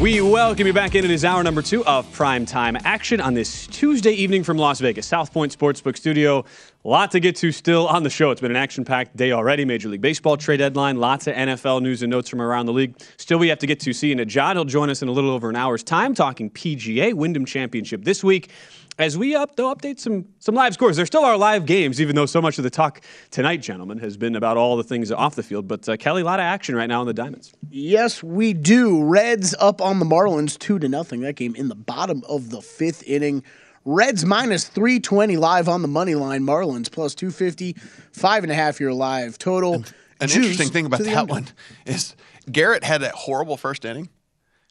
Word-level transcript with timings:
We 0.00 0.20
welcome 0.20 0.64
you 0.64 0.72
back 0.72 0.94
in. 0.94 1.04
It 1.04 1.10
is 1.10 1.24
hour 1.24 1.42
number 1.42 1.60
two 1.60 1.84
of 1.84 2.10
prime 2.12 2.46
time 2.46 2.76
action 2.84 3.20
on 3.20 3.34
this 3.34 3.66
Tuesday 3.66 4.12
evening 4.12 4.44
from 4.44 4.56
Las 4.56 4.78
Vegas, 4.78 5.08
South 5.08 5.32
Point 5.32 5.58
Sportsbook 5.58 5.96
Studio. 5.96 6.44
Lot 6.84 7.10
to 7.10 7.20
get 7.20 7.34
to 7.36 7.50
still 7.50 7.88
on 7.88 8.04
the 8.04 8.10
show. 8.10 8.30
It's 8.30 8.40
been 8.40 8.52
an 8.52 8.56
action 8.56 8.84
packed 8.84 9.16
day 9.16 9.32
already. 9.32 9.64
Major 9.64 9.88
League 9.88 10.00
Baseball 10.00 10.36
trade 10.36 10.58
deadline, 10.58 10.98
lots 10.98 11.26
of 11.26 11.34
NFL 11.34 11.82
news 11.82 12.04
and 12.04 12.12
notes 12.12 12.28
from 12.28 12.40
around 12.40 12.66
the 12.66 12.72
league. 12.72 12.94
Still, 13.16 13.40
we 13.40 13.48
have 13.48 13.58
to 13.58 13.66
get 13.66 13.80
to 13.80 13.92
Sia 13.92 14.14
Nejad. 14.14 14.52
He'll 14.52 14.64
join 14.64 14.88
us 14.88 15.02
in 15.02 15.08
a 15.08 15.12
little 15.12 15.30
over 15.30 15.50
an 15.50 15.56
hour's 15.56 15.82
time 15.82 16.14
talking 16.14 16.48
PGA 16.48 17.12
Wyndham 17.12 17.44
Championship 17.44 18.04
this 18.04 18.22
week 18.22 18.50
as 18.98 19.16
we 19.16 19.36
up, 19.36 19.54
they'll 19.54 19.74
update 19.74 20.00
some 20.00 20.26
some 20.40 20.54
live 20.54 20.74
scores. 20.74 20.96
There 20.96 21.06
still 21.06 21.24
are 21.24 21.36
live 21.36 21.66
games, 21.66 22.00
even 22.00 22.16
though 22.16 22.26
so 22.26 22.42
much 22.42 22.58
of 22.58 22.64
the 22.64 22.70
talk 22.70 23.00
tonight, 23.30 23.58
gentlemen, 23.58 23.98
has 23.98 24.16
been 24.16 24.34
about 24.34 24.56
all 24.56 24.76
the 24.76 24.82
things 24.82 25.12
off 25.12 25.36
the 25.36 25.42
field. 25.42 25.68
But 25.68 25.88
uh, 25.88 25.96
Kelly, 25.96 26.22
a 26.22 26.24
lot 26.24 26.40
of 26.40 26.44
action 26.44 26.74
right 26.74 26.88
now 26.88 27.00
in 27.00 27.06
the 27.06 27.14
Diamonds. 27.14 27.52
Yes, 27.70 28.22
we 28.22 28.52
do. 28.52 29.04
Reds 29.04 29.54
up 29.60 29.80
on 29.80 30.00
the 30.00 30.04
Marlins 30.04 30.58
two 30.58 30.80
to 30.80 30.88
nothing. 30.88 31.20
That 31.20 31.36
game 31.36 31.54
in 31.54 31.68
the 31.68 31.76
bottom 31.76 32.24
of 32.28 32.50
the 32.50 32.60
fifth 32.60 33.04
inning. 33.06 33.44
Reds 33.84 34.24
minus 34.24 34.68
320 34.68 35.36
live 35.36 35.68
on 35.68 35.82
the 35.82 35.88
money 35.88 36.14
line. 36.16 36.42
Marlins 36.42 36.90
plus 36.90 37.14
250, 37.14 37.74
five 38.12 38.42
and 38.42 38.50
a 38.52 38.54
half 38.54 38.80
year 38.80 38.92
live 38.92 39.38
total. 39.38 39.74
An, 39.74 39.84
an 40.20 40.30
interesting 40.30 40.68
thing 40.68 40.86
about 40.86 41.00
that 41.00 41.16
under. 41.16 41.32
one 41.32 41.46
is 41.86 42.16
Garrett 42.50 42.82
had 42.82 43.02
that 43.02 43.14
horrible 43.14 43.56
first 43.56 43.84
inning. 43.84 44.08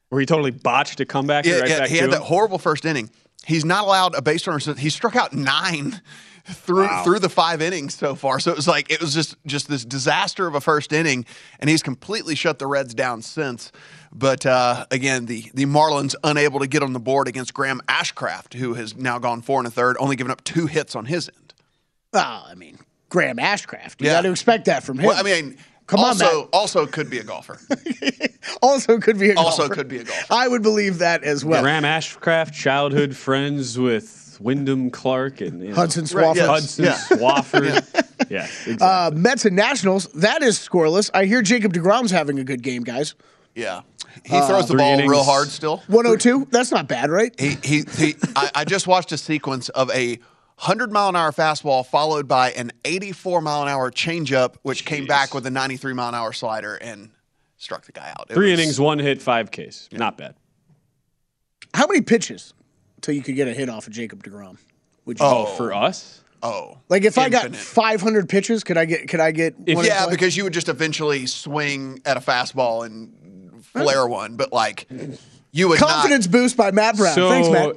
Where 0.10 0.22
he 0.22 0.26
totally 0.26 0.52
botched 0.52 1.00
a 1.02 1.06
comeback. 1.06 1.46
Yeah, 1.46 1.60
right 1.60 1.70
yeah 1.70 1.88
he 1.88 1.96
had 1.96 2.06
him. 2.06 2.12
that 2.12 2.22
horrible 2.22 2.60
first 2.60 2.86
inning. 2.86 3.10
He's 3.48 3.64
not 3.64 3.86
allowed 3.86 4.14
a 4.14 4.22
base 4.22 4.46
runner. 4.46 4.60
So 4.60 4.74
he 4.74 4.90
struck 4.90 5.16
out 5.16 5.32
nine 5.32 6.02
through 6.44 6.88
wow. 6.88 7.04
through 7.06 7.20
the 7.20 7.30
five 7.30 7.62
innings 7.62 7.96
so 7.96 8.14
far. 8.14 8.42
So 8.42 8.52
it 8.52 8.58
was 8.58 8.68
like 8.68 8.92
it 8.92 9.00
was 9.00 9.14
just 9.14 9.38
just 9.46 9.70
this 9.70 9.86
disaster 9.86 10.48
of 10.48 10.54
a 10.54 10.60
first 10.60 10.92
inning, 10.92 11.26
and 11.62 11.70
he's 11.70 11.82
completely 11.82 12.36
shut 12.36 12.60
the 12.60 12.68
Reds 12.68 12.94
down 12.94 13.22
since. 13.22 13.72
But 14.12 14.46
uh, 14.46 14.86
again, 14.92 15.28
the 15.28 15.50
the 15.54 15.66
Marlins 15.66 16.14
unable 16.26 16.60
to 16.60 16.68
get 16.68 16.84
on 16.84 16.92
the 16.92 17.00
board 17.00 17.30
against 17.30 17.54
Graham 17.54 17.80
Ashcraft, 17.88 18.54
who 18.54 18.74
has 18.74 18.98
now 18.98 19.18
gone 19.18 19.42
four 19.42 19.62
and 19.62 19.68
a 19.68 19.72
third, 19.72 19.96
only 19.98 20.18
giving 20.18 20.32
up 20.32 20.44
two 20.44 20.66
hits 20.66 20.94
on 20.94 21.06
his 21.06 21.30
end. 21.30 21.54
Well, 22.12 22.46
I 22.46 22.54
mean, 22.54 22.80
Graham 23.08 23.38
Ashcraft. 23.38 24.02
You 24.02 24.08
yeah. 24.08 24.16
got 24.16 24.22
to 24.24 24.32
expect 24.32 24.66
that 24.66 24.84
from 24.84 25.00
him. 25.00 25.06
Well, 25.06 25.18
I 25.18 25.24
mean. 25.24 25.58
Come 25.88 26.02
also, 26.02 26.26
on, 26.26 26.36
Matt. 26.42 26.50
Also, 26.54 26.86
could 26.86 27.10
be 27.10 27.20
a 27.20 27.24
golfer. 27.24 27.60
also, 28.62 29.00
could 29.00 29.18
be 29.18 29.30
a 29.30 29.36
golfer. 29.36 29.62
Also, 29.64 29.70
could 29.70 29.88
be 29.88 30.00
a 30.00 30.04
golfer. 30.04 30.26
I 30.30 30.48
would 30.48 30.62
believe 30.62 31.00
that 31.00 31.24
as 31.24 31.46
well. 31.46 31.64
Graham 31.64 31.84
Ashcraft, 31.84 32.54
childhood 32.54 33.16
friends 33.16 33.80
with 33.80 34.38
Wyndham 34.42 34.90
Clark 34.90 35.40
and 35.40 35.62
you 35.62 35.70
know, 35.70 35.76
Hudson 35.76 36.04
Swafford. 36.04 36.24
Right, 36.24 36.36
yes. 36.36 36.48
Hudson 36.48 36.86
yeah. 36.86 36.94
Swafford. 36.94 38.06
yeah, 38.30 38.44
exactly. 38.44 38.78
uh, 38.82 39.12
Mets 39.12 39.46
and 39.46 39.56
Nationals. 39.56 40.08
That 40.08 40.44
is 40.44 40.60
scoreless. 40.60 41.10
I 41.14 41.26
hear 41.26 41.42
Jacob 41.42 41.72
Degrom's 41.72 42.12
having 42.12 42.38
a 42.38 42.44
good 42.44 42.62
game, 42.62 42.84
guys. 42.84 43.16
Yeah, 43.56 43.82
he 44.24 44.30
throws 44.42 44.66
uh, 44.66 44.66
the 44.66 44.76
ball 44.76 44.94
innings. 44.94 45.10
real 45.10 45.24
hard 45.24 45.48
still. 45.48 45.78
102. 45.88 46.50
That's 46.52 46.72
not 46.72 46.88
bad, 46.88 47.10
right? 47.10 47.34
He 47.40 47.58
he. 47.64 47.84
he 47.98 48.16
I, 48.36 48.52
I 48.56 48.66
just 48.66 48.88
watched 48.88 49.14
a 49.14 49.18
sequence 49.18 49.70
of 49.70 49.90
a 49.92 50.20
100 50.58 50.92
mile 50.92 51.10
an 51.10 51.16
hour 51.16 51.32
fastball 51.32 51.86
followed 51.86 52.28
by 52.28 52.52
an 52.52 52.72
84 52.84 53.42
mile 53.42 53.62
an 53.62 53.68
hour 53.68 53.92
changeup, 53.92 54.56
which 54.64 54.84
Jeez. 54.84 54.88
came 54.88 55.06
back 55.06 55.34
with 55.36 55.46
a 55.46 55.52
93 55.52 55.94
mile 55.94 56.10
an 56.10 56.16
hour 56.16 56.34
slider 56.34 56.76
and 56.76 57.12
struck 57.58 57.86
the 57.86 57.92
guy 57.92 58.12
out. 58.18 58.28
It 58.30 58.34
Three 58.34 58.52
was, 58.52 58.60
innings, 58.60 58.80
one 58.80 58.98
hit, 58.98 59.22
five 59.22 59.52
Ks. 59.52 59.88
Yeah. 59.92 60.00
Not 60.00 60.18
bad. 60.18 60.36
How 61.76 61.86
many 61.86 62.02
pitches 62.02 62.56
until 62.96 63.14
you 63.14 63.22
could 63.22 63.36
get 63.36 63.48
a 63.48 63.54
hit 63.54 63.70
off 63.70 63.86
of 63.86 63.94
Jacob 63.94 64.24
Degrom? 64.24 64.58
Would 65.06 65.20
you 65.20 65.26
oh, 65.26 65.46
for 65.46 65.74
us? 65.74 66.24
Oh, 66.42 66.78
like 66.90 67.04
if 67.04 67.18
infinite. 67.18 67.38
I 67.38 67.48
got 67.50 67.56
500 67.56 68.28
pitches, 68.30 68.64
could 68.64 68.78
I 68.78 68.86
get? 68.86 69.08
Could 69.08 69.20
I 69.20 69.32
get? 69.32 69.56
If, 69.66 69.86
yeah, 69.86 70.08
because 70.10 70.36
you 70.36 70.44
would 70.44 70.54
just 70.54 70.70
eventually 70.70 71.26
swing 71.28 72.02
at 72.06 72.18
a 72.18 72.20
fastball 72.20 72.86
and 72.86 73.64
flare 73.64 74.08
one, 74.08 74.38
but 74.38 74.52
like 74.52 74.88
you 75.52 75.70
would 75.70 75.80
confidence 75.80 76.26
not, 76.26 76.32
boost 76.32 76.58
by 76.58 76.72
Matt 76.72 76.98
Brown. 76.98 77.16
So, 77.16 77.30
Thanks, 77.30 77.50
Matt. 77.50 77.76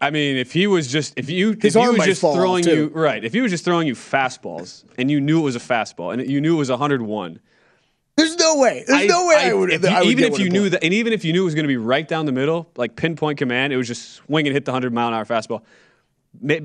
I 0.00 0.10
mean, 0.10 0.36
if 0.36 0.52
he 0.52 0.66
was 0.66 0.88
just 0.88 1.14
if 1.16 1.28
you 1.28 1.56
His 1.60 1.74
if 1.74 1.82
he 1.82 1.88
was 1.88 2.04
just 2.04 2.20
throwing 2.20 2.64
you 2.64 2.88
right, 2.88 3.24
if 3.24 3.32
he 3.32 3.40
was 3.40 3.50
just 3.50 3.64
throwing 3.64 3.86
you 3.86 3.94
fastballs 3.94 4.84
and 4.96 5.10
you 5.10 5.20
knew 5.20 5.40
it 5.40 5.44
was 5.44 5.56
a 5.56 5.60
fastball 5.60 6.12
and 6.12 6.28
you 6.28 6.40
knew 6.40 6.54
it 6.54 6.58
was 6.58 6.70
101. 6.70 7.40
There's 8.16 8.36
no 8.36 8.56
way. 8.56 8.84
There's 8.84 9.02
I, 9.02 9.06
no 9.06 9.28
way 9.28 9.36
I, 9.36 9.50
I 9.50 9.54
would. 9.54 9.70
If 9.70 9.82
you, 9.82 10.02
even 10.02 10.24
if 10.24 10.38
you 10.40 10.50
knew 10.50 10.68
that, 10.70 10.82
and 10.82 10.92
even 10.92 11.12
if 11.12 11.24
you 11.24 11.32
knew 11.32 11.42
it 11.42 11.44
was 11.44 11.54
going 11.54 11.64
to 11.64 11.68
be 11.68 11.76
right 11.76 12.06
down 12.06 12.26
the 12.26 12.32
middle, 12.32 12.68
like 12.76 12.96
pinpoint 12.96 13.38
command, 13.38 13.72
it 13.72 13.76
was 13.76 13.86
just 13.86 14.14
swing 14.14 14.46
and 14.48 14.54
hit 14.54 14.64
the 14.64 14.72
100 14.72 14.92
mile 14.92 15.08
an 15.08 15.14
hour 15.14 15.24
fastball. 15.24 15.62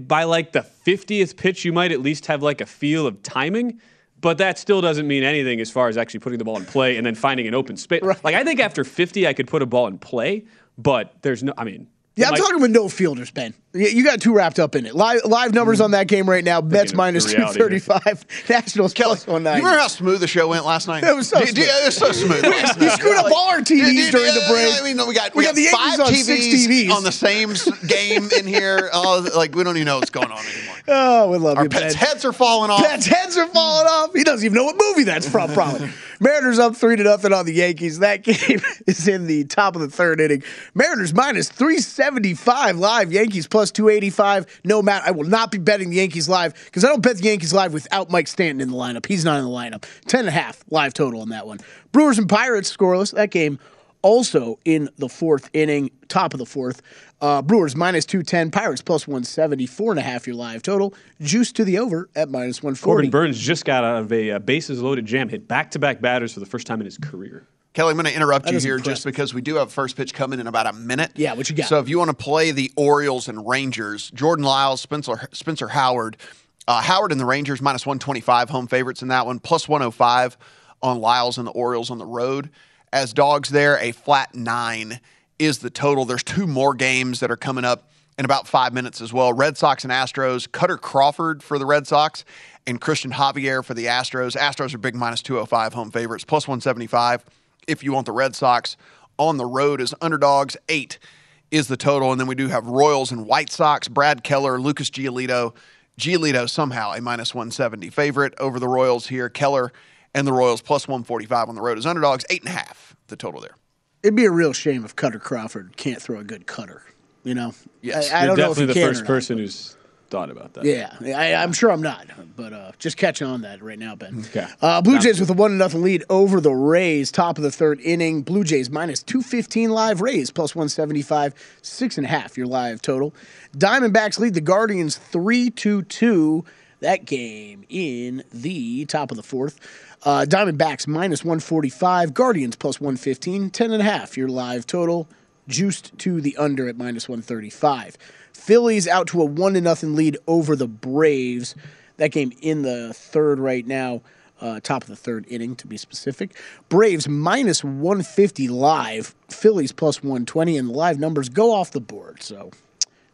By 0.07 0.23
like 0.23 0.51
the 0.51 0.65
50th 0.85 1.37
pitch, 1.37 1.63
you 1.63 1.71
might 1.71 1.91
at 1.91 2.01
least 2.01 2.25
have 2.25 2.41
like 2.41 2.59
a 2.59 2.65
feel 2.65 3.05
of 3.05 3.21
timing, 3.21 3.79
but 4.19 4.39
that 4.39 4.57
still 4.57 4.81
doesn't 4.81 5.07
mean 5.07 5.23
anything 5.23 5.61
as 5.61 5.69
far 5.69 5.89
as 5.89 5.97
actually 5.97 6.21
putting 6.21 6.39
the 6.39 6.45
ball 6.45 6.57
in 6.57 6.65
play 6.65 6.97
and 6.97 7.05
then 7.05 7.13
finding 7.13 7.47
an 7.47 7.53
open 7.53 7.77
space. 7.77 8.01
Like 8.23 8.33
I 8.33 8.43
think 8.43 8.59
after 8.59 8.83
50, 8.83 9.27
I 9.27 9.33
could 9.33 9.47
put 9.47 9.61
a 9.61 9.67
ball 9.67 9.85
in 9.85 9.99
play, 9.99 10.45
but 10.79 11.13
there's 11.21 11.43
no. 11.43 11.53
I 11.55 11.65
mean, 11.65 11.87
Yeah, 12.15 12.29
I'm 12.29 12.35
talking 12.35 12.61
with 12.61 12.69
no 12.71 12.87
fielders, 12.89 13.31
Ben. 13.31 13.55
You 13.73 13.87
you 13.87 14.03
got 14.03 14.21
too 14.21 14.35
wrapped 14.35 14.59
up 14.59 14.75
in 14.75 14.85
it. 14.85 14.93
Live 14.93 15.21
live 15.25 15.51
numbers 15.51 15.81
on 15.81 15.91
that 15.91 16.07
game 16.07 16.29
right 16.29 16.43
now. 16.43 16.61
Mets 16.61 16.93
minus 16.93 17.25
two 17.25 17.43
thirty 17.47 17.79
five, 17.79 18.23
Nationals 18.47 18.93
the 18.93 19.03
two 19.03 19.03
reality 19.03 19.19
here. 19.19 19.23
thirty 19.23 19.25
five. 19.25 19.25
Nationals 19.25 19.25
plus 19.25 19.25
one 19.27 19.41
You 19.43 19.49
remember 19.49 19.79
how 19.79 19.87
smooth 19.87 20.19
the 20.19 20.27
show 20.27 20.47
went 20.49 20.63
last 20.63 20.87
night? 20.87 21.03
It 21.03 21.15
was 21.15 21.29
so 21.29 21.39
Do- 21.39 21.45
do- 21.47 21.51
smooth. 21.63 21.67
it 21.69 21.85
was 21.87 21.95
so 21.95 22.11
smooth. 22.11 22.43
You 22.83 22.89
screwed 22.91 23.15
up 23.17 23.25
all 23.31 23.49
our 23.49 23.61
TVs 23.61 23.77
Yeah, 23.77 23.87
yeah, 23.87 24.11
during 24.11 24.33
the 24.35 24.39
yeah, 24.41 24.51
break. 24.51 24.73
I 24.79 24.83
mean, 24.83 25.07
we 25.07 25.15
got 25.15 25.33
We 25.33 25.39
we, 25.39 25.43
got 25.45 25.55
got, 25.55 25.55
the 25.55 25.67
five 25.67 25.99
Yankees 25.99 26.29
on 26.29 26.35
TVs, 26.37 26.67
TVs. 26.87 26.91
on 26.95 27.03
the 27.03 27.11
same 27.11 27.53
game 27.87 28.29
in 28.37 28.45
here. 28.45 28.91
Oh, 28.95 29.27
like 29.35 29.55
we 29.55 29.63
don't 29.63 29.75
even 29.77 29.87
know 29.87 29.97
what's 29.97 30.11
going 30.11 30.31
on 30.31 30.37
anymore. 30.45 30.75
Oh, 30.87 31.29
we 31.31 31.37
love 31.39 31.53
you. 31.55 31.57
Our 31.59 31.63
you, 31.63 31.69
pets' 31.69 31.95
Ben. 31.95 32.07
heads 32.07 32.25
are 32.25 32.33
falling 32.33 32.69
off. 32.69 32.83
Pets' 32.85 33.07
heads 33.07 33.37
are 33.37 33.47
falling 33.47 33.87
off. 33.87 34.11
Doesn't 34.43 34.57
even 34.57 34.65
know 34.65 34.73
what 34.73 34.75
movie 34.77 35.05
that's 35.05 35.29
from, 35.29 35.53
probably. 35.53 35.89
Mariners 36.19 36.59
up 36.59 36.75
three 36.75 36.97
to 36.97 37.03
nothing 37.03 37.31
on 37.31 37.45
the 37.45 37.53
Yankees. 37.53 37.99
That 37.99 38.23
game 38.23 38.59
is 38.87 39.07
in 39.07 39.25
the 39.25 39.45
top 39.45 39.77
of 39.77 39.81
the 39.81 39.87
third 39.87 40.19
inning. 40.19 40.43
Mariners 40.73 41.13
minus 41.13 41.47
375 41.47 42.75
live. 42.75 43.13
Yankees 43.13 43.47
plus 43.47 43.71
285. 43.71 44.61
No, 44.65 44.81
Matt, 44.81 45.03
I 45.03 45.11
will 45.11 45.23
not 45.23 45.49
be 45.49 45.59
betting 45.59 45.91
the 45.91 45.95
Yankees 45.95 46.27
live 46.27 46.53
because 46.65 46.83
I 46.83 46.89
don't 46.89 47.01
bet 47.01 47.19
the 47.19 47.23
Yankees 47.23 47.53
live 47.53 47.71
without 47.71 48.11
Mike 48.11 48.27
Stanton 48.27 48.59
in 48.59 48.69
the 48.69 48.75
lineup. 48.75 49.05
He's 49.05 49.23
not 49.23 49.39
in 49.39 49.45
the 49.45 49.49
lineup. 49.49 49.85
10 50.07 50.21
and 50.21 50.29
a 50.29 50.33
half 50.33 50.61
live 50.69 50.93
total 50.93 51.21
on 51.21 51.29
that 51.29 51.47
one. 51.47 51.59
Brewers 51.93 52.17
and 52.17 52.27
Pirates 52.27 52.75
scoreless. 52.75 53.15
That 53.15 53.31
game 53.31 53.59
also 54.01 54.59
in 54.65 54.89
the 54.97 55.07
fourth 55.07 55.49
inning, 55.53 55.89
top 56.09 56.33
of 56.33 56.39
the 56.39 56.45
fourth. 56.45 56.81
Uh, 57.23 57.41
Brewers 57.41 57.73
minus 57.73 58.03
210, 58.03 58.51
Pirates 58.51 58.81
plus 58.81 59.07
170, 59.07 59.65
four 59.65 59.93
and 59.93 59.99
a 59.99 60.01
half 60.01 60.27
your 60.27 60.35
live 60.35 60.61
total. 60.61 60.93
Juice 61.21 61.53
to 61.53 61.63
the 61.63 61.77
over 61.77 62.09
at 62.17 62.27
minus 62.29 62.61
140. 62.61 62.83
Corbin 62.83 63.09
Burnes 63.09 63.39
just 63.39 63.63
got 63.63 63.85
out 63.85 64.01
of 64.01 64.11
a 64.11 64.31
uh, 64.31 64.39
bases 64.39 64.81
loaded 64.81 65.05
jam, 65.05 65.29
hit 65.29 65.47
back 65.47 65.71
to 65.71 65.79
back 65.79 66.01
batters 66.01 66.33
for 66.33 66.41
the 66.41 66.45
first 66.45 66.67
time 66.67 66.81
in 66.81 66.85
his 66.85 66.97
career. 66.97 67.47
Kelly, 67.71 67.91
I'm 67.91 67.95
going 67.95 68.07
to 68.07 68.13
interrupt 68.13 68.51
you 68.51 68.59
here 68.59 68.73
impressive. 68.73 68.93
just 68.93 69.05
because 69.05 69.33
we 69.33 69.39
do 69.39 69.55
have 69.55 69.71
first 69.71 69.95
pitch 69.95 70.13
coming 70.13 70.41
in 70.41 70.47
about 70.47 70.67
a 70.67 70.73
minute. 70.73 71.13
Yeah, 71.15 71.33
what 71.33 71.49
you 71.49 71.55
got? 71.55 71.67
So 71.67 71.79
if 71.79 71.87
you 71.87 71.97
want 71.97 72.09
to 72.09 72.13
play 72.13 72.51
the 72.51 72.69
Orioles 72.75 73.29
and 73.29 73.47
Rangers, 73.47 74.11
Jordan 74.11 74.43
Lyles, 74.43 74.81
Spencer 74.81 75.29
Spencer 75.31 75.69
Howard, 75.69 76.17
uh, 76.67 76.81
Howard 76.81 77.13
and 77.13 77.21
the 77.21 77.25
Rangers 77.25 77.61
minus 77.61 77.85
125 77.85 78.49
home 78.49 78.67
favorites 78.67 79.01
in 79.01 79.07
that 79.07 79.25
one, 79.25 79.39
plus 79.39 79.69
105 79.69 80.37
on 80.81 80.99
Lyles 80.99 81.37
and 81.37 81.47
the 81.47 81.51
Orioles 81.51 81.89
on 81.89 81.99
the 81.99 82.05
road. 82.05 82.49
As 82.91 83.13
dogs 83.13 83.47
there, 83.47 83.77
a 83.79 83.93
flat 83.93 84.35
nine 84.35 84.99
is 85.43 85.59
the 85.59 85.69
total. 85.69 86.05
There's 86.05 86.23
two 86.23 86.47
more 86.47 86.73
games 86.73 87.19
that 87.19 87.31
are 87.31 87.37
coming 87.37 87.65
up 87.65 87.89
in 88.17 88.25
about 88.25 88.47
five 88.47 88.73
minutes 88.73 89.01
as 89.01 89.11
well. 89.11 89.33
Red 89.33 89.57
Sox 89.57 89.83
and 89.83 89.91
Astros. 89.91 90.47
Kutter 90.47 90.79
Crawford 90.79 91.43
for 91.43 91.57
the 91.57 91.65
Red 91.65 91.87
Sox 91.87 92.23
and 92.65 92.79
Cristian 92.79 93.11
Javier 93.11 93.63
for 93.63 93.73
the 93.73 93.85
Astros. 93.85 94.37
Astros 94.37 94.73
are 94.73 94.77
big 94.77 94.95
minus 94.95 95.21
205 95.21 95.73
home 95.73 95.91
favorites, 95.91 96.23
plus 96.23 96.47
175 96.47 97.25
if 97.67 97.83
you 97.83 97.93
want 97.93 98.05
the 98.05 98.11
Red 98.11 98.35
Sox 98.35 98.77
on 99.17 99.37
the 99.37 99.45
road 99.45 99.81
as 99.81 99.93
underdogs. 100.01 100.57
Eight 100.69 100.99
is 101.51 101.67
the 101.67 101.77
total. 101.77 102.11
And 102.11 102.19
then 102.19 102.27
we 102.27 102.35
do 102.35 102.47
have 102.47 102.65
Royals 102.65 103.11
and 103.11 103.25
White 103.25 103.51
Sox, 103.51 103.87
Brad 103.87 104.23
Keller, 104.23 104.59
Lucas 104.59 104.89
Giolito. 104.89 105.53
Giolito 105.99 106.49
somehow 106.49 106.93
a 106.93 107.01
minus 107.01 107.33
170 107.35 107.89
favorite 107.89 108.33
over 108.39 108.59
the 108.59 108.67
Royals 108.67 109.07
here. 109.07 109.29
Keller 109.29 109.71
and 110.13 110.27
the 110.27 110.33
Royals 110.33 110.61
plus 110.61 110.87
145 110.87 111.49
on 111.49 111.55
the 111.55 111.61
road 111.61 111.77
as 111.77 111.85
underdogs. 111.85 112.25
Eight 112.29 112.41
and 112.41 112.49
a 112.49 112.57
half, 112.57 112.95
the 113.07 113.15
total 113.15 113.41
there. 113.41 113.55
It'd 114.03 114.15
be 114.15 114.25
a 114.25 114.31
real 114.31 114.53
shame 114.53 114.85
if 114.85 114.95
Kutter 114.95 115.19
Crawford 115.19 115.77
can't 115.77 116.01
throw 116.01 116.19
a 116.19 116.23
good 116.23 116.45
cutter. 116.45 116.83
You 117.23 117.33
know? 117.33 117.53
Yes. 117.81 118.11
I, 118.11 118.17
I 118.17 118.25
You're 118.25 118.35
don't 118.35 118.37
know 118.37 118.51
if 118.51 118.57
definitely 118.57 118.65
the 118.65 118.73
can 118.73 118.89
first 118.89 119.01
not. 119.01 119.07
person 119.07 119.37
who's 119.37 119.77
thought 120.09 120.29
about 120.29 120.53
that. 120.53 120.63
Yeah, 120.63 120.95
I, 121.17 121.33
I'm 121.33 121.53
sure 121.53 121.71
I'm 121.71 121.81
not, 121.81 122.05
but 122.35 122.53
uh, 122.53 122.71
just 122.77 122.97
catching 122.97 123.25
on 123.25 123.41
that 123.41 123.63
right 123.63 123.79
now, 123.79 123.95
Ben. 123.95 124.23
Okay. 124.27 124.45
Uh, 124.61 124.79
Blue 124.79 124.99
Jays 124.99 125.19
with 125.19 125.29
a 125.31 125.33
one 125.33 125.49
to 125.49 125.57
nothing 125.57 125.81
lead 125.81 126.03
over 126.07 126.39
the 126.39 126.53
Rays, 126.53 127.11
top 127.11 127.37
of 127.37 127.43
the 127.43 127.49
third 127.49 127.79
inning. 127.81 128.21
Blue 128.21 128.43
Jays 128.43 128.69
minus 128.69 129.01
two 129.01 129.23
fifteen 129.23 129.71
live. 129.71 130.01
Rays 130.01 130.29
plus 130.29 130.55
one 130.55 130.69
seventy 130.69 131.01
five, 131.01 131.33
six 131.63 131.97
and 131.97 132.05
a 132.05 132.09
half 132.09 132.37
your 132.37 132.45
live 132.45 132.79
total. 132.79 133.15
Diamondbacks 133.57 134.19
lead 134.19 134.35
the 134.35 134.41
Guardians 134.41 134.97
three 134.97 135.49
to 135.49 135.81
two. 135.81 136.45
That 136.83 137.05
game 137.05 137.63
in 137.69 138.25
the 138.33 138.83
top 138.83 139.09
of 139.09 139.15
the 139.15 139.23
fourth. 139.23 139.57
Uh, 140.03 140.25
Diamondbacks 140.27 140.85
minus 140.85 141.23
145, 141.23 142.13
Guardians 142.13 142.57
plus 142.57 142.81
115, 142.81 143.51
10 143.51 143.71
and 143.71 143.81
a 143.81 143.85
half 143.85 144.17
your 144.17 144.27
live 144.27 144.67
total. 144.67 145.07
Juiced 145.47 145.97
to 145.99 146.19
the 146.19 146.35
under 146.35 146.67
at 146.67 146.75
minus 146.75 147.07
135. 147.07 147.97
Phillies 148.33 148.85
out 148.89 149.07
to 149.07 149.21
a 149.21 149.25
one 149.25 149.53
to 149.53 149.61
nothing 149.61 149.95
lead 149.95 150.17
over 150.27 150.57
the 150.57 150.67
Braves. 150.67 151.55
That 151.97 152.09
game 152.09 152.33
in 152.41 152.63
the 152.63 152.93
third 152.93 153.39
right 153.39 153.65
now, 153.65 154.01
uh, 154.41 154.59
top 154.59 154.83
of 154.83 154.89
the 154.89 154.97
third 154.97 155.25
inning 155.29 155.55
to 155.57 155.67
be 155.67 155.77
specific. 155.77 156.37
Braves 156.67 157.07
minus 157.07 157.63
150 157.63 158.49
live, 158.49 159.15
Phillies 159.29 159.71
plus 159.71 160.03
120, 160.03 160.57
and 160.57 160.67
the 160.67 160.73
live 160.73 160.99
numbers 160.99 161.29
go 161.29 161.53
off 161.53 161.71
the 161.71 161.79
board. 161.79 162.21
So 162.21 162.51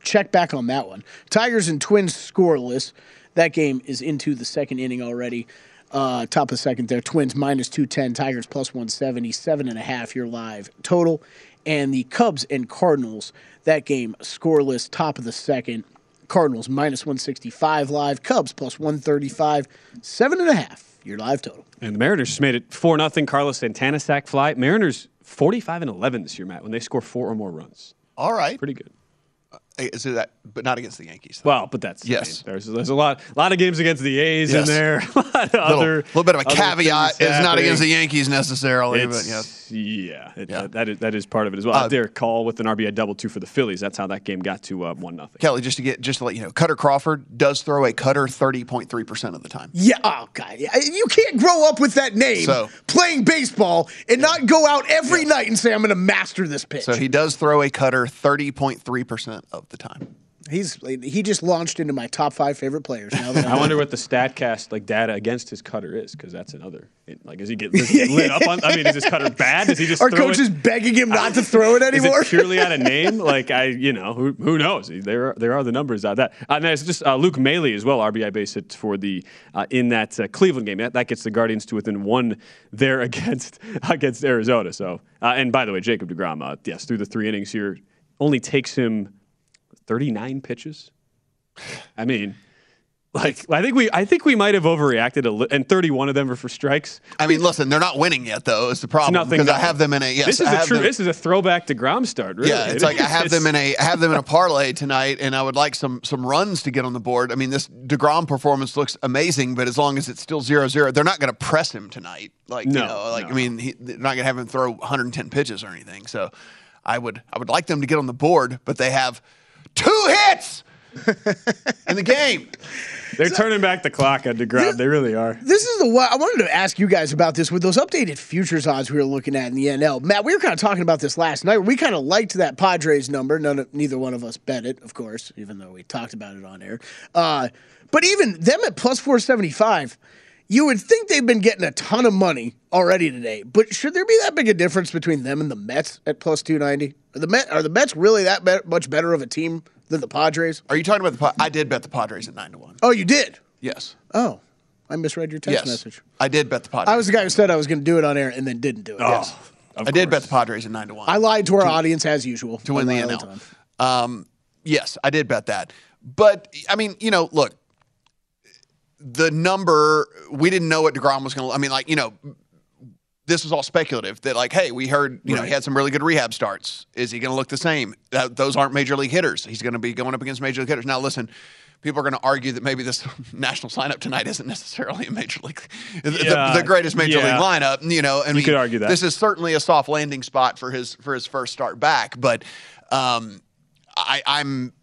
check 0.01 0.31
back 0.31 0.55
on 0.55 0.65
that 0.67 0.87
one. 0.87 1.03
Tigers 1.29 1.67
and 1.67 1.79
Twins 1.79 2.15
scoreless. 2.15 2.93
That 3.35 3.53
game 3.53 3.81
is 3.85 4.01
into 4.01 4.35
the 4.35 4.45
second 4.45 4.79
inning 4.79 5.01
already. 5.01 5.47
Uh, 5.91 6.25
top 6.27 6.43
of 6.43 6.49
the 6.49 6.57
second 6.57 6.87
there. 6.87 7.01
Twins 7.01 7.35
minus 7.35 7.67
210, 7.69 8.13
Tigers 8.13 8.45
plus 8.45 8.73
170, 8.73 9.31
seven 9.31 9.67
and 9.67 9.77
a 9.77 9.81
half 9.81 10.15
your 10.15 10.27
live 10.27 10.69
total. 10.83 11.21
And 11.65 11.93
the 11.93 12.03
Cubs 12.05 12.45
and 12.45 12.69
Cardinals, 12.69 13.33
that 13.63 13.85
game 13.85 14.15
scoreless, 14.21 14.89
top 14.89 15.17
of 15.17 15.23
the 15.23 15.31
second. 15.31 15.83
Cardinals 16.27 16.69
minus 16.69 17.05
165 17.05 17.89
live, 17.89 18.21
Cubs 18.21 18.53
plus 18.53 18.79
135, 18.79 19.67
seven 20.01 20.39
and 20.39 20.49
a 20.49 20.53
half 20.53 20.99
your 21.03 21.17
live 21.17 21.41
total. 21.41 21.65
And 21.81 21.95
the 21.95 21.99
Mariners 21.99 22.29
just 22.29 22.41
made 22.41 22.55
it 22.55 22.71
4 22.71 22.97
nothing. 22.97 23.25
Carlos 23.25 23.57
Santana 23.57 23.99
sac 23.99 24.27
fly. 24.27 24.53
Mariners 24.53 25.07
45 25.23 25.83
and 25.83 25.89
11 25.89 26.23
this 26.23 26.37
year, 26.37 26.45
Matt, 26.45 26.61
when 26.61 26.71
they 26.71 26.79
score 26.79 27.01
four 27.01 27.29
or 27.29 27.35
more 27.35 27.51
runs. 27.51 27.95
All 28.15 28.33
right. 28.33 28.57
Pretty 28.59 28.73
good. 28.73 28.91
Is 29.79 30.03
that, 30.03 30.31
but 30.53 30.63
not 30.65 30.77
against 30.77 30.97
the 30.97 31.05
Yankees. 31.05 31.41
though. 31.43 31.49
Well, 31.49 31.67
but 31.67 31.81
that's 31.81 32.05
I 32.05 32.09
Yes. 32.09 32.43
mean, 32.45 32.53
there's 32.53 32.65
there's 32.65 32.89
a 32.89 32.95
lot 32.95 33.21
lot 33.35 33.51
of 33.51 33.57
games 33.57 33.79
against 33.79 34.03
the 34.03 34.19
A's 34.19 34.51
Yes. 34.51 34.67
in 34.67 34.73
there. 34.75 34.97
a 35.15 35.19
lot 35.19 35.35
of 35.35 35.53
little, 35.53 35.59
other 35.79 35.95
little 35.97 36.23
bit 36.23 36.35
of 36.35 36.41
a 36.41 36.45
caveat. 36.45 37.15
things 37.15 37.29
It's 37.29 37.43
not 37.43 37.57
against 37.57 37.81
the 37.81 37.87
Yankees 37.87 38.27
necessarily, 38.29 39.05
but 39.05 39.25
yes. 39.27 39.71
yeah, 39.71 40.31
it, 40.35 40.49
Yeah. 40.49 40.61
That, 40.61 40.71
that 40.73 40.89
is 40.89 40.99
that 40.99 41.15
is 41.15 41.25
part 41.25 41.47
of 41.47 41.53
it 41.53 41.57
as 41.57 41.65
well. 41.65 41.75
Uh, 41.75 41.87
Darick 41.89 42.17
Hall 42.17 42.45
with 42.45 42.59
an 42.59 42.65
RBI 42.65 42.93
double 42.93 43.15
two 43.15 43.29
for 43.29 43.39
the 43.39 43.47
Phillies. 43.47 43.79
That's 43.79 43.97
how 43.97 44.07
that 44.07 44.23
game 44.23 44.39
got 44.39 44.61
to 44.63 44.85
uh, 44.85 44.93
one 44.95 45.15
nothing. 45.15 45.37
Kelly, 45.39 45.61
just 45.61 45.77
to 45.77 45.83
get 45.83 46.01
just 46.01 46.19
to 46.19 46.25
let 46.25 46.35
you 46.35 46.41
know, 46.41 46.49
Kutter 46.51 46.75
Crawford 46.77 47.37
does 47.37 47.61
throw 47.61 47.85
a 47.85 47.93
cutter 47.93 48.27
thirty 48.27 48.63
point 48.65 48.89
three 48.89 49.03
percent 49.03 49.35
of 49.35 49.43
the 49.43 49.49
time. 49.49 49.69
Yeah, 49.73 49.97
oh 50.03 50.27
god, 50.33 50.57
you 50.59 51.05
can't 51.09 51.37
grow 51.39 51.67
up 51.69 51.79
with 51.79 51.93
that 51.93 52.15
name, 52.15 52.45
So- 52.45 52.69
playing 52.87 53.23
baseball, 53.23 53.89
and 54.09 54.21
not 54.21 54.45
go 54.45 54.65
out 54.67 54.89
every 54.89 55.25
night 55.25 55.47
and 55.47 55.57
say 55.57 55.71
I'm 55.73 55.79
going 55.79 55.89
to 55.89 55.95
master 55.95 56.47
this 56.47 56.65
pitch. 56.65 56.83
So 56.83 56.93
he 56.95 57.07
does 57.07 57.35
throw 57.35 57.61
a 57.61 57.69
cutter 57.69 58.07
thirty 58.07 58.51
point 58.51 58.81
three 58.81 59.03
percent 59.03 59.45
of 59.51 59.68
the 59.69 59.77
time. 59.77 60.15
He's 60.49 60.75
he 61.03 61.21
just 61.21 61.43
launched 61.43 61.79
into 61.79 61.93
my 61.93 62.07
top 62.07 62.33
five 62.33 62.57
favorite 62.57 62.81
players. 62.81 63.11
Now 63.13 63.33
that 63.33 63.45
I 63.47 63.57
wonder 63.57 63.77
what 63.77 63.91
the 63.91 63.97
Statcast 63.97 64.71
like 64.71 64.85
data 64.85 65.13
against 65.13 65.49
his 65.49 65.61
cutter 65.61 65.95
is 65.95 66.13
because 66.13 66.31
that's 66.31 66.53
another. 66.53 66.89
It, 67.05 67.23
like, 67.25 67.39
is 67.39 67.49
he 67.49 67.55
getting 67.55 67.79
does 67.79 67.91
lit 68.09 68.31
up 68.31 68.47
on? 68.47 68.59
I 68.63 68.75
mean, 68.75 68.87
is 68.87 68.95
his 68.95 69.05
cutter 69.05 69.29
bad? 69.29 69.67
Does 69.67 69.77
he 69.77 69.85
just 69.85 70.01
our 70.01 70.09
throw 70.09 70.27
coach 70.27 70.39
it? 70.39 70.43
is 70.43 70.49
begging 70.49 70.95
him 70.95 71.09
not 71.09 71.35
to 71.35 71.43
throw 71.43 71.75
it 71.75 71.83
Is 71.83 71.89
anymore. 71.89 72.21
it 72.21 72.27
purely 72.27 72.59
out 72.59 72.71
of 72.71 72.79
name? 72.79 73.19
Like 73.19 73.51
I, 73.51 73.65
you 73.65 73.93
know, 73.93 74.13
who, 74.13 74.31
who 74.39 74.57
knows? 74.57 74.87
There 74.87 75.27
are, 75.27 75.33
there 75.37 75.53
are 75.53 75.63
the 75.63 75.73
numbers 75.73 76.05
out 76.05 76.15
that. 76.17 76.31
Uh, 76.49 76.53
and 76.53 76.63
there's 76.63 76.83
just 76.83 77.05
uh, 77.05 77.15
Luke 77.15 77.37
Maile 77.37 77.75
as 77.75 77.85
well, 77.85 77.99
RBI 77.99 78.31
base 78.33 78.53
hit 78.53 78.73
for 78.73 78.97
the 78.97 79.23
uh, 79.53 79.67
in 79.69 79.89
that 79.89 80.19
uh, 80.19 80.27
Cleveland 80.29 80.65
game. 80.65 80.77
That, 80.77 80.93
that 80.93 81.07
gets 81.07 81.23
the 81.23 81.31
Guardians 81.31 81.65
to 81.67 81.75
within 81.75 82.03
one 82.03 82.37
there 82.71 83.01
against 83.01 83.59
against 83.89 84.23
Arizona. 84.23 84.73
So 84.73 85.01
uh, 85.21 85.33
and 85.35 85.51
by 85.51 85.65
the 85.65 85.73
way, 85.73 85.81
Jacob 85.81 86.09
Degrom, 86.09 86.41
uh, 86.41 86.55
yes, 86.63 86.85
through 86.85 86.97
the 86.97 87.05
three 87.05 87.27
innings 87.27 87.51
here, 87.51 87.77
only 88.19 88.39
takes 88.39 88.73
him 88.73 89.13
39 89.89 90.41
pitches. 90.41 90.91
I 91.97 92.05
mean. 92.05 92.35
Like 93.11 93.43
I 93.49 93.63
think 93.63 93.73
we, 93.73 93.89
I 93.91 94.05
think 94.05 94.23
we 94.23 94.35
might 94.35 94.53
have 94.53 94.65
overreacted 94.65 95.25
a 95.25 95.31
little, 95.31 95.47
and 95.49 95.67
31 95.67 96.09
of 96.09 96.15
them 96.15 96.27
were 96.27 96.35
for 96.35 96.47
strikes. 96.47 97.01
I 97.19 97.25
mean, 97.25 97.41
listen, 97.41 97.67
they're 97.67 97.79
not 97.79 97.97
winning 97.97 98.27
yet, 98.27 98.45
though. 98.45 98.69
Is 98.69 98.81
the 98.81 98.87
problem? 98.87 99.15
Nothing. 99.15 99.39
because 99.39 99.49
I 99.49 99.57
have 99.57 99.79
them 99.79 99.93
in 99.93 100.03
a 100.03 100.13
yes. 100.13 100.27
this 100.27 100.41
is 100.41 100.47
I 100.47 100.61
a 100.61 100.65
true. 100.67 100.77
them- 100.77 100.83
This 100.85 100.99
is 100.99 101.07
a 101.07 101.13
throwback 101.13 101.65
to 101.67 101.73
Grom 101.73 102.05
start. 102.05 102.37
Really. 102.37 102.51
Yeah, 102.51 102.67
it's 102.67 102.83
like 102.89 102.99
I 102.99 103.05
have 103.05 103.31
them 103.31 103.47
in 103.47 103.55
a 103.55 103.75
I 103.77 103.81
have 103.81 103.99
them 103.99 104.11
in 104.11 104.17
a 104.19 104.21
parlay 104.37 104.73
tonight, 104.73 105.17
and 105.19 105.35
I 105.35 105.41
would 105.41 105.55
like 105.55 105.73
some 105.73 106.01
some 106.03 106.23
runs 106.23 106.61
to 106.63 106.71
get 106.71 106.85
on 106.85 106.93
the 106.93 106.99
board. 106.99 107.31
I 107.31 107.35
mean, 107.35 107.49
this 107.49 107.67
Degrom 107.67 108.27
performance 108.27 108.77
looks 108.77 108.95
amazing, 109.01 109.55
but 109.55 109.67
as 109.67 109.75
long 109.75 109.97
as 109.97 110.07
it's 110.07 110.21
still 110.21 110.41
0-0, 110.41 110.93
they're 110.93 111.03
not 111.03 111.19
going 111.19 111.33
to 111.33 111.45
press 111.45 111.71
him 111.73 111.89
tonight. 111.89 112.31
Like 112.47 112.67
No, 112.67 112.81
you 112.81 112.87
know, 112.87 113.09
like 113.11 113.25
no. 113.25 113.31
I 113.31 113.33
mean, 113.33 113.57
he, 113.57 113.73
they're 113.79 113.97
not 113.97 114.09
going 114.09 114.19
to 114.19 114.23
have 114.25 114.37
him 114.37 114.45
throw 114.45 114.69
110 114.73 115.31
pitches 115.31 115.63
or 115.63 115.69
anything. 115.69 116.05
So, 116.05 116.29
I 116.85 116.99
would 116.99 117.23
I 117.33 117.39
would 117.39 117.49
like 117.49 117.65
them 117.65 117.81
to 117.81 117.87
get 117.87 117.97
on 117.97 118.05
the 118.05 118.13
board, 118.13 118.59
but 118.65 118.77
they 118.77 118.91
have 118.91 119.19
two 119.75 120.15
hits 120.27 120.63
in 121.87 121.95
the 121.95 122.03
game. 122.03 122.49
They're 123.17 123.29
turning 123.29 123.59
back 123.59 123.83
the 123.83 123.89
clock 123.89 124.25
on 124.25 124.37
Degrom. 124.37 124.77
They 124.77 124.87
really 124.87 125.13
are. 125.13 125.37
This 125.41 125.65
is 125.65 125.79
the 125.79 125.89
one 125.89 126.07
I 126.09 126.15
wanted 126.15 126.43
to 126.45 126.55
ask 126.55 126.79
you 126.79 126.87
guys 126.87 127.11
about 127.11 127.35
this 127.35 127.51
with 127.51 127.61
those 127.61 127.75
updated 127.75 128.17
futures 128.17 128.65
odds 128.65 128.89
we 128.89 128.97
were 128.97 129.03
looking 129.03 129.35
at 129.35 129.47
in 129.47 129.55
the 129.55 129.65
NL. 129.65 130.01
Matt, 130.01 130.23
we 130.23 130.33
were 130.33 130.39
kind 130.39 130.53
of 130.53 130.59
talking 130.59 130.83
about 130.83 131.01
this 131.01 131.17
last 131.17 131.43
night. 131.43 131.57
We 131.57 131.75
kind 131.75 131.93
of 131.93 132.05
liked 132.05 132.35
that 132.35 132.57
Padres 132.57 133.09
number. 133.09 133.37
None 133.37 133.59
of, 133.59 133.73
neither 133.73 133.97
one 133.97 134.13
of 134.13 134.23
us 134.23 134.37
bet 134.37 134.65
it, 134.65 134.81
of 134.83 134.93
course, 134.93 135.33
even 135.35 135.57
though 135.59 135.71
we 135.71 135.83
talked 135.83 136.13
about 136.13 136.37
it 136.37 136.45
on 136.45 136.61
air. 136.61 136.79
Uh, 137.13 137.49
but 137.91 138.05
even 138.05 138.39
them 138.39 138.59
at 138.65 138.75
plus 138.77 138.99
four 138.99 139.19
seventy 139.19 139.49
five. 139.49 139.97
You 140.51 140.65
would 140.65 140.81
think 140.81 141.07
they've 141.07 141.25
been 141.25 141.41
getting 141.41 141.63
a 141.63 141.71
ton 141.71 142.07
of 142.07 142.13
money 142.13 142.55
already 142.73 143.11
today, 143.11 143.43
but 143.43 143.71
should 143.71 143.93
there 143.93 144.05
be 144.05 144.17
that 144.23 144.33
big 144.33 144.49
a 144.49 144.53
difference 144.55 144.89
between 144.89 145.21
them 145.21 145.41
and 145.41 145.51
the 145.51 145.55
Mets 145.55 145.99
at 146.07 146.19
plus 146.19 146.41
290? 146.41 146.95
Are 147.15 147.19
the, 147.19 147.27
Met, 147.27 147.51
are 147.51 147.61
the 147.61 147.69
Mets 147.69 147.95
really 147.95 148.23
that 148.23 148.43
be- 148.43 148.57
much 148.65 148.89
better 148.89 149.13
of 149.13 149.21
a 149.21 149.27
team 149.27 149.63
than 149.89 150.01
the 150.01 150.07
Padres? 150.07 150.63
Are 150.67 150.75
you 150.75 150.83
talking 150.83 151.01
about 151.01 151.11
the? 151.11 151.19
Pa- 151.19 151.35
I 151.39 151.49
did 151.49 151.69
bet 151.69 151.83
the 151.83 151.89
Padres 151.89 152.27
at 152.27 152.33
nine 152.33 152.51
to 152.53 152.57
one. 152.57 152.77
Oh, 152.81 152.89
you 152.89 153.05
did? 153.05 153.37
Yes. 153.61 153.95
Oh, 154.15 154.39
I 154.89 154.95
misread 154.95 155.31
your 155.31 155.39
text 155.39 155.65
yes. 155.65 155.67
message. 155.67 156.01
I 156.19 156.27
did 156.27 156.49
bet 156.49 156.63
the 156.63 156.69
Padres. 156.69 156.91
I 156.91 156.97
was 156.97 157.05
the 157.05 157.13
guy 157.13 157.21
who 157.21 157.29
said 157.29 157.51
I 157.51 157.55
was 157.55 157.67
going 157.67 157.79
to 157.79 157.85
do 157.85 157.99
it 157.99 158.03
on 158.03 158.17
air 158.17 158.29
and 158.29 158.47
then 158.47 158.59
didn't 158.59 158.83
do 158.83 158.95
it. 158.95 159.01
Yes. 159.01 159.35
I 159.77 159.91
did 159.91 160.09
bet 160.09 160.23
the 160.23 160.29
Padres 160.29 160.65
at 160.65 160.71
nine 160.71 160.87
to 160.87 160.95
one. 160.95 161.07
I 161.07 161.17
lied 161.17 161.45
to 161.45 161.57
our 161.57 161.65
audience 161.65 162.07
as 162.07 162.25
usual. 162.25 162.57
to 162.59 162.73
win 162.73 162.87
the 162.87 162.93
NL. 162.93 163.39
Um, 163.79 164.25
yes, 164.63 164.97
I 165.03 165.11
did 165.11 165.27
bet 165.27 165.45
that. 165.45 165.71
But 166.01 166.51
I 166.67 166.75
mean, 166.75 166.95
you 166.99 167.11
know, 167.11 167.29
look, 167.31 167.53
the 168.99 169.31
number 169.31 170.07
we 170.31 170.49
didn't 170.49 170.69
know 170.69 170.81
what 170.81 170.93
Degrom 170.93 171.23
was 171.23 171.33
going 171.33 171.49
to. 171.49 171.53
I 171.55 171.57
mean, 171.57 171.71
like 171.71 171.89
you 171.89 171.95
know, 171.95 172.13
this 173.25 173.43
was 173.43 173.51
all 173.51 173.63
speculative. 173.63 174.19
That 174.21 174.35
like, 174.35 174.51
hey, 174.53 174.71
we 174.71 174.87
heard 174.87 175.21
you 175.23 175.35
know 175.35 175.43
he 175.43 175.51
had 175.51 175.63
some 175.63 175.75
really 175.77 175.91
good 175.91 176.03
rehab 176.03 176.33
starts. 176.33 176.85
Is 176.95 177.11
he 177.11 177.19
going 177.19 177.31
to 177.31 177.35
look 177.35 177.47
the 177.47 177.57
same? 177.57 177.95
That, 178.11 178.35
those 178.35 178.55
aren't 178.55 178.73
major 178.73 178.95
league 178.97 179.11
hitters. 179.11 179.45
He's 179.45 179.61
going 179.61 179.73
to 179.73 179.79
be 179.79 179.93
going 179.93 180.13
up 180.13 180.21
against 180.21 180.41
major 180.41 180.61
league 180.61 180.69
hitters. 180.69 180.85
Now, 180.85 180.99
listen. 180.99 181.29
People 181.81 182.01
are 182.01 182.03
going 182.03 182.19
to 182.21 182.27
argue 182.27 182.51
that 182.51 182.61
maybe 182.61 182.83
this 182.83 183.07
national 183.33 183.69
lineup 183.69 183.99
tonight 183.99 184.27
isn't 184.27 184.45
necessarily 184.45 185.05
a 185.05 185.11
major 185.11 185.39
league, 185.45 185.61
the- 186.03 186.11
Yeah, 186.11 186.51
the, 186.51 186.59
the 186.59 186.67
greatest 186.67 186.93
major 186.97 187.19
yeah. 187.19 187.39
league 187.39 187.41
lineup. 187.41 187.89
You 187.89 188.01
know, 188.01 188.21
and 188.21 188.37
You 188.37 188.43
could 188.43 188.55
argue 188.55 188.79
that. 188.79 188.89
this 188.89 189.01
is 189.01 189.15
certainly 189.15 189.53
a 189.53 189.61
soft 189.61 189.87
landing 189.87 190.21
spot 190.21 190.59
for 190.59 190.71
his 190.71 190.95
for 190.95 191.13
his 191.13 191.25
first 191.25 191.53
start 191.53 191.79
back. 191.79 192.19
But 192.19 192.43
um, 192.91 193.41
I, 193.95 194.21
I'm 194.27 194.73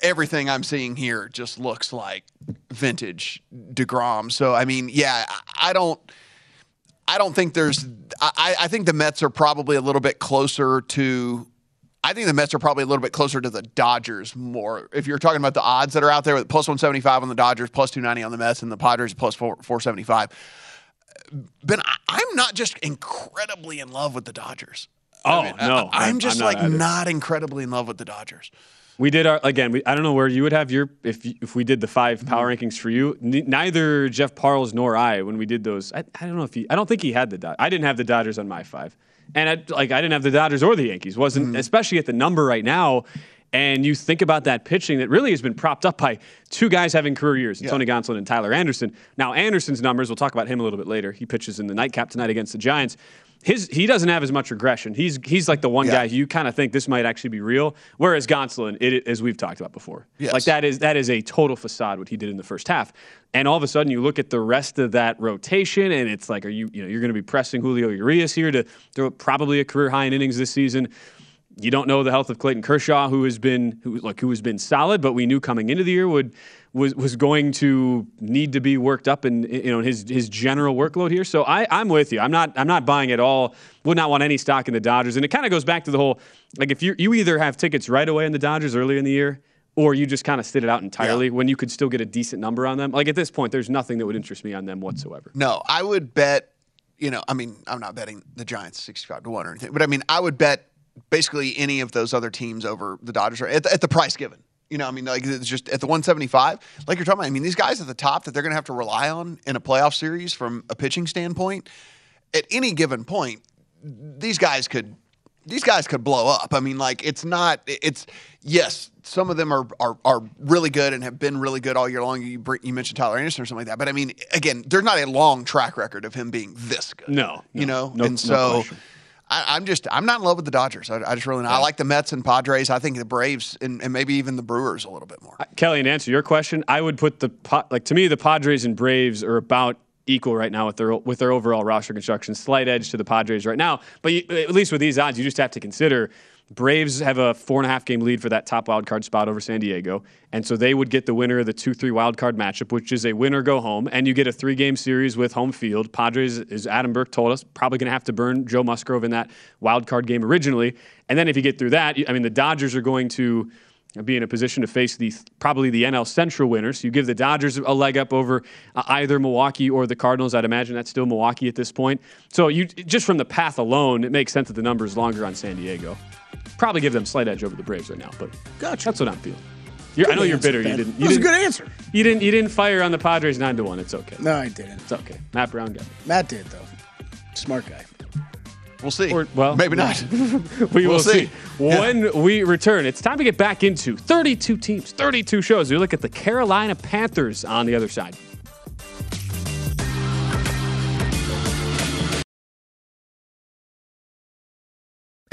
everything 0.00 0.48
I'm 0.48 0.62
seeing 0.62 0.96
here 0.96 1.28
just 1.32 1.58
looks 1.58 1.92
like 1.92 2.24
vintage 2.72 3.42
Degrom. 3.72 4.30
So 4.32 4.54
I 4.54 4.64
mean, 4.64 4.88
yeah, 4.92 5.24
I- 5.60 5.72
don't. 5.72 6.00
I 7.10 7.16
don't 7.16 7.34
think 7.34 7.54
there's. 7.54 7.86
I, 8.20 8.54
I 8.60 8.68
think 8.68 8.84
the 8.84 8.92
Mets 8.92 9.22
are 9.22 9.30
probably 9.30 9.76
a 9.76 9.80
little 9.80 10.00
bit 10.02 10.18
closer 10.18 10.82
to. 10.82 11.46
I 12.04 12.12
think 12.12 12.26
the 12.26 12.34
Mets 12.34 12.52
are 12.52 12.58
probably 12.58 12.84
a 12.84 12.86
little 12.86 13.00
bit 13.00 13.12
closer 13.12 13.40
to 13.40 13.48
the 13.48 13.62
Dodgers 13.62 14.36
more. 14.36 14.90
If 14.92 15.06
you're 15.06 15.18
talking 15.18 15.38
about 15.38 15.54
the 15.54 15.62
odds 15.62 15.94
that 15.94 16.04
are 16.04 16.10
out 16.10 16.24
there, 16.24 16.34
with 16.34 16.48
plus 16.50 16.68
175 16.68 17.22
on 17.22 17.30
the 17.30 17.34
Dodgers, 17.34 17.70
plus 17.70 17.90
290 17.92 18.22
on 18.24 18.30
the 18.30 18.36
Mets, 18.36 18.62
and 18.62 18.70
the 18.70 18.76
Padres 18.76 19.14
plus 19.14 19.34
four, 19.34 19.56
475. 19.62 20.28
Ben, 21.64 21.80
I'm 22.08 22.34
not 22.34 22.52
just 22.54 22.76
incredibly 22.80 23.80
in 23.80 23.90
love 23.90 24.14
with 24.14 24.26
the 24.26 24.32
Dodgers. 24.34 24.88
Oh, 25.24 25.40
I 25.40 25.44
mean, 25.44 25.54
no, 25.60 25.88
I, 25.92 26.00
I'm- 26.04 26.10
am 26.10 26.18
just 26.18 26.42
I'm 26.42 26.44
like 26.44 26.70
not 26.70 27.08
incredibly 27.08 27.64
in 27.64 27.70
love 27.70 27.88
with 27.88 27.96
the 27.96 28.04
Dodgers. 28.04 28.50
We 28.98 29.10
did 29.10 29.26
our 29.26 29.40
again. 29.44 29.70
We, 29.70 29.82
I 29.86 29.94
don't 29.94 30.02
know 30.02 30.12
where 30.12 30.26
you 30.28 30.42
would 30.42 30.52
have 30.52 30.70
your 30.72 30.90
if 31.04 31.24
if 31.24 31.54
we 31.54 31.62
did 31.64 31.80
the 31.80 31.86
five 31.86 32.26
power 32.26 32.52
Mm-hmm. 32.52 32.64
rankings 32.66 32.78
for 32.78 32.90
you. 32.90 33.16
N- 33.22 33.44
neither 33.46 34.08
Jeff 34.08 34.34
Parles 34.34 34.74
nor 34.74 34.96
I 34.96 35.22
when 35.22 35.38
we 35.38 35.46
did 35.46 35.62
those. 35.64 35.92
I, 35.92 36.00
I 36.20 36.26
don't 36.26 36.36
know 36.36 36.42
if 36.42 36.54
he. 36.54 36.68
I 36.68 36.74
don't 36.74 36.88
think 36.88 37.02
he 37.02 37.12
had 37.12 37.30
the. 37.30 37.38
Dod- 37.38 37.56
I 37.60 37.68
didn't 37.68 37.84
have 37.84 37.96
the 37.96 38.04
Dodgers 38.04 38.38
on 38.40 38.48
my 38.48 38.64
five, 38.64 38.96
and 39.36 39.48
I, 39.48 39.72
like 39.72 39.92
I 39.92 40.00
didn't 40.00 40.12
have 40.14 40.24
the 40.24 40.32
Dodgers 40.32 40.62
or 40.64 40.74
the 40.74 40.86
Yankees. 40.88 41.16
Wasn't 41.16 41.46
Mm-hmm. 41.46 41.56
especially 41.56 41.98
at 41.98 42.06
the 42.06 42.12
number 42.12 42.44
right 42.44 42.64
now. 42.64 43.04
And 43.50 43.86
you 43.86 43.94
think 43.94 44.20
about 44.20 44.44
that 44.44 44.66
pitching 44.66 44.98
that 44.98 45.08
really 45.08 45.30
has 45.30 45.40
been 45.40 45.54
propped 45.54 45.86
up 45.86 45.96
by 45.96 46.18
two 46.50 46.68
guys 46.68 46.92
having 46.92 47.14
career 47.14 47.38
years, 47.38 47.62
Tony 47.62 47.86
Gonsolin 47.86 48.18
and 48.18 48.26
Tyler 48.26 48.52
Anderson. 48.52 48.94
Now 49.16 49.32
Anderson's 49.32 49.80
numbers, 49.80 50.10
we'll 50.10 50.16
talk 50.16 50.34
about 50.34 50.48
him 50.48 50.60
a 50.60 50.62
little 50.62 50.76
bit 50.76 50.86
later. 50.86 51.12
He 51.12 51.24
pitches 51.24 51.58
in 51.58 51.66
the 51.66 51.74
nightcap 51.74 52.10
tonight 52.10 52.28
against 52.28 52.52
the 52.52 52.58
Giants. 52.58 52.98
His 53.42 53.68
he 53.68 53.86
doesn't 53.86 54.08
have 54.08 54.22
as 54.24 54.32
much 54.32 54.50
regression. 54.50 54.94
He's 54.94 55.18
he's 55.24 55.48
like 55.48 55.60
the 55.60 55.68
one 55.68 55.86
Yeah. 55.86 55.92
guy 55.92 56.04
you 56.04 56.26
kind 56.26 56.48
of 56.48 56.54
think 56.56 56.72
this 56.72 56.88
might 56.88 57.06
actually 57.06 57.30
be 57.30 57.40
real. 57.40 57.76
Whereas 57.96 58.26
Gonsolin, 58.26 58.76
it, 58.80 59.06
as 59.06 59.22
we've 59.22 59.36
talked 59.36 59.60
about 59.60 59.72
before, 59.72 60.08
Yes. 60.18 60.32
like 60.32 60.44
that 60.44 60.64
is 60.64 60.80
that 60.80 60.96
is 60.96 61.08
a 61.08 61.20
total 61.22 61.54
facade 61.54 61.98
what 62.00 62.08
he 62.08 62.16
did 62.16 62.30
in 62.30 62.36
the 62.36 62.42
first 62.42 62.66
half. 62.66 62.92
And 63.34 63.46
all 63.46 63.56
of 63.56 63.62
a 63.62 63.68
sudden, 63.68 63.92
you 63.92 64.00
look 64.02 64.18
at 64.18 64.30
the 64.30 64.40
rest 64.40 64.78
of 64.80 64.92
that 64.92 65.20
rotation, 65.20 65.92
and 65.92 66.08
it's 66.08 66.28
like, 66.28 66.44
are 66.44 66.48
you 66.48 66.68
you 66.72 66.82
know 66.82 66.88
you're 66.88 67.00
going 67.00 67.10
to 67.10 67.14
be 67.14 67.22
pressing 67.22 67.60
Julio 67.60 67.90
Urias 67.90 68.32
here 68.34 68.50
to 68.50 68.64
throw 68.94 69.10
probably 69.10 69.60
a 69.60 69.64
career 69.64 69.90
high 69.90 70.04
in 70.06 70.12
innings 70.12 70.36
this 70.36 70.50
season. 70.50 70.88
You 71.60 71.70
don't 71.72 71.88
know 71.88 72.02
the 72.04 72.10
health 72.12 72.30
of 72.30 72.38
Clayton 72.38 72.62
Kershaw, 72.62 73.08
who 73.08 73.24
has 73.24 73.38
been 73.38 73.78
who 73.82 73.98
like 73.98 74.20
who 74.20 74.30
has 74.30 74.40
been 74.40 74.58
solid, 74.58 75.00
but 75.00 75.12
we 75.12 75.26
knew 75.26 75.40
coming 75.40 75.70
into 75.70 75.84
the 75.84 75.92
year 75.92 76.08
would 76.08 76.34
was 76.72 76.94
was 76.94 77.16
going 77.16 77.52
to 77.52 78.06
need 78.20 78.52
to 78.52 78.60
be 78.60 78.76
worked 78.76 79.08
up 79.08 79.24
in 79.24 79.42
you 79.44 79.70
know 79.70 79.80
his 79.80 80.04
his 80.08 80.28
general 80.28 80.74
workload 80.74 81.10
here. 81.10 81.24
So 81.24 81.44
I 81.44 81.66
I'm 81.70 81.88
with 81.88 82.12
you. 82.12 82.20
I'm 82.20 82.30
not 82.30 82.52
I'm 82.56 82.66
not 82.66 82.84
buying 82.84 83.10
at 83.12 83.20
all. 83.20 83.54
Would 83.84 83.96
not 83.96 84.10
want 84.10 84.22
any 84.22 84.36
stock 84.36 84.68
in 84.68 84.74
the 84.74 84.80
Dodgers, 84.80 85.16
and 85.16 85.24
it 85.24 85.28
kind 85.28 85.44
of 85.44 85.50
goes 85.50 85.64
back 85.64 85.84
to 85.84 85.90
the 85.90 85.98
whole 85.98 86.20
like 86.56 86.70
if 86.70 86.82
you 86.82 86.94
you 86.98 87.14
either 87.14 87.38
have 87.38 87.56
tickets 87.56 87.88
right 87.88 88.08
away 88.08 88.26
in 88.26 88.32
the 88.32 88.38
Dodgers 88.38 88.76
early 88.76 88.98
in 88.98 89.04
the 89.04 89.12
year. 89.12 89.40
Or 89.76 89.94
you 89.94 90.06
just 90.06 90.24
kind 90.24 90.40
of 90.40 90.46
sit 90.46 90.64
it 90.64 90.70
out 90.70 90.82
entirely 90.82 91.30
when 91.30 91.46
you 91.46 91.54
could 91.54 91.70
still 91.70 91.88
get 91.88 92.00
a 92.00 92.04
decent 92.04 92.40
number 92.40 92.66
on 92.66 92.78
them. 92.78 92.90
Like 92.90 93.06
at 93.06 93.14
this 93.14 93.30
point, 93.30 93.52
there's 93.52 93.70
nothing 93.70 93.98
that 93.98 94.06
would 94.06 94.16
interest 94.16 94.42
me 94.42 94.52
on 94.52 94.64
them 94.64 94.80
whatsoever. 94.80 95.30
No, 95.36 95.62
I 95.68 95.84
would 95.84 96.14
bet. 96.14 96.52
You 96.96 97.12
know, 97.12 97.22
I 97.28 97.34
mean, 97.34 97.54
I'm 97.68 97.78
not 97.78 97.94
betting 97.94 98.24
the 98.34 98.44
Giants 98.44 98.82
65 98.82 99.22
to 99.22 99.30
one 99.30 99.46
or 99.46 99.50
anything, 99.50 99.70
but 99.70 99.80
I 99.80 99.86
mean, 99.86 100.02
I 100.08 100.18
would 100.18 100.36
bet 100.36 100.68
basically 101.10 101.56
any 101.56 101.80
of 101.80 101.92
those 101.92 102.12
other 102.12 102.28
teams 102.28 102.64
over 102.64 102.98
the 103.02 103.12
Dodgers 103.12 103.40
at 103.42 103.62
the, 103.62 103.72
at 103.72 103.80
the 103.80 103.86
price 103.86 104.16
given. 104.16 104.42
You 104.70 104.78
know, 104.78 104.86
I 104.86 104.90
mean, 104.90 105.06
like 105.06 105.24
it's 105.24 105.46
just 105.46 105.68
at 105.70 105.80
the 105.80 105.86
175, 105.86 106.58
like 106.86 106.98
you're 106.98 107.04
talking 107.04 107.20
about. 107.20 107.26
I 107.26 107.30
mean, 107.30 107.42
these 107.42 107.54
guys 107.54 107.80
at 107.80 107.86
the 107.86 107.94
top 107.94 108.24
that 108.24 108.34
they're 108.34 108.42
going 108.42 108.50
to 108.50 108.56
have 108.56 108.64
to 108.64 108.74
rely 108.74 109.08
on 109.08 109.38
in 109.46 109.56
a 109.56 109.60
playoff 109.60 109.94
series 109.94 110.32
from 110.32 110.64
a 110.68 110.76
pitching 110.76 111.06
standpoint, 111.06 111.68
at 112.34 112.44
any 112.50 112.72
given 112.72 113.04
point, 113.04 113.42
these 113.82 114.36
guys 114.36 114.68
could 114.68 114.94
these 115.48 115.64
guys 115.64 115.88
could 115.88 116.04
blow 116.04 116.28
up. 116.28 116.52
I 116.52 116.60
mean, 116.60 116.78
like 116.78 117.04
it's 117.04 117.24
not. 117.24 117.60
It's 117.66 118.06
yes, 118.42 118.90
some 119.02 119.30
of 119.30 119.36
them 119.36 119.52
are 119.52 119.66
are, 119.80 119.96
are 120.04 120.22
really 120.38 120.70
good 120.70 120.92
and 120.92 121.02
have 121.02 121.18
been 121.18 121.38
really 121.38 121.60
good 121.60 121.76
all 121.76 121.88
year 121.88 122.02
long. 122.02 122.22
You 122.22 122.44
you 122.62 122.72
mentioned 122.72 122.96
Tyler 122.98 123.16
Anderson 123.16 123.42
or 123.42 123.46
something 123.46 123.66
like 123.66 123.68
that, 123.68 123.78
but 123.78 123.88
I 123.88 123.92
mean, 123.92 124.12
again, 124.32 124.64
there's 124.66 124.84
not 124.84 124.98
a 124.98 125.06
long 125.06 125.44
track 125.44 125.76
record 125.76 126.04
of 126.04 126.14
him 126.14 126.30
being 126.30 126.54
this 126.56 126.92
good. 126.92 127.08
No, 127.08 127.42
you 127.54 127.66
know, 127.66 127.88
no- 127.88 127.94
no 127.94 128.04
and 128.04 128.20
so. 128.20 128.62
question. 128.62 128.76
I, 129.30 129.44
I'm 129.48 129.64
just 129.64 129.86
I'm 129.90 130.06
not 130.06 130.20
in 130.20 130.24
love 130.24 130.36
with 130.36 130.44
the 130.44 130.50
Dodgers. 130.50 130.90
I, 130.90 131.02
I 131.06 131.14
just 131.14 131.26
really 131.26 131.42
not. 131.42 131.52
I 131.52 131.58
like 131.58 131.76
the 131.76 131.84
Mets 131.84 132.12
and 132.12 132.24
Padres. 132.24 132.70
I 132.70 132.78
think 132.78 132.96
the 132.96 133.04
Braves 133.04 133.56
and, 133.60 133.82
and 133.82 133.92
maybe 133.92 134.14
even 134.14 134.36
the 134.36 134.42
Brewers 134.42 134.84
a 134.84 134.90
little 134.90 135.06
bit 135.06 135.22
more. 135.22 135.36
Kelly, 135.56 135.80
and 135.80 135.86
to 135.86 135.90
answer 135.90 136.10
your 136.10 136.22
question, 136.22 136.64
I 136.68 136.80
would 136.80 136.98
put 136.98 137.20
the 137.20 137.30
like 137.70 137.84
to 137.86 137.94
me 137.94 138.08
the 138.08 138.16
Padres 138.16 138.64
and 138.64 138.76
Braves 138.76 139.22
are 139.22 139.36
about 139.36 139.76
equal 140.06 140.34
right 140.34 140.50
now 140.50 140.66
with 140.66 140.76
their 140.76 140.94
with 140.96 141.18
their 141.18 141.32
overall 141.32 141.64
roster 141.64 141.92
construction. 141.92 142.34
Slight 142.34 142.68
edge 142.68 142.90
to 142.90 142.96
the 142.96 143.04
Padres 143.04 143.44
right 143.44 143.58
now, 143.58 143.80
but 144.02 144.12
you, 144.12 144.22
at 144.30 144.52
least 144.52 144.72
with 144.72 144.80
these 144.80 144.98
odds, 144.98 145.18
you 145.18 145.24
just 145.24 145.36
have 145.36 145.50
to 145.52 145.60
consider 145.60 146.10
Braves 146.50 147.00
have 147.00 147.18
a 147.18 147.34
four 147.34 147.60
and 147.60 147.66
a 147.66 147.68
half 147.68 147.84
game 147.84 148.00
lead 148.00 148.22
for 148.22 148.30
that 148.30 148.46
top 148.46 148.68
wild 148.68 148.86
card 148.86 149.04
spot 149.04 149.28
over 149.28 149.38
San 149.38 149.60
Diego, 149.60 150.02
and 150.32 150.46
so 150.46 150.56
they 150.56 150.72
would 150.72 150.88
get 150.88 151.04
the 151.04 151.14
winner 151.14 151.38
of 151.38 151.46
the 151.46 151.52
two 151.52 151.74
three 151.74 151.90
wild 151.90 152.16
card 152.16 152.38
matchup, 152.38 152.72
which 152.72 152.90
is 152.90 153.04
a 153.04 153.12
winner 153.12 153.42
go 153.42 153.60
home, 153.60 153.86
and 153.92 154.06
you 154.06 154.14
get 154.14 154.26
a 154.26 154.32
three 154.32 154.54
game 154.54 154.74
series 154.74 155.14
with 155.14 155.34
home 155.34 155.52
field. 155.52 155.92
Padres, 155.92 156.38
as 156.38 156.66
Adam 156.66 156.94
Burke 156.94 157.10
told 157.10 157.32
us, 157.32 157.44
probably 157.44 157.76
going 157.76 157.86
to 157.86 157.92
have 157.92 158.04
to 158.04 158.14
burn 158.14 158.46
Joe 158.46 158.62
Musgrove 158.62 159.04
in 159.04 159.10
that 159.10 159.30
wild 159.60 159.86
card 159.86 160.06
game 160.06 160.24
originally, 160.24 160.74
and 161.10 161.18
then 161.18 161.28
if 161.28 161.36
you 161.36 161.42
get 161.42 161.58
through 161.58 161.70
that, 161.70 161.98
I 162.08 162.12
mean 162.14 162.22
the 162.22 162.30
Dodgers 162.30 162.74
are 162.74 162.80
going 162.80 163.10
to 163.10 163.50
be 164.04 164.16
in 164.16 164.22
a 164.22 164.28
position 164.28 164.60
to 164.62 164.66
face 164.66 164.96
the 164.96 165.12
probably 165.40 165.70
the 165.70 165.84
NL 165.84 166.06
Central 166.06 166.48
winner. 166.48 166.72
So 166.72 166.86
you 166.86 166.90
give 166.90 167.06
the 167.06 167.14
Dodgers 167.14 167.58
a 167.58 167.72
leg 167.72 167.98
up 167.98 168.12
over 168.12 168.42
uh, 168.74 168.82
either 168.88 169.18
Milwaukee 169.18 169.68
or 169.68 169.86
the 169.86 169.96
Cardinals. 169.96 170.34
I'd 170.34 170.44
imagine 170.44 170.74
that's 170.76 170.90
still 170.90 171.06
Milwaukee 171.06 171.48
at 171.48 171.54
this 171.54 171.72
point. 171.72 172.00
So 172.30 172.48
you 172.48 172.66
just 172.66 173.04
from 173.04 173.18
the 173.18 173.24
path 173.24 173.58
alone, 173.58 174.04
it 174.04 174.12
makes 174.12 174.32
sense 174.32 174.48
that 174.48 174.54
the 174.54 174.62
number 174.62 174.84
is 174.84 174.96
longer 174.96 175.24
on 175.24 175.34
San 175.34 175.56
Diego. 175.56 175.96
Probably 176.58 176.80
give 176.82 176.92
them 176.92 177.06
slight 177.06 177.28
edge 177.28 177.42
over 177.44 177.56
the 177.56 177.62
Braves 177.62 177.88
right 177.88 177.98
now, 177.98 178.10
but 178.18 178.30
Gotcha. 178.58 178.84
that's 178.84 179.00
what 179.00 179.08
I'm 179.08 179.16
feeling. 179.16 179.40
You're, 179.96 180.10
I 180.12 180.14
know 180.14 180.22
you're 180.24 180.36
answer, 180.36 180.48
bitter. 180.48 180.62
You 180.68 180.76
didn't. 180.76 180.92
That 180.98 181.00
You 181.00 181.08
was 181.08 181.16
a 181.16 181.20
didn't, 181.20 181.32
good 181.32 181.44
answer. 181.44 181.68
You 181.92 182.02
didn't. 182.04 182.22
You 182.22 182.30
didn't 182.30 182.50
fire 182.50 182.82
on 182.82 182.92
the 182.92 182.98
Padres 182.98 183.38
nine 183.38 183.56
to 183.56 183.64
one. 183.64 183.78
It's 183.80 183.94
okay. 183.94 184.16
No, 184.20 184.36
I 184.36 184.48
didn't. 184.48 184.80
It's 184.80 184.92
okay. 184.92 185.16
Matt 185.32 185.50
Brown 185.50 185.72
got 185.72 185.82
it. 185.82 185.88
Matt 186.06 186.28
did 186.28 186.44
though. 186.46 186.58
Smart 187.34 187.64
guy. 187.68 187.84
We'll 188.82 188.92
see. 188.92 189.12
Or- 189.12 189.26
well, 189.34 189.56
maybe 189.56 189.74
not. 189.74 190.00
We 190.72 190.86
will 190.86 190.94
We'll 190.94 190.98
see. 191.00 191.26
see. 191.26 191.30
Yeah. 191.58 191.80
When 191.80 192.22
we 192.22 192.44
return, 192.44 192.86
it's 192.86 193.00
time 193.00 193.18
to 193.18 193.24
get 193.24 193.36
back 193.36 193.64
into 193.64 193.96
32 193.96 194.56
teams, 194.58 194.92
32 194.92 195.42
shows. 195.42 195.68
We 195.70 195.78
look 195.78 195.92
at 195.92 196.00
the 196.00 196.08
Carolina 196.08 196.76
Panthers 196.76 197.44
on 197.44 197.66
the 197.66 197.74
other 197.74 197.88
side. 197.88 198.16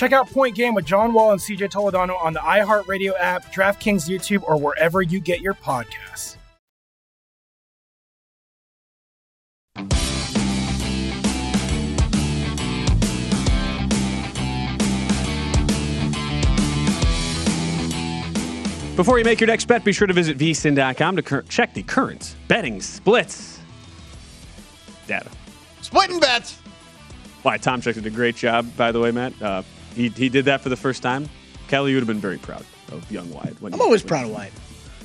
Check 0.00 0.12
out 0.12 0.30
Point 0.30 0.54
Game 0.54 0.72
with 0.72 0.86
John 0.86 1.12
Wall 1.12 1.32
and 1.32 1.38
CJ 1.38 1.70
Toledano 1.70 2.18
on 2.24 2.32
the 2.32 2.40
iHeartRadio 2.40 3.12
app, 3.20 3.52
DraftKings 3.52 4.08
YouTube, 4.08 4.42
or 4.44 4.56
wherever 4.58 5.02
you 5.02 5.20
get 5.20 5.42
your 5.42 5.52
podcasts. 5.52 6.38
Before 18.96 19.18
you 19.18 19.24
make 19.26 19.38
your 19.38 19.48
next 19.48 19.66
bet, 19.66 19.84
be 19.84 19.92
sure 19.92 20.06
to 20.06 20.14
visit 20.14 20.38
vsin.com 20.38 21.16
to 21.16 21.22
cur- 21.22 21.42
check 21.42 21.74
the 21.74 21.82
current 21.82 22.36
betting 22.48 22.80
splits 22.80 23.60
data. 25.06 25.30
Splitting 25.82 26.20
bets. 26.20 26.58
Why, 27.42 27.58
Tom 27.58 27.82
Check 27.82 27.96
did 27.96 28.06
a 28.06 28.10
great 28.10 28.36
job, 28.36 28.66
by 28.78 28.92
the 28.92 29.00
way, 29.00 29.10
Matt. 29.10 29.34
Uh, 29.42 29.62
he, 29.94 30.08
he 30.08 30.28
did 30.28 30.44
that 30.46 30.60
for 30.60 30.68
the 30.68 30.76
first 30.76 31.02
time. 31.02 31.28
Kelly, 31.68 31.90
you 31.90 31.96
would 31.96 32.02
have 32.02 32.08
been 32.08 32.20
very 32.20 32.38
proud 32.38 32.64
of 32.92 33.10
young 33.10 33.30
Wyatt. 33.30 33.60
when 33.62 33.72
I'm 33.74 33.80
always 33.80 34.02
proud 34.02 34.24
of 34.24 34.32
White. 34.32 34.52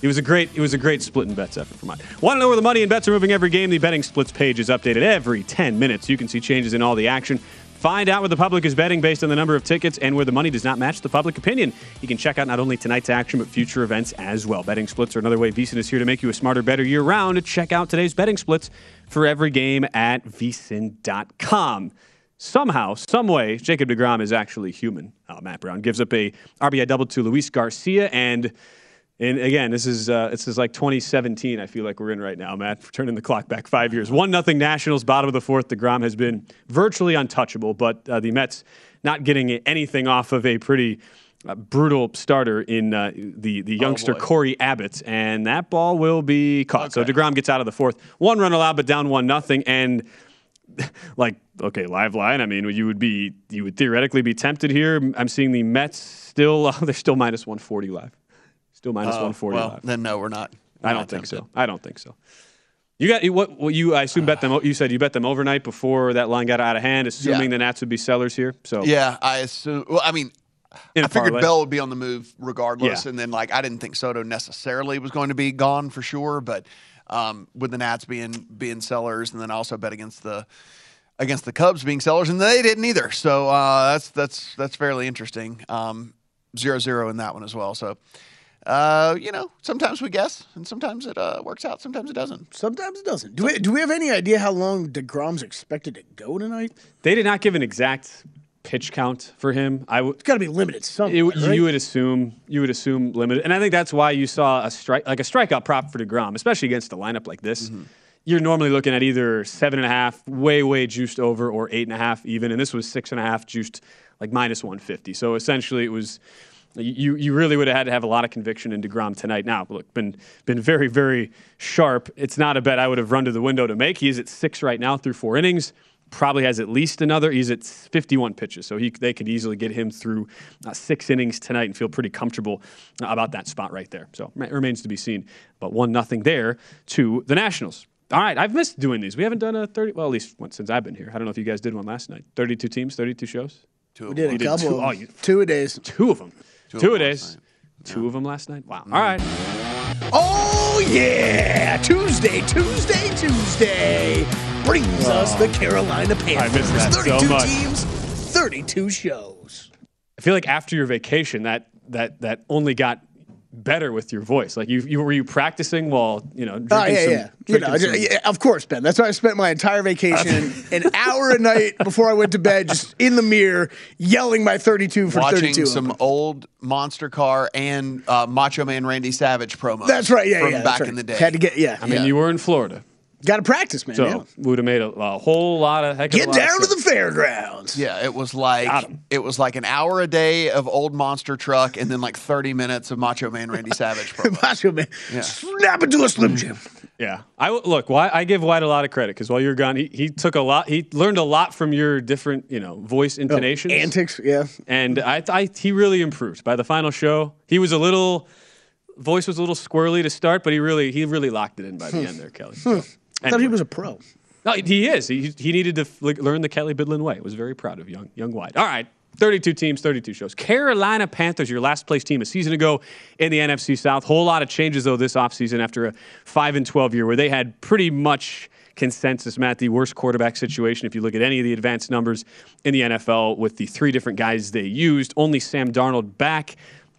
It 0.01 0.07
was 0.07 0.17
a 0.17 0.21
great 0.21 0.49
it 0.55 0.61
was 0.61 0.73
a 0.73 0.77
great 0.77 1.01
split 1.01 1.27
and 1.27 1.35
bets 1.35 1.57
effort 1.57 1.77
for 1.77 1.85
mine. 1.85 1.97
Want 2.21 2.37
to 2.37 2.39
know 2.39 2.47
where 2.47 2.55
the 2.55 2.61
money 2.61 2.81
and 2.81 2.89
bets 2.89 3.07
are 3.07 3.11
moving 3.11 3.31
every 3.31 3.49
game? 3.49 3.69
The 3.69 3.77
betting 3.77 4.03
splits 4.03 4.31
page 4.31 4.59
is 4.59 4.69
updated 4.69 5.01
every 5.01 5.43
10 5.43 5.79
minutes. 5.79 6.09
You 6.09 6.17
can 6.17 6.27
see 6.27 6.39
changes 6.39 6.73
in 6.73 6.81
all 6.81 6.95
the 6.95 7.07
action. 7.07 7.37
Find 7.37 8.09
out 8.09 8.21
where 8.21 8.29
the 8.29 8.37
public 8.37 8.65
is 8.65 8.73
betting 8.73 8.99
based 8.99 9.23
on 9.23 9.29
the 9.29 9.35
number 9.35 9.55
of 9.55 9.63
tickets 9.63 9.97
and 9.99 10.15
where 10.15 10.25
the 10.25 10.31
money 10.31 10.49
does 10.49 10.63
not 10.63 10.79
match 10.79 11.01
the 11.01 11.09
public 11.09 11.37
opinion. 11.37 11.71
You 12.01 12.07
can 12.07 12.17
check 12.17 12.37
out 12.37 12.47
not 12.47 12.59
only 12.59 12.77
tonight's 12.77 13.09
action 13.09 13.39
but 13.39 13.47
future 13.47 13.83
events 13.83 14.11
as 14.13 14.45
well. 14.47 14.63
Betting 14.63 14.87
splits 14.87 15.15
are 15.15 15.19
another 15.19 15.37
way 15.37 15.51
VSiN 15.51 15.77
is 15.77 15.89
here 15.89 15.99
to 15.99 16.05
make 16.05 16.23
you 16.23 16.29
a 16.29 16.33
smarter, 16.33 16.61
better 16.61 16.83
year 16.83 17.01
round. 17.01 17.43
Check 17.45 17.71
out 17.71 17.89
today's 17.89 18.13
betting 18.13 18.37
splits 18.37 18.69
for 19.07 19.25
every 19.27 19.49
game 19.49 19.85
at 19.93 20.25
vsin.com. 20.25 21.91
Somehow, 22.37 22.95
some 22.95 23.27
way, 23.27 23.57
Jacob 23.57 23.89
DeGrom 23.89 24.21
is 24.21 24.33
actually 24.33 24.71
human. 24.71 25.13
Uh, 25.29 25.39
Matt 25.41 25.61
Brown 25.61 25.81
gives 25.81 26.01
up 26.01 26.13
a 26.13 26.31
RBI 26.61 26.85
double 26.85 27.05
to 27.05 27.23
Luis 27.23 27.49
Garcia 27.49 28.09
and 28.09 28.51
and 29.17 29.39
again, 29.39 29.71
this 29.71 29.85
is 29.85 30.09
uh, 30.09 30.27
this 30.27 30.45
is 30.45 30.57
like 30.57 30.73
2017. 30.73 31.57
I 31.59 31.67
feel 31.67 31.85
like 31.85 32.01
we're 32.01 32.11
in 32.11 32.19
right 32.19 32.37
now, 32.37 32.53
Matt. 32.57 32.83
Turning 32.91 33.15
the 33.15 33.21
clock 33.21 33.47
back 33.47 33.65
five 33.65 33.93
years. 33.93 34.11
One 34.11 34.29
nothing 34.29 34.57
Nationals. 34.57 35.05
Bottom 35.05 35.29
of 35.29 35.33
the 35.33 35.39
fourth. 35.39 35.69
Degrom 35.69 36.03
has 36.03 36.17
been 36.17 36.45
virtually 36.67 37.15
untouchable, 37.15 37.73
but 37.73 38.07
uh, 38.09 38.19
the 38.19 38.31
Mets 38.31 38.65
not 39.05 39.23
getting 39.23 39.51
anything 39.51 40.07
off 40.07 40.33
of 40.33 40.45
a 40.45 40.57
pretty 40.57 40.99
uh, 41.47 41.55
brutal 41.55 42.11
starter 42.13 42.61
in 42.63 42.93
uh, 42.93 43.13
the 43.15 43.61
the 43.61 43.77
youngster 43.77 44.13
boy. 44.15 44.19
Cory 44.19 44.59
Abbott, 44.59 45.01
and 45.05 45.45
that 45.45 45.69
ball 45.69 45.97
will 45.97 46.21
be 46.21 46.65
caught. 46.65 46.91
So 46.91 47.05
Degrom 47.05 47.35
gets 47.35 47.47
out 47.47 47.61
of 47.61 47.65
the 47.65 47.71
fourth. 47.71 47.95
One 48.17 48.37
run 48.37 48.51
allowed, 48.51 48.75
but 48.75 48.85
down 48.85 49.07
one 49.07 49.25
nothing, 49.25 49.63
and 49.65 50.03
like 51.17 51.35
okay, 51.61 51.85
live 51.85 52.15
line. 52.15 52.41
I 52.41 52.45
mean, 52.45 52.67
you 52.69 52.85
would 52.85 52.99
be 52.99 53.33
you 53.49 53.63
would 53.63 53.77
theoretically 53.77 54.21
be 54.21 54.33
tempted 54.33 54.71
here. 54.71 54.97
I'm 55.17 55.27
seeing 55.27 55.51
the 55.51 55.63
Mets 55.63 55.97
still 55.97 56.71
they're 56.81 56.93
still 56.93 57.15
minus 57.15 57.45
140 57.47 57.87
live. 57.89 58.11
Still 58.73 58.93
minus 58.93 59.15
Oh, 59.15 59.29
140 59.29 59.55
well, 59.55 59.67
live. 59.69 59.81
then 59.83 60.01
no, 60.01 60.17
we're 60.17 60.29
not. 60.29 60.51
We're 60.81 60.89
I 60.89 60.93
don't 60.93 61.09
think 61.09 61.27
tempted. 61.27 61.45
so. 61.45 61.49
I 61.55 61.65
don't 61.65 61.81
think 61.81 61.99
so. 61.99 62.15
You 62.97 63.07
got 63.09 63.23
you- 63.23 63.33
what? 63.33 63.57
what 63.59 63.73
you 63.73 63.95
I 63.95 64.03
assume 64.03 64.25
bet 64.25 64.41
them. 64.41 64.57
You 64.63 64.73
said 64.73 64.91
you 64.91 64.99
bet 64.99 65.13
them 65.13 65.25
overnight 65.25 65.63
before 65.63 66.13
that 66.13 66.29
line 66.29 66.47
got 66.47 66.59
out 66.61 66.75
of 66.75 66.81
hand, 66.81 67.07
assuming 67.07 67.41
Yeah. 67.43 67.47
the 67.49 67.57
Nats 67.59 67.81
would 67.81 67.89
be 67.89 67.97
sellers 67.97 68.35
here. 68.35 68.53
So 68.63 68.83
Yeah, 68.83 69.17
I 69.21 69.39
assume. 69.39 69.85
Well, 69.89 70.01
I 70.03 70.11
mean, 70.11 70.31
I 70.73 71.07
figured 71.07 71.11
parlay. 71.13 71.41
Bell 71.41 71.59
would 71.61 71.69
be 71.69 71.79
on 71.79 71.89
the 71.89 71.95
move 71.95 72.33
regardless, 72.37 73.05
Yeah. 73.05 73.09
and 73.09 73.19
then 73.19 73.31
like 73.31 73.51
I 73.51 73.61
didn't 73.61 73.79
think 73.79 73.95
Soto 73.95 74.23
necessarily 74.23 74.99
was 74.99 75.11
going 75.11 75.29
to 75.29 75.35
be 75.35 75.51
gone 75.51 75.89
for 75.89 76.01
sure, 76.01 76.41
but 76.41 76.65
um, 77.07 77.47
with 77.55 77.71
the 77.71 77.77
Nats 77.77 78.05
being 78.05 78.47
being 78.57 78.81
sellers, 78.81 79.33
and 79.33 79.41
then 79.41 79.51
also 79.51 79.77
bet 79.77 79.93
against 79.93 80.23
the 80.23 80.45
against 81.19 81.45
the 81.45 81.53
Cubs 81.53 81.83
being 81.83 81.99
sellers, 81.99 82.29
and 82.29 82.39
they 82.39 82.61
didn't 82.61 82.85
either. 82.85 83.11
So 83.11 83.49
uh, 83.49 83.93
that's 83.93 84.09
that's 84.09 84.55
that's 84.55 84.75
fairly 84.75 85.07
interesting. 85.07 85.63
Um, 85.69 86.13
zero 86.57 86.79
zero 86.79 87.09
in 87.09 87.17
that 87.17 87.33
one 87.33 87.43
as 87.43 87.55
well. 87.55 87.75
So. 87.75 87.97
Uh, 88.65 89.15
you 89.21 89.31
know, 89.31 89.51
sometimes 89.61 90.01
we 90.01 90.09
guess, 90.09 90.47
and 90.55 90.67
sometimes 90.67 91.05
it 91.05 91.19
uh, 91.19 91.39
works 91.45 91.65
out. 91.65 91.83
Sometimes 91.83 92.09
it 92.09 92.15
doesn't. 92.15 92.51
Sometimes 92.51 92.97
it 92.97 93.05
doesn't. 93.05 93.35
Do 93.35 93.45
we, 93.45 93.59
do 93.59 93.71
we 93.71 93.79
have 93.79 93.91
any 93.91 94.09
idea 94.09 94.39
how 94.39 94.49
long 94.49 94.89
DeGrom's 94.89 95.43
expected 95.43 95.93
to 95.93 96.03
go 96.15 96.39
tonight? 96.39 96.71
They 97.03 97.13
did 97.13 97.25
not 97.25 97.41
give 97.41 97.53
an 97.53 97.61
exact 97.61 98.25
pitch 98.65 98.91
count 98.91 99.33
for 99.37 99.53
him. 99.53 99.85
I 99.87 100.01
would. 100.01 100.15
It's 100.15 100.23
got 100.23 100.33
to 100.33 100.39
be 100.39 100.47
limited 100.47 100.83
somewhere, 100.83 101.15
It, 101.15 101.23
right? 101.23 101.55
You 101.55 101.63
would 101.63 101.75
assume 101.75 102.35
you 102.47 102.61
would 102.61 102.69
assume 102.69 103.13
limited, 103.13 103.43
and 103.43 103.53
I 103.53 103.59
think 103.59 103.71
that's 103.71 103.93
why 103.93 104.11
you 104.11 104.27
saw 104.27 104.65
a 104.65 104.71
strike 104.71 105.07
like 105.07 105.19
a 105.19 105.23
strikeout 105.23 105.63
prop 105.63 105.91
for 105.91 105.99
Degrom, 105.99 106.35
especially 106.35 106.67
against 106.67 106.91
a 106.91 106.97
lineup 106.97 107.27
like 107.27 107.41
this. 107.41 107.69
Mm-hmm. 107.69 107.83
You're 108.25 108.39
normally 108.39 108.71
looking 108.71 108.93
at 108.93 109.03
either 109.03 109.45
seven 109.45 109.77
and 109.77 109.85
a 109.85 109.89
half, 109.89 110.27
way 110.27 110.63
way 110.63 110.87
juiced 110.87 111.19
over, 111.19 111.49
or 111.49 111.69
eight 111.71 111.87
and 111.87 111.93
a 111.93 111.97
half 111.97 112.25
even, 112.25 112.51
and 112.51 112.59
this 112.59 112.73
was 112.73 112.91
six 112.91 113.11
and 113.11 113.21
a 113.21 113.23
half 113.23 113.45
juiced 113.45 113.83
like 114.19 114.31
minus 114.31 114.63
150. 114.63 115.13
So 115.13 115.35
essentially, 115.35 115.85
it 115.85 115.89
was 115.89 116.19
you 116.75 117.15
you 117.15 117.33
really 117.33 117.55
would 117.55 117.67
have 117.67 117.77
had 117.77 117.83
to 117.85 117.91
have 117.91 118.03
a 118.03 118.07
lot 118.07 118.25
of 118.25 118.31
conviction 118.31 118.71
in 118.71 118.81
Degrom 118.81 119.15
tonight. 119.15 119.45
Now, 119.45 119.65
look, 119.69 119.93
been 119.93 120.15
been 120.45 120.59
very 120.59 120.87
very 120.87 121.31
sharp. 121.57 122.09
It's 122.15 122.37
not 122.37 122.57
a 122.57 122.61
bet 122.61 122.79
I 122.79 122.87
would 122.87 122.97
have 122.97 123.11
run 123.11 123.25
to 123.25 123.31
the 123.31 123.41
window 123.41 123.67
to 123.67 123.75
make. 123.75 123.99
He 123.99 124.09
is 124.09 124.19
at 124.19 124.27
six 124.27 124.63
right 124.63 124.79
now 124.79 124.97
through 124.97 125.13
four 125.13 125.37
innings 125.37 125.71
probably 126.11 126.43
has 126.43 126.59
at 126.59 126.69
least 126.69 127.01
another. 127.01 127.31
He's 127.31 127.51
at 127.51 127.63
51 127.63 128.33
pitches, 128.35 128.65
so 128.65 128.77
he 128.77 128.89
they 128.89 129.13
could 129.13 129.27
easily 129.27 129.55
get 129.55 129.71
him 129.71 129.91
through 129.91 130.27
uh, 130.65 130.73
six 130.73 131.09
innings 131.09 131.39
tonight 131.39 131.63
and 131.65 131.75
feel 131.77 131.89
pretty 131.89 132.09
comfortable 132.09 132.61
uh, 133.01 133.07
about 133.07 133.31
that 133.31 133.47
spot 133.47 133.71
right 133.71 133.89
there. 133.91 134.07
So 134.13 134.31
it 134.35 134.51
remains 134.51 134.81
to 134.83 134.87
be 134.87 134.95
seen. 134.95 135.25
But 135.59 135.73
one 135.73 135.91
nothing 135.91 136.23
there 136.23 136.57
to 136.87 137.23
the 137.27 137.35
Nationals. 137.35 137.87
All 138.11 138.19
right, 138.21 138.37
I've 138.37 138.53
missed 138.53 138.79
doing 138.79 139.01
these. 139.01 139.17
We 139.17 139.23
haven't 139.23 139.39
done 139.39 139.55
a 139.55 139.65
30. 139.65 139.93
Well, 139.93 140.05
at 140.05 140.11
least 140.11 140.39
one 140.39 140.51
since 140.51 140.69
I've 140.69 140.83
been 140.83 140.93
here. 140.95 141.09
I 141.13 141.17
don't 141.17 141.25
know 141.25 141.31
if 141.31 141.37
you 141.39 141.43
guys 141.43 141.59
did 141.59 141.73
one 141.73 141.85
last 141.85 142.09
night. 142.09 142.23
32 142.35 142.67
teams, 142.67 142.95
32 142.95 143.25
shows. 143.25 143.65
Two 143.95 144.09
we 144.09 144.13
did 144.13 144.29
a 144.29 144.31
You 144.33 144.37
did 144.37 144.45
couple. 144.45 144.69
two- 144.69 144.75
of 144.77 144.83
oh, 144.83 144.91
them. 144.91 145.01
you- 145.01 145.07
two 145.23 145.41
a 145.41 145.45
days. 145.45 145.79
Two 145.83 146.11
of 146.11 146.19
them. 146.19 146.31
Two, 146.69 146.77
of 146.77 146.83
a 146.95 146.99
days. 146.99 147.21
last 147.23 147.35
night. 147.35 147.41
Two 147.85 148.07
of 148.07 148.13
them 148.13 148.23
last 148.23 148.49
night. 148.49 148.65
Wow. 148.65 148.83
All 148.91 148.99
right. 148.99 149.21
Oh 150.13 150.85
yeah, 150.89 151.77
Tuesday, 151.77 152.41
Tuesday, 152.41 153.09
Tuesday. 153.15 154.25
Brings 154.65 155.07
us 155.07 155.35
the 155.35 155.47
Carolina 155.49 156.15
Panthers. 156.15 156.71
missed 156.71 156.73
that 156.73 156.93
so 156.93 157.01
32 157.19 157.29
much. 157.29 157.45
teams, 157.45 157.83
32 157.83 158.89
shows. 158.89 159.71
I 160.17 160.21
feel 160.21 160.33
like 160.33 160.47
after 160.47 160.75
your 160.75 160.85
vacation, 160.85 161.43
that 161.43 161.69
that 161.89 162.21
that 162.21 162.45
only 162.49 162.73
got 162.73 163.01
better 163.51 163.91
with 163.91 164.11
your 164.11 164.21
voice. 164.21 164.57
Like 164.57 164.67
you, 164.67 164.81
you 164.81 165.01
were 165.01 165.11
you 165.11 165.23
practicing 165.23 165.89
while 165.89 166.27
you 166.33 166.45
know 166.45 166.59
drinking 166.59 166.71
Oh 166.71 166.85
yeah, 166.85 167.03
some, 167.03 167.11
yeah. 167.11 167.29
You 167.47 167.59
know, 167.59 167.77
some- 167.77 167.95
yeah, 167.95 168.19
of 168.25 168.39
course, 168.39 168.65
Ben. 168.65 168.83
That's 168.83 168.99
why 168.99 169.07
I 169.07 169.11
spent 169.11 169.37
my 169.37 169.49
entire 169.49 169.83
vacation 169.83 170.53
an 170.71 170.83
hour 170.93 171.31
a 171.31 171.39
night 171.39 171.77
before 171.77 172.09
I 172.09 172.13
went 172.13 172.31
to 172.33 172.39
bed, 172.39 172.69
just 172.69 172.95
in 172.99 173.15
the 173.15 173.21
mirror, 173.21 173.69
yelling 173.97 174.43
my 174.43 174.57
32 174.57 175.11
for 175.11 175.19
Watching 175.19 175.41
32. 175.41 175.65
some 175.67 175.95
old 175.99 176.47
Monster 176.61 177.09
Car 177.09 177.49
and 177.53 178.03
uh, 178.09 178.25
Macho 178.27 178.65
Man 178.65 178.85
Randy 178.85 179.11
Savage 179.11 179.57
promos. 179.57 179.87
That's 179.87 180.09
right. 180.09 180.27
Yeah, 180.27 180.39
from 180.39 180.51
yeah. 180.51 180.57
that's 180.57 180.69
back 180.69 180.79
right. 180.81 180.89
in 180.89 180.95
the 180.95 181.03
day. 181.03 181.15
Had 181.15 181.33
to 181.33 181.39
get 181.39 181.57
yeah. 181.57 181.77
I 181.81 181.85
mean, 181.85 182.05
you 182.05 182.15
were 182.15 182.29
in 182.29 182.37
Florida, 182.37 182.83
got 183.25 183.37
to 183.37 183.43
practice, 183.43 183.87
man. 183.87 183.95
so 183.95 184.05
yeah. 184.05 184.23
would 184.37 184.57
have 184.57 184.65
made 184.65 184.81
a, 184.81 184.89
a 184.89 185.17
whole 185.17 185.59
lot 185.59 185.83
of 185.83 185.97
heck 185.97 186.13
of 186.13 186.15
a 186.15 186.17
Get 186.19 186.27
lot 186.27 186.37
of 186.37 186.43
down 186.43 186.61
to 186.61 186.67
the 186.67 186.81
fairgrounds. 186.81 187.77
Yeah, 187.77 188.03
it 188.03 188.13
was 188.13 188.33
like 188.33 188.89
it 189.09 189.19
was 189.19 189.37
like 189.39 189.55
an 189.55 189.65
hour 189.65 190.01
a 190.01 190.07
day 190.07 190.49
of 190.49 190.67
old 190.67 190.93
monster 190.93 191.35
truck, 191.35 191.77
and 191.77 191.89
then 191.89 192.01
like 192.01 192.17
thirty 192.17 192.53
minutes 192.53 192.91
of 192.91 192.99
Macho 192.99 193.29
Man 193.29 193.51
Randy 193.51 193.71
Savage. 193.75 194.13
Promo. 194.13 194.41
Macho 194.41 194.71
man, 194.71 194.87
Yeah. 195.11 195.21
snap 195.21 195.83
into 195.83 196.03
a 196.03 196.09
slim 196.09 196.35
jim. 196.35 196.57
Yeah, 196.97 197.23
I 197.37 197.49
look. 197.49 197.89
Why 197.89 198.09
I 198.13 198.23
give 198.23 198.41
White 198.41 198.63
a 198.63 198.67
lot 198.67 198.85
of 198.85 198.91
credit 198.91 199.15
because 199.15 199.29
while 199.29 199.41
you're 199.41 199.55
gone, 199.55 199.75
he, 199.75 199.89
he 199.91 200.09
took 200.09 200.35
a 200.35 200.41
lot. 200.41 200.69
He 200.69 200.87
learned 200.93 201.17
a 201.17 201.23
lot 201.23 201.53
from 201.53 201.73
your 201.73 201.99
different, 201.99 202.49
you 202.49 202.61
know, 202.61 202.79
voice 202.79 203.19
oh, 203.19 203.23
intonations, 203.23 203.73
Antics, 203.73 204.21
yeah. 204.23 204.45
and 204.65 204.99
I, 204.99 205.21
I 205.27 205.49
he 205.53 205.73
really 205.73 206.01
improved 206.01 206.45
by 206.45 206.55
the 206.55 206.63
final 206.63 206.91
show. 206.91 207.33
He 207.47 207.59
was 207.59 207.73
a 207.73 207.77
little 207.77 208.29
voice 208.97 209.27
was 209.27 209.37
a 209.37 209.41
little 209.41 209.55
squirrely 209.55 210.03
to 210.03 210.09
start, 210.09 210.43
but 210.43 210.53
he 210.53 210.59
really 210.59 210.91
he 210.91 211.05
really 211.05 211.29
locked 211.29 211.59
it 211.59 211.65
in 211.65 211.77
by 211.77 211.91
the 211.91 211.99
hmm. 211.99 212.07
end 212.07 212.19
there, 212.19 212.29
Kelly. 212.29 212.55
Hmm. 212.55 212.79
So, 212.79 212.83
I 213.23 213.29
thought 213.29 213.41
he 213.41 213.47
was 213.47 213.61
a 213.61 213.65
pro. 213.65 213.99
No, 214.45 214.53
he 214.53 214.87
is. 214.87 215.07
He, 215.07 215.33
he 215.37 215.51
needed 215.51 215.75
to 215.75 215.85
learn 216.01 216.41
the 216.41 216.49
Kelly 216.49 216.75
Bidlin 216.75 217.01
way. 217.01 217.19
Was 217.19 217.33
very 217.33 217.55
proud 217.55 217.79
of 217.79 217.89
young 217.89 218.09
young 218.15 218.31
White. 218.31 218.55
All 218.55 218.65
right, 218.65 218.87
32 219.17 219.53
teams, 219.53 219.81
32 219.81 220.13
shows. 220.13 220.35
Carolina 220.35 221.07
Panthers, 221.07 221.49
your 221.49 221.61
last 221.61 221.87
place 221.87 222.03
team 222.03 222.21
a 222.21 222.25
season 222.25 222.53
ago 222.53 222.81
in 223.17 223.31
the 223.31 223.39
NFC 223.39 223.77
South. 223.77 224.03
Whole 224.03 224.25
lot 224.25 224.41
of 224.41 224.49
changes 224.49 224.83
though 224.83 224.97
this 224.97 225.13
offseason 225.13 225.59
after 225.59 225.87
a 225.87 225.93
5 226.25 226.55
and 226.55 226.65
12 226.65 226.93
year 226.93 227.05
where 227.05 227.15
they 227.15 227.29
had 227.29 227.59
pretty 227.61 227.89
much 227.89 228.49
consensus, 228.75 229.37
Matt, 229.37 229.57
the 229.57 229.69
worst 229.69 229.95
quarterback 229.95 230.35
situation 230.35 230.85
if 230.85 230.93
you 230.93 231.01
look 231.01 231.15
at 231.15 231.21
any 231.21 231.39
of 231.39 231.43
the 231.45 231.53
advanced 231.53 231.89
numbers 231.89 232.25
in 232.63 232.73
the 232.73 232.81
NFL 232.81 233.37
with 233.37 233.57
the 233.57 233.65
three 233.65 233.91
different 233.91 234.17
guys 234.17 234.51
they 234.51 234.63
used. 234.63 235.13
Only 235.17 235.39
Sam 235.39 235.71
Darnold 235.71 236.17
back. 236.17 236.55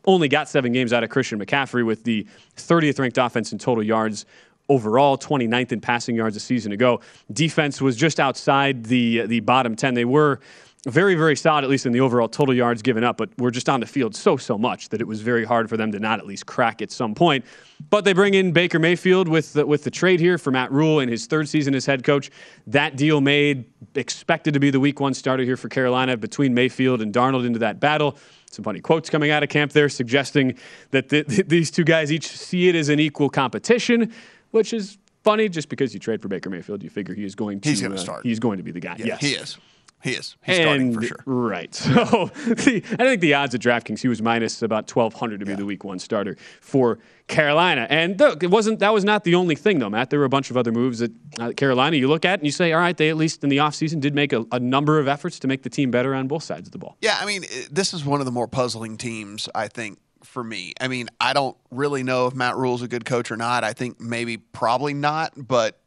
Only 0.06 0.28
got 0.28 0.48
seven 0.48 0.72
games 0.72 0.92
out 0.92 1.02
of 1.02 1.10
Christian 1.10 1.38
McCaffrey 1.44 1.84
with 1.84 2.04
the 2.04 2.26
30th 2.56 2.98
ranked 2.98 3.18
offense 3.18 3.52
in 3.52 3.58
total 3.58 3.82
yards 3.82 4.24
overall, 4.68 5.16
29th 5.16 5.72
in 5.72 5.80
passing 5.80 6.16
yards 6.16 6.36
a 6.36 6.40
season 6.40 6.72
ago. 6.72 7.00
Defense 7.32 7.80
was 7.80 7.96
just 7.96 8.18
outside 8.20 8.84
the 8.84 9.26
the 9.26 9.40
bottom 9.40 9.76
10. 9.76 9.94
They 9.94 10.04
were 10.04 10.40
very, 10.86 11.16
very 11.16 11.34
solid, 11.34 11.64
at 11.64 11.70
least 11.70 11.84
in 11.84 11.92
the 11.92 12.00
overall 12.00 12.28
total 12.28 12.54
yards 12.54 12.80
given 12.80 13.02
up, 13.02 13.16
but 13.16 13.28
we're 13.38 13.50
just 13.50 13.68
on 13.68 13.80
the 13.80 13.86
field 13.86 14.14
so, 14.14 14.36
so 14.36 14.56
much 14.56 14.88
that 14.90 15.00
it 15.00 15.06
was 15.06 15.20
very 15.20 15.44
hard 15.44 15.68
for 15.68 15.76
them 15.76 15.90
to 15.90 15.98
not 15.98 16.20
at 16.20 16.26
least 16.26 16.46
crack 16.46 16.80
at 16.80 16.92
some 16.92 17.12
point. 17.12 17.44
But 17.90 18.04
they 18.04 18.12
bring 18.12 18.34
in 18.34 18.52
Baker 18.52 18.78
Mayfield 18.78 19.28
with 19.28 19.52
the, 19.54 19.66
with 19.66 19.82
the 19.82 19.90
trade 19.90 20.20
here 20.20 20.38
for 20.38 20.52
Matt 20.52 20.70
Rhule 20.70 21.00
in 21.00 21.08
his 21.08 21.26
third 21.26 21.48
season 21.48 21.74
as 21.74 21.86
head 21.86 22.04
coach. 22.04 22.30
That 22.68 22.96
deal 22.96 23.20
made, 23.20 23.64
expected 23.96 24.54
to 24.54 24.60
be 24.60 24.70
the 24.70 24.78
week 24.78 25.00
one 25.00 25.12
starter 25.12 25.42
here 25.42 25.56
for 25.56 25.68
Carolina 25.68 26.16
between 26.16 26.54
Mayfield 26.54 27.02
and 27.02 27.12
Darnold 27.12 27.44
into 27.44 27.58
that 27.58 27.80
battle. 27.80 28.16
Some 28.52 28.62
funny 28.62 28.80
quotes 28.80 29.10
coming 29.10 29.32
out 29.32 29.42
of 29.42 29.48
camp 29.48 29.72
there 29.72 29.88
suggesting 29.88 30.56
that 30.92 31.08
th- 31.08 31.26
th- 31.26 31.46
these 31.48 31.70
two 31.70 31.84
guys 31.84 32.12
each 32.12 32.28
see 32.28 32.68
it 32.68 32.76
as 32.76 32.88
an 32.90 33.00
equal 33.00 33.28
competition, 33.28 34.12
which 34.56 34.72
is 34.72 34.98
funny 35.22 35.48
just 35.48 35.68
because 35.68 35.94
you 35.94 36.00
trade 36.00 36.22
for 36.22 36.28
Baker 36.28 36.50
Mayfield, 36.50 36.82
you 36.82 36.90
figure 36.90 37.14
he 37.14 37.24
is 37.24 37.34
going 37.34 37.60
to 37.60 37.68
He's 37.68 37.82
gonna 37.82 37.94
uh, 37.94 37.98
start. 37.98 38.24
He's 38.24 38.40
going 38.40 38.58
to 38.58 38.62
be 38.62 38.72
the 38.72 38.80
guy. 38.80 38.96
Yeah, 38.98 39.06
yes. 39.06 39.20
he 39.20 39.32
is. 39.34 39.58
He 40.02 40.12
is. 40.12 40.36
He's 40.44 40.56
starting 40.56 40.92
for 40.92 41.02
sure. 41.02 41.18
Right. 41.24 41.74
So 41.96 42.30
the, 42.36 42.82
I 42.98 43.04
think 43.04 43.20
the 43.20 43.34
odds 43.34 43.54
at 43.54 43.60
DraftKings, 43.60 44.00
he 44.00 44.08
was 44.08 44.20
minus 44.22 44.62
about 44.62 44.94
1,200 44.94 45.40
to 45.40 45.46
be 45.46 45.54
the 45.54 45.64
week 45.64 45.82
one 45.82 45.98
starter 45.98 46.36
for 46.60 46.98
Carolina. 47.26 47.86
And 47.88 48.18
look, 48.20 48.42
it 48.42 48.50
wasn't, 48.50 48.78
that 48.80 48.92
was 48.92 49.04
not 49.04 49.24
the 49.24 49.34
only 49.34 49.54
thing, 49.54 49.78
though, 49.78 49.90
Matt. 49.90 50.10
There 50.10 50.18
were 50.18 50.24
a 50.24 50.30
bunch 50.30 50.50
of 50.50 50.56
other 50.56 50.70
moves 50.70 50.98
that 50.98 51.12
uh, 51.40 51.52
Carolina 51.56 51.96
you 51.96 52.08
look 52.08 52.24
at 52.24 52.38
and 52.38 52.46
you 52.46 52.52
say, 52.52 52.72
all 52.72 52.80
right, 52.80 52.96
they 52.96 53.08
at 53.08 53.16
least 53.16 53.42
in 53.42 53.50
the 53.50 53.56
offseason 53.56 54.00
did 54.00 54.14
make 54.14 54.32
a, 54.32 54.44
a 54.52 54.60
number 54.60 54.98
of 54.98 55.08
efforts 55.08 55.38
to 55.40 55.48
make 55.48 55.62
the 55.62 55.70
team 55.70 55.90
better 55.90 56.14
on 56.14 56.28
both 56.28 56.42
sides 56.42 56.68
of 56.68 56.72
the 56.72 56.78
ball. 56.78 56.96
Yeah, 57.00 57.16
I 57.18 57.26
mean, 57.26 57.44
this 57.70 57.94
is 57.94 58.04
one 58.04 58.20
of 58.20 58.26
the 58.26 58.32
more 58.32 58.46
puzzling 58.46 58.98
teams, 58.98 59.48
I 59.54 59.68
think, 59.68 59.98
for 60.22 60.42
me. 60.42 60.72
I 60.80 60.88
mean, 60.88 61.08
I 61.20 61.32
don't 61.32 61.56
really 61.70 62.02
know 62.02 62.26
if 62.26 62.34
Matt 62.34 62.56
Rhule's 62.56 62.80
is 62.80 62.86
a 62.86 62.88
good 62.88 63.04
coach 63.04 63.30
or 63.30 63.36
not. 63.36 63.64
I 63.64 63.72
think 63.72 64.00
maybe 64.00 64.36
probably 64.36 64.94
not, 64.94 65.32
but 65.36 65.80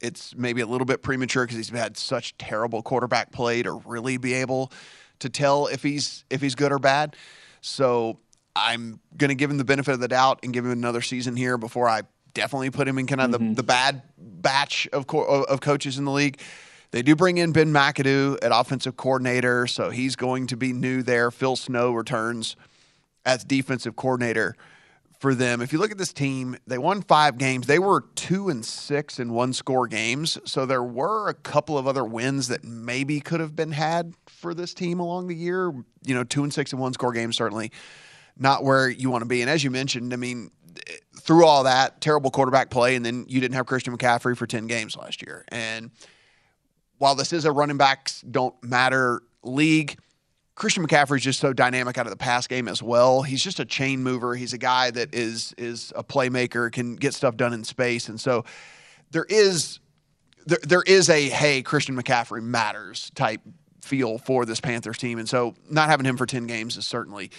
it's 0.00 0.34
maybe 0.36 0.60
a 0.60 0.66
little 0.66 0.84
bit 0.84 1.02
premature 1.02 1.44
because 1.44 1.56
he's 1.56 1.68
had 1.70 1.96
such 1.96 2.36
terrible 2.38 2.82
quarterback 2.82 3.32
play 3.32 3.62
to 3.62 3.72
really 3.84 4.16
be 4.16 4.34
able 4.34 4.72
to 5.20 5.28
tell 5.28 5.66
if 5.66 5.82
he's 5.82 6.24
if 6.30 6.40
he's 6.40 6.54
good 6.54 6.72
or 6.72 6.78
bad. 6.78 7.16
So 7.60 8.18
I'm 8.56 9.00
going 9.16 9.28
to 9.28 9.34
give 9.34 9.50
him 9.50 9.58
the 9.58 9.64
benefit 9.64 9.92
of 9.92 10.00
the 10.00 10.08
doubt 10.08 10.40
and 10.42 10.52
give 10.52 10.64
him 10.64 10.72
another 10.72 11.00
season 11.00 11.36
here 11.36 11.56
before 11.56 11.88
I 11.88 12.02
definitely 12.34 12.70
put 12.70 12.88
him 12.88 12.98
in 12.98 13.06
kind 13.06 13.20
of 13.20 13.30
the, 13.32 13.38
mm-hmm. 13.38 13.54
the 13.54 13.62
bad 13.62 14.02
batch 14.18 14.88
of 14.92 15.06
co- 15.06 15.22
of 15.24 15.60
coaches 15.60 15.98
in 15.98 16.04
the 16.04 16.10
league. 16.10 16.40
They 16.90 17.02
do 17.02 17.16
bring 17.16 17.38
in 17.38 17.52
Ben 17.52 17.72
McAdoo 17.72 18.38
at 18.42 18.50
offensive 18.52 18.96
coordinator, 18.96 19.66
so 19.66 19.88
he's 19.88 20.14
going 20.14 20.48
to 20.48 20.56
be 20.56 20.74
new 20.74 21.02
there. 21.02 21.30
Phil 21.30 21.56
Snow 21.56 21.92
returns 21.92 22.54
as 23.24 23.44
defensive 23.44 23.96
coordinator 23.96 24.56
for 25.22 25.34
them. 25.36 25.60
If 25.60 25.72
you 25.72 25.78
look 25.78 25.92
at 25.92 25.98
this 25.98 26.12
team, 26.12 26.56
they 26.66 26.78
won 26.78 27.00
five 27.00 27.38
games. 27.38 27.68
They 27.68 27.78
were 27.78 28.04
two 28.16 28.48
and 28.48 28.64
six 28.64 29.20
in 29.20 29.32
one 29.32 29.52
score 29.52 29.86
games. 29.86 30.36
So 30.44 30.66
there 30.66 30.82
were 30.82 31.28
a 31.28 31.34
couple 31.34 31.78
of 31.78 31.86
other 31.86 32.04
wins 32.04 32.48
that 32.48 32.64
maybe 32.64 33.20
could 33.20 33.38
have 33.38 33.54
been 33.54 33.70
had 33.70 34.14
for 34.26 34.52
this 34.52 34.74
team 34.74 34.98
along 34.98 35.28
the 35.28 35.36
year. 35.36 35.72
You 36.04 36.14
know, 36.14 36.24
two 36.24 36.42
and 36.42 36.52
six 36.52 36.72
in 36.72 36.80
one 36.80 36.92
score 36.92 37.12
games, 37.12 37.36
certainly 37.36 37.70
not 38.36 38.64
where 38.64 38.88
you 38.88 39.10
want 39.10 39.22
to 39.22 39.28
be. 39.28 39.42
And 39.42 39.48
as 39.48 39.62
you 39.62 39.70
mentioned, 39.70 40.12
I 40.12 40.16
mean, 40.16 40.50
through 41.20 41.46
all 41.46 41.64
that, 41.64 42.00
terrible 42.00 42.32
quarterback 42.32 42.70
play, 42.70 42.96
and 42.96 43.06
then 43.06 43.24
you 43.28 43.40
didn't 43.40 43.54
have 43.54 43.66
Christian 43.66 43.96
McCaffrey 43.96 44.36
for 44.36 44.48
10 44.48 44.66
games 44.66 44.96
last 44.96 45.22
year. 45.22 45.44
And 45.48 45.92
while 46.98 47.14
this 47.14 47.32
is 47.32 47.44
a 47.44 47.52
running 47.52 47.76
backs 47.76 48.22
don't 48.22 48.54
matter 48.64 49.22
league, 49.44 49.98
Christian 50.62 50.86
McCaffrey 50.86 51.16
is 51.16 51.24
just 51.24 51.40
so 51.40 51.52
dynamic 51.52 51.98
out 51.98 52.06
of 52.06 52.10
the 52.12 52.16
pass 52.16 52.46
game 52.46 52.68
as 52.68 52.80
well. 52.80 53.22
He's 53.22 53.42
just 53.42 53.58
a 53.58 53.64
chain 53.64 54.00
mover. 54.00 54.36
He's 54.36 54.52
a 54.52 54.58
guy 54.58 54.92
that 54.92 55.12
is 55.12 55.52
is 55.58 55.92
a 55.96 56.04
playmaker, 56.04 56.70
can 56.70 56.94
get 56.94 57.14
stuff 57.14 57.36
done 57.36 57.52
in 57.52 57.64
space, 57.64 58.08
and 58.08 58.20
so 58.20 58.44
there 59.10 59.26
is 59.28 59.80
there, 60.46 60.60
there 60.62 60.82
is 60.82 61.10
a 61.10 61.28
hey 61.28 61.62
Christian 61.62 62.00
McCaffrey 62.00 62.40
matters 62.44 63.10
type 63.16 63.40
feel 63.80 64.18
for 64.18 64.46
this 64.46 64.60
Panthers 64.60 64.98
team, 64.98 65.18
and 65.18 65.28
so 65.28 65.56
not 65.68 65.88
having 65.88 66.06
him 66.06 66.16
for 66.16 66.26
ten 66.26 66.46
games 66.46 66.76
is 66.76 66.86
certainly 66.86 67.32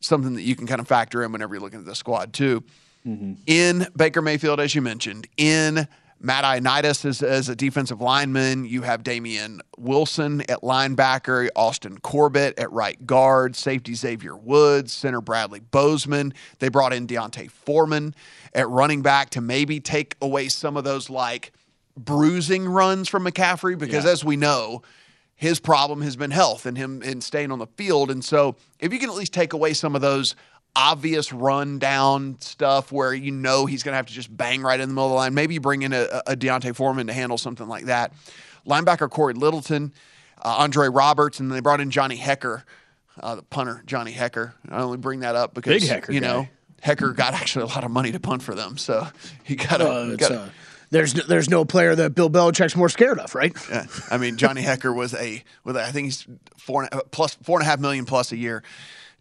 something 0.00 0.34
that 0.34 0.42
you 0.42 0.56
can 0.56 0.66
kind 0.66 0.80
of 0.80 0.88
factor 0.88 1.22
in 1.22 1.30
whenever 1.30 1.54
you're 1.54 1.62
looking 1.62 1.78
at 1.78 1.86
the 1.86 1.94
squad 1.94 2.32
too. 2.32 2.64
Mm-hmm. 3.06 3.34
In 3.46 3.86
Baker 3.96 4.22
Mayfield, 4.22 4.58
as 4.58 4.74
you 4.74 4.82
mentioned, 4.82 5.28
in 5.36 5.86
Matt 6.20 6.44
Ioannidis 6.44 7.04
as, 7.04 7.22
as 7.22 7.48
a 7.48 7.54
defensive 7.54 8.00
lineman. 8.00 8.64
You 8.64 8.82
have 8.82 9.02
Damien 9.02 9.60
Wilson 9.78 10.40
at 10.42 10.62
linebacker, 10.62 11.48
Austin 11.54 11.98
Corbett 11.98 12.58
at 12.58 12.72
right 12.72 13.06
guard, 13.06 13.54
safety 13.54 13.94
Xavier 13.94 14.34
Woods, 14.36 14.92
center 14.92 15.20
Bradley 15.20 15.60
Bozeman. 15.60 16.32
They 16.58 16.68
brought 16.68 16.92
in 16.92 17.06
D'Onta 17.06 17.50
Foreman 17.50 18.14
at 18.54 18.68
running 18.68 19.02
back 19.02 19.30
to 19.30 19.40
maybe 19.40 19.78
take 19.78 20.16
away 20.22 20.48
some 20.48 20.76
of 20.76 20.84
those 20.84 21.10
like 21.10 21.52
bruising 21.96 22.66
runs 22.66 23.08
from 23.08 23.24
McCaffrey 23.24 23.78
because 23.78 24.04
Yeah. 24.04 24.10
as 24.10 24.24
we 24.24 24.36
know, 24.36 24.82
his 25.34 25.60
problem 25.60 26.00
has 26.00 26.16
been 26.16 26.30
health 26.30 26.64
and 26.66 26.76
him 26.78 27.02
and 27.04 27.22
staying 27.22 27.52
on 27.52 27.58
the 27.58 27.66
field. 27.66 28.10
And 28.10 28.24
so 28.24 28.56
if 28.80 28.92
you 28.92 28.98
can 28.98 29.10
at 29.10 29.14
least 29.16 29.34
take 29.34 29.52
away 29.52 29.74
some 29.74 29.94
of 29.94 30.00
those 30.00 30.34
obvious 30.76 31.32
rundown 31.32 32.36
stuff 32.40 32.92
where 32.92 33.14
you 33.14 33.32
know 33.32 33.66
he's 33.66 33.82
going 33.82 33.94
to 33.94 33.96
have 33.96 34.06
to 34.06 34.12
just 34.12 34.34
bang 34.34 34.62
right 34.62 34.78
in 34.78 34.88
the 34.88 34.94
middle 34.94 35.06
of 35.06 35.10
the 35.12 35.16
line, 35.16 35.34
maybe 35.34 35.54
you 35.54 35.60
bring 35.60 35.82
in 35.82 35.92
a, 35.92 36.22
a 36.26 36.36
D'Onta 36.36 36.74
Foreman 36.74 37.06
to 37.06 37.12
handle 37.12 37.38
something 37.38 37.66
like 37.66 37.86
that. 37.86 38.12
Linebacker 38.66 39.08
Cory 39.10 39.34
Littleton, 39.34 39.92
uh, 40.44 40.56
Andre 40.58 40.88
Roberts, 40.88 41.40
and 41.40 41.50
they 41.50 41.60
brought 41.60 41.80
in 41.80 41.90
Johnny 41.90 42.18
Hekker, 42.18 42.64
uh, 43.20 43.36
the 43.36 43.42
punter 43.42 43.82
Johnny 43.86 44.12
Hekker. 44.12 44.52
I 44.70 44.82
only 44.82 44.98
bring 44.98 45.20
that 45.20 45.34
up 45.34 45.54
because 45.54 45.82
Big 45.82 45.90
Hekker 45.90 46.12
you 46.12 46.20
know 46.20 46.48
guy. 46.82 46.94
Hekker 46.94 47.16
got 47.16 47.32
actually 47.32 47.64
a 47.64 47.68
lot 47.68 47.84
of 47.84 47.90
money 47.90 48.12
to 48.12 48.20
punt 48.20 48.42
for 48.42 48.54
them, 48.54 48.76
so 48.76 49.08
he 49.44 49.56
got 49.56 49.80
a. 49.80 49.88
Uh, 49.88 50.16
got 50.16 50.30
a 50.30 50.40
uh, 50.40 50.48
there's 50.90 51.16
no, 51.16 51.22
there's 51.24 51.50
no 51.50 51.64
player 51.64 51.96
that 51.96 52.14
Bill 52.14 52.30
Belichick's 52.30 52.76
more 52.76 52.88
scared 52.88 53.18
of, 53.18 53.34
right? 53.34 53.52
Yeah, 53.68 53.86
I 54.08 54.18
mean 54.18 54.36
Johnny 54.36 54.62
Hekker 54.62 54.94
was 54.94 55.14
a 55.14 55.42
with 55.64 55.76
I 55.76 55.90
think 55.90 56.06
he's 56.06 56.26
four 56.56 56.88
plus 57.10 57.34
four 57.42 57.58
and 57.58 57.66
a 57.66 57.68
half 57.68 57.80
million 57.80 58.04
plus 58.04 58.30
a 58.30 58.36
year 58.36 58.62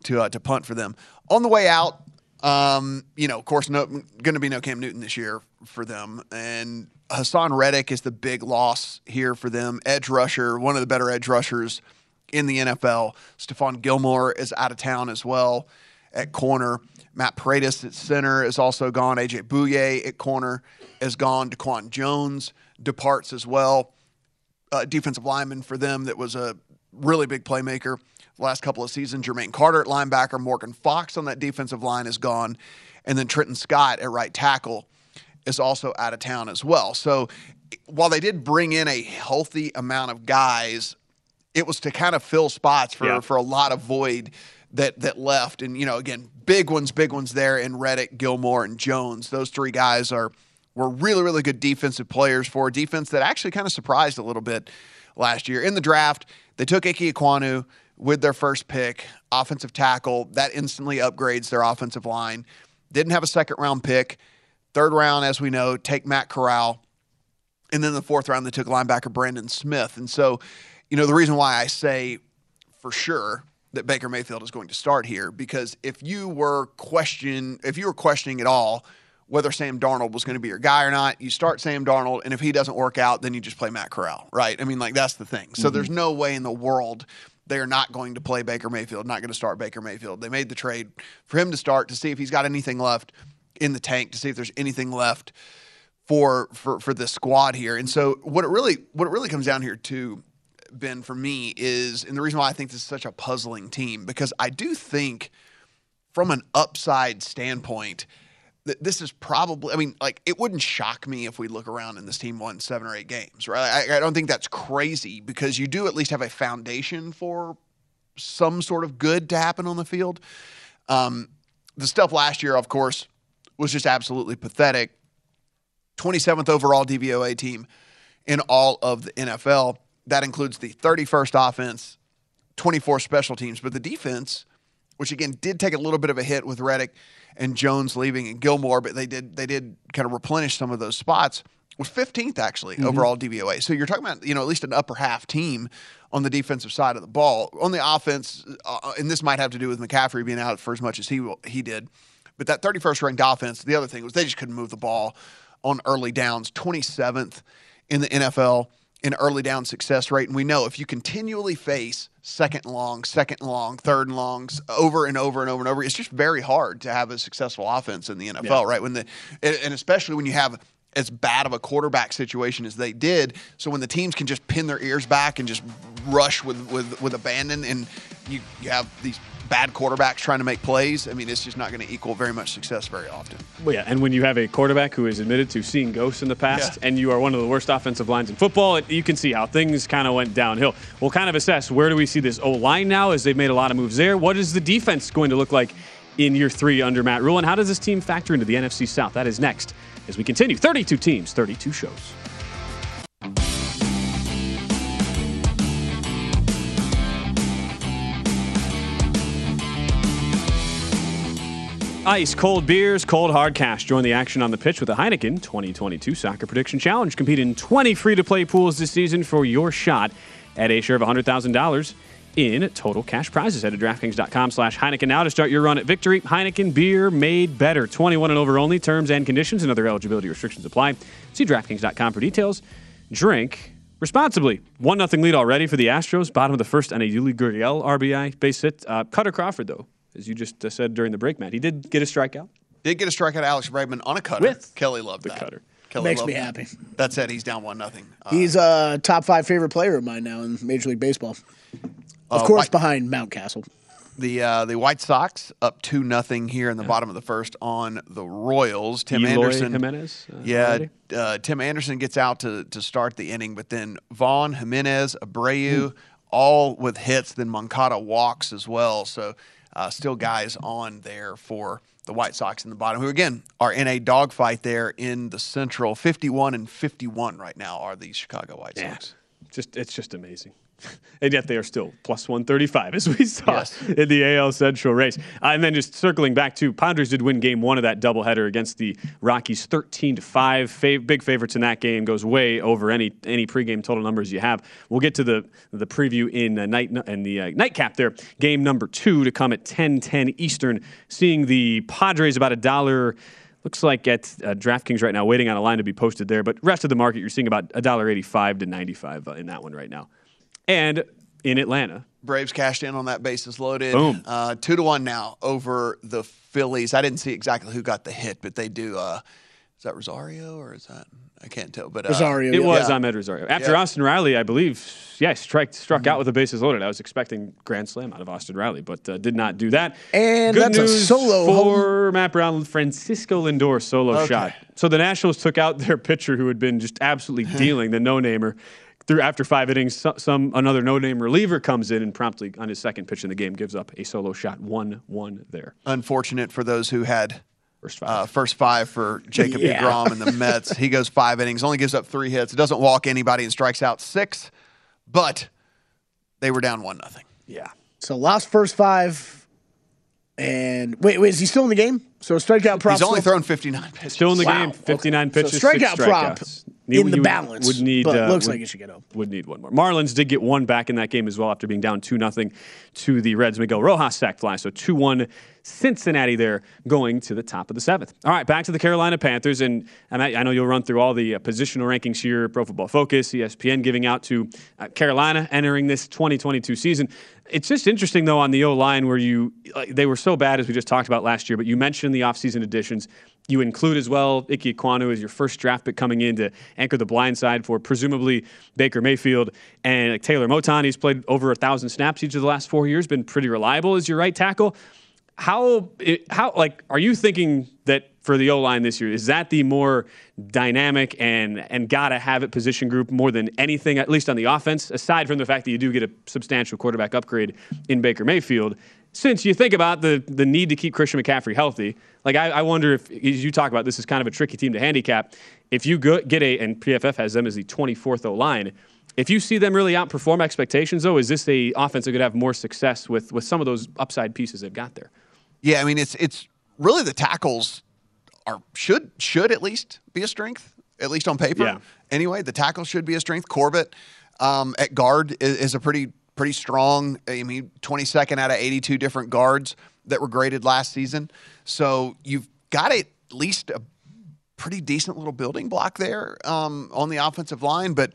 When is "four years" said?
402.69-403.05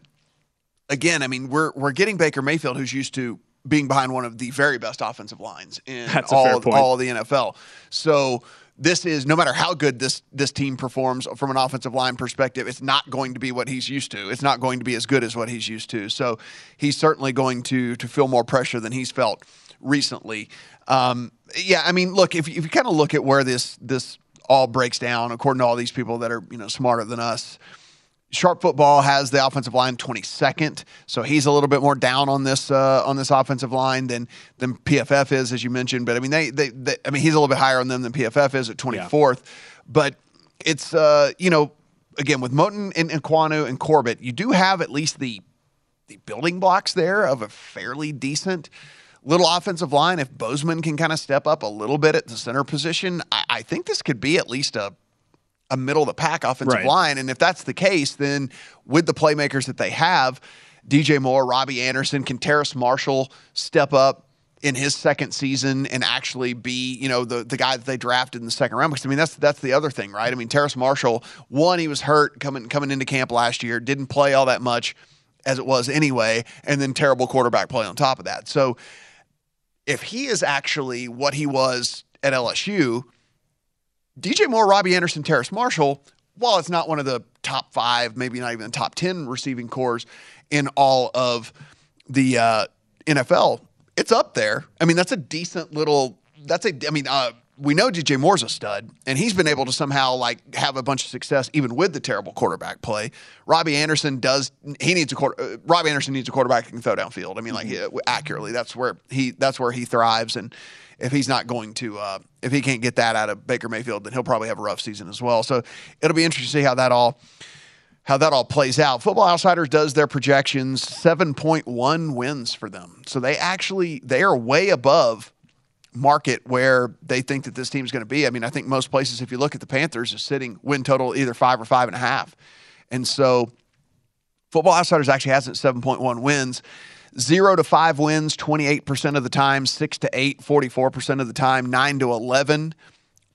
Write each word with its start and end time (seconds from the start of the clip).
again, 0.90 1.22
I 1.22 1.28
mean, 1.28 1.48
we're 1.48 1.72
we're 1.74 1.92
getting 1.92 2.16
Baker 2.16 2.42
Mayfield, 2.42 2.76
who's 2.76 2.92
used 2.92 3.14
to 3.14 3.38
being 3.66 3.88
behind 3.88 4.12
one 4.12 4.24
of 4.24 4.38
the 4.38 4.50
very 4.50 4.78
best 4.78 5.00
offensive 5.02 5.40
lines 5.40 5.80
in 5.86 6.08
all 6.30 6.60
all 6.70 6.96
the 6.96 7.08
NFL. 7.08 7.56
So 7.88 8.42
this 8.80 9.04
is 9.04 9.26
no 9.26 9.36
matter 9.36 9.52
how 9.52 9.74
good 9.74 9.98
this 9.98 10.22
this 10.32 10.50
team 10.50 10.76
performs 10.76 11.28
from 11.36 11.50
an 11.50 11.58
offensive 11.58 11.94
line 11.94 12.16
perspective, 12.16 12.66
it's 12.66 12.80
not 12.80 13.08
going 13.10 13.34
to 13.34 13.40
be 13.40 13.52
what 13.52 13.68
he's 13.68 13.88
used 13.90 14.10
to. 14.12 14.30
It's 14.30 14.42
not 14.42 14.58
going 14.58 14.78
to 14.78 14.84
be 14.84 14.94
as 14.94 15.04
good 15.04 15.22
as 15.22 15.36
what 15.36 15.50
he's 15.50 15.68
used 15.68 15.90
to. 15.90 16.08
So 16.08 16.38
he's 16.78 16.96
certainly 16.96 17.32
going 17.32 17.62
to 17.64 17.94
to 17.96 18.08
feel 18.08 18.26
more 18.26 18.42
pressure 18.42 18.80
than 18.80 18.92
he's 18.92 19.10
felt 19.10 19.44
recently. 19.80 20.48
Um, 20.88 21.30
yeah, 21.56 21.82
I 21.84 21.92
mean, 21.92 22.14
look 22.14 22.34
if 22.34 22.48
if 22.48 22.56
you 22.64 22.70
kind 22.70 22.86
of 22.86 22.96
look 22.96 23.12
at 23.12 23.22
where 23.22 23.44
this 23.44 23.78
this 23.82 24.18
all 24.48 24.66
breaks 24.66 24.98
down, 24.98 25.30
according 25.30 25.58
to 25.58 25.66
all 25.66 25.76
these 25.76 25.92
people 25.92 26.18
that 26.18 26.32
are 26.32 26.42
you 26.50 26.56
know 26.56 26.68
smarter 26.68 27.04
than 27.04 27.20
us. 27.20 27.58
Sharp 28.32 28.62
Football 28.62 29.02
has 29.02 29.30
the 29.30 29.44
offensive 29.44 29.74
line 29.74 29.96
22nd, 29.96 30.84
so 31.06 31.22
he's 31.22 31.46
a 31.46 31.50
little 31.50 31.68
bit 31.68 31.82
more 31.82 31.96
down 31.96 32.28
on 32.28 32.44
this 32.44 32.70
uh, 32.70 33.02
on 33.04 33.16
this 33.16 33.30
offensive 33.30 33.72
line 33.72 34.06
than 34.06 34.28
than 34.58 34.76
PFF 34.76 35.32
is, 35.32 35.52
as 35.52 35.64
you 35.64 35.70
mentioned. 35.70 36.06
But 36.06 36.16
I 36.16 36.20
mean, 36.20 36.30
they, 36.30 36.50
they, 36.50 36.68
they 36.68 36.96
I 37.04 37.10
mean, 37.10 37.22
he's 37.22 37.34
a 37.34 37.36
little 37.36 37.48
bit 37.48 37.58
higher 37.58 37.80
on 37.80 37.88
them 37.88 38.02
than 38.02 38.12
PFF 38.12 38.54
is 38.54 38.70
at 38.70 38.76
24th. 38.76 39.42
But 39.88 40.14
it's 40.64 40.94
uh, 40.94 41.32
you 41.38 41.50
know, 41.50 41.72
again 42.18 42.40
with 42.40 42.52
Moton 42.52 42.92
and, 42.96 43.10
and 43.10 43.22
Ekwonu 43.22 43.66
and 43.66 43.80
Corbett, 43.80 44.22
you 44.22 44.32
do 44.32 44.52
have 44.52 44.80
at 44.80 44.90
least 44.90 45.18
the 45.18 45.40
the 46.06 46.18
building 46.18 46.60
blocks 46.60 46.92
there 46.92 47.24
of 47.26 47.42
a 47.42 47.48
fairly 47.48 48.12
decent 48.12 48.70
little 49.24 49.46
offensive 49.48 49.92
line. 49.92 50.18
If 50.18 50.36
Bozeman 50.36 50.82
can 50.82 50.96
kind 50.96 51.12
of 51.12 51.18
step 51.18 51.46
up 51.46 51.62
a 51.62 51.68
little 51.68 51.98
bit 51.98 52.14
at 52.14 52.26
the 52.26 52.36
center 52.36 52.64
position, 52.64 53.22
I, 53.32 53.44
I 53.48 53.62
think 53.62 53.86
this 53.86 54.02
could 54.02 54.20
be 54.20 54.38
at 54.38 54.48
least 54.48 54.76
a 54.76 54.94
a 55.70 55.76
middle 55.76 56.02
of 56.02 56.06
the 56.08 56.14
pack 56.14 56.44
offensive 56.44 56.74
Right. 56.74 56.86
line. 56.86 57.18
And 57.18 57.30
if 57.30 57.38
that's 57.38 57.62
the 57.64 57.74
case, 57.74 58.14
then 58.14 58.50
with 58.86 59.06
the 59.06 59.14
playmakers 59.14 59.66
that 59.66 59.76
they 59.76 59.90
have, 59.90 60.40
DJ 60.88 61.20
Moore, 61.20 61.46
Robbie 61.46 61.82
Anderson, 61.82 62.24
can 62.24 62.38
Terrace 62.38 62.74
Marshall 62.74 63.30
step 63.52 63.92
up 63.92 64.26
in 64.62 64.74
his 64.74 64.94
second 64.94 65.32
season 65.32 65.86
and 65.86 66.04
actually 66.04 66.52
be, 66.52 66.94
you 66.96 67.08
know, 67.08 67.24
the 67.24 67.44
the 67.44 67.56
guy 67.56 67.76
that 67.76 67.86
they 67.86 67.96
drafted 67.96 68.40
in 68.42 68.44
the 68.46 68.50
second 68.50 68.76
round? 68.76 68.90
Because 68.92 69.06
I 69.06 69.08
mean, 69.08 69.18
that's 69.18 69.34
that's 69.36 69.60
the 69.60 69.72
other 69.72 69.90
thing, 69.90 70.10
right? 70.12 70.32
I 70.32 70.36
mean, 70.36 70.48
Terrace 70.48 70.76
Marshall, 70.76 71.22
one, 71.48 71.78
he 71.78 71.88
was 71.88 72.00
hurt 72.02 72.40
coming 72.40 72.68
coming 72.68 72.90
into 72.90 73.04
camp 73.04 73.30
last 73.30 73.62
year, 73.62 73.78
didn't 73.80 74.06
play 74.08 74.34
all 74.34 74.46
that 74.46 74.60
much 74.62 74.96
as 75.46 75.58
it 75.58 75.64
was 75.66 75.88
anyway, 75.88 76.44
and 76.64 76.80
then 76.80 76.92
terrible 76.92 77.26
quarterback 77.26 77.68
play 77.68 77.86
on 77.86 77.94
top 77.96 78.18
of 78.18 78.26
that. 78.26 78.48
So 78.48 78.76
if 79.86 80.02
he 80.02 80.26
is 80.26 80.42
actually 80.42 81.08
what 81.08 81.34
he 81.34 81.46
was 81.46 82.04
at 82.22 82.32
LSU, 82.34 83.04
DJ 84.20 84.48
Moore, 84.48 84.66
Robbie 84.66 84.94
Anderson, 84.94 85.22
Terrace 85.22 85.50
Marshall, 85.50 86.02
while 86.36 86.58
it's 86.58 86.70
not 86.70 86.88
one 86.88 86.98
of 86.98 87.04
the 87.04 87.22
top 87.42 87.72
five, 87.72 88.16
maybe 88.16 88.40
not 88.40 88.52
even 88.52 88.66
the 88.66 88.70
top 88.70 88.94
10 88.94 89.26
receiving 89.28 89.68
corps 89.68 90.00
in 90.50 90.68
all 90.68 91.10
of 91.14 91.52
the 92.08 92.38
uh, 92.38 92.66
NFL, 93.06 93.60
it's 93.96 94.12
up 94.12 94.34
there. 94.34 94.64
I 94.80 94.84
mean, 94.84 94.96
that's 94.96 95.12
a 95.12 95.16
decent 95.16 95.74
little, 95.74 96.18
that's 96.44 96.66
a, 96.66 96.72
I 96.86 96.90
mean, 96.90 97.06
uh, 97.08 97.32
we 97.60 97.74
know 97.74 97.90
DJ 97.90 98.18
Moore's 98.18 98.42
a 98.42 98.48
stud, 98.48 98.88
and 99.06 99.18
he's 99.18 99.34
been 99.34 99.46
able 99.46 99.66
to 99.66 99.72
somehow 99.72 100.14
like 100.14 100.54
have 100.54 100.76
a 100.78 100.82
bunch 100.82 101.04
of 101.04 101.10
success 101.10 101.50
even 101.52 101.76
with 101.76 101.92
the 101.92 102.00
terrible 102.00 102.32
quarterback 102.32 102.80
play. 102.80 103.10
Robbie 103.44 103.76
Anderson 103.76 104.18
does. 104.18 104.50
He 104.80 104.94
needs 104.94 105.12
a 105.12 105.14
quarter. 105.14 105.40
Uh, 105.40 105.56
Robbie 105.66 105.90
Anderson 105.90 106.14
needs 106.14 106.28
a 106.28 106.32
quarterback 106.32 106.64
who 106.64 106.70
can 106.70 106.80
throw 106.80 106.96
downfield. 106.96 107.36
I 107.36 107.42
mean, 107.42 107.52
like 107.52 107.70
uh, 107.70 107.90
accurately. 108.06 108.52
That's 108.52 108.74
where 108.74 108.96
he. 109.10 109.32
That's 109.32 109.60
where 109.60 109.72
he 109.72 109.84
thrives. 109.84 110.36
And 110.36 110.54
if 111.00 111.12
he's 111.12 111.28
not 111.28 111.46
going 111.46 111.74
to, 111.74 111.98
uh, 111.98 112.18
if 112.42 112.52
he 112.52 112.60
can't 112.60 112.82
get 112.82 112.96
that 112.96 113.16
out 113.16 113.30
of 113.30 113.46
Baker 113.46 113.68
Mayfield, 113.68 114.04
then 114.04 114.12
he'll 114.12 114.22
probably 114.22 114.48
have 114.48 114.58
a 114.58 114.62
rough 114.62 114.80
season 114.80 115.08
as 115.08 115.20
well. 115.20 115.42
So 115.42 115.62
it'll 116.00 116.14
be 116.14 116.24
interesting 116.24 116.52
to 116.52 116.58
see 116.58 116.64
how 116.64 116.74
that 116.74 116.92
all 116.92 117.20
how 118.02 118.16
that 118.16 118.32
all 118.32 118.44
plays 118.44 118.78
out. 118.78 119.02
Football 119.02 119.28
Outsiders 119.28 119.68
does 119.68 119.94
their 119.94 120.06
projections, 120.06 120.84
7.1 120.84 122.14
wins 122.14 122.54
for 122.54 122.70
them. 122.70 123.02
So 123.06 123.20
they 123.20 123.36
actually 123.36 124.00
they 124.04 124.22
are 124.22 124.36
way 124.36 124.70
above 124.70 125.32
market 125.92 126.46
where 126.46 126.94
they 127.02 127.20
think 127.20 127.44
that 127.44 127.54
this 127.54 127.68
team's 127.68 127.90
going 127.90 128.02
to 128.02 128.06
be. 128.06 128.26
I 128.26 128.30
mean, 128.30 128.44
I 128.44 128.50
think 128.50 128.66
most 128.66 128.90
places, 128.90 129.20
if 129.20 129.30
you 129.30 129.38
look 129.38 129.54
at 129.54 129.60
the 129.60 129.66
Panthers, 129.66 130.12
is 130.12 130.22
sitting 130.22 130.58
win 130.62 130.82
total 130.82 131.16
either 131.16 131.34
five 131.34 131.60
or 131.60 131.64
five 131.64 131.88
and 131.88 131.94
a 131.94 132.00
half. 132.00 132.36
And 132.90 133.06
so 133.06 133.50
Football 134.50 134.74
Outsiders 134.74 135.08
actually 135.08 135.32
has 135.32 135.48
it 135.48 135.52
7.1 135.52 136.22
wins. 136.22 136.62
Zero 137.18 137.56
to 137.56 137.64
five 137.64 137.98
wins 137.98 138.36
28% 138.36 139.16
of 139.16 139.24
the 139.24 139.30
time, 139.30 139.66
six 139.66 139.98
to 139.98 140.10
eight, 140.12 140.40
44% 140.40 141.20
of 141.20 141.26
the 141.26 141.32
time, 141.32 141.66
nine 141.66 141.98
to 141.98 142.12
11, 142.12 142.74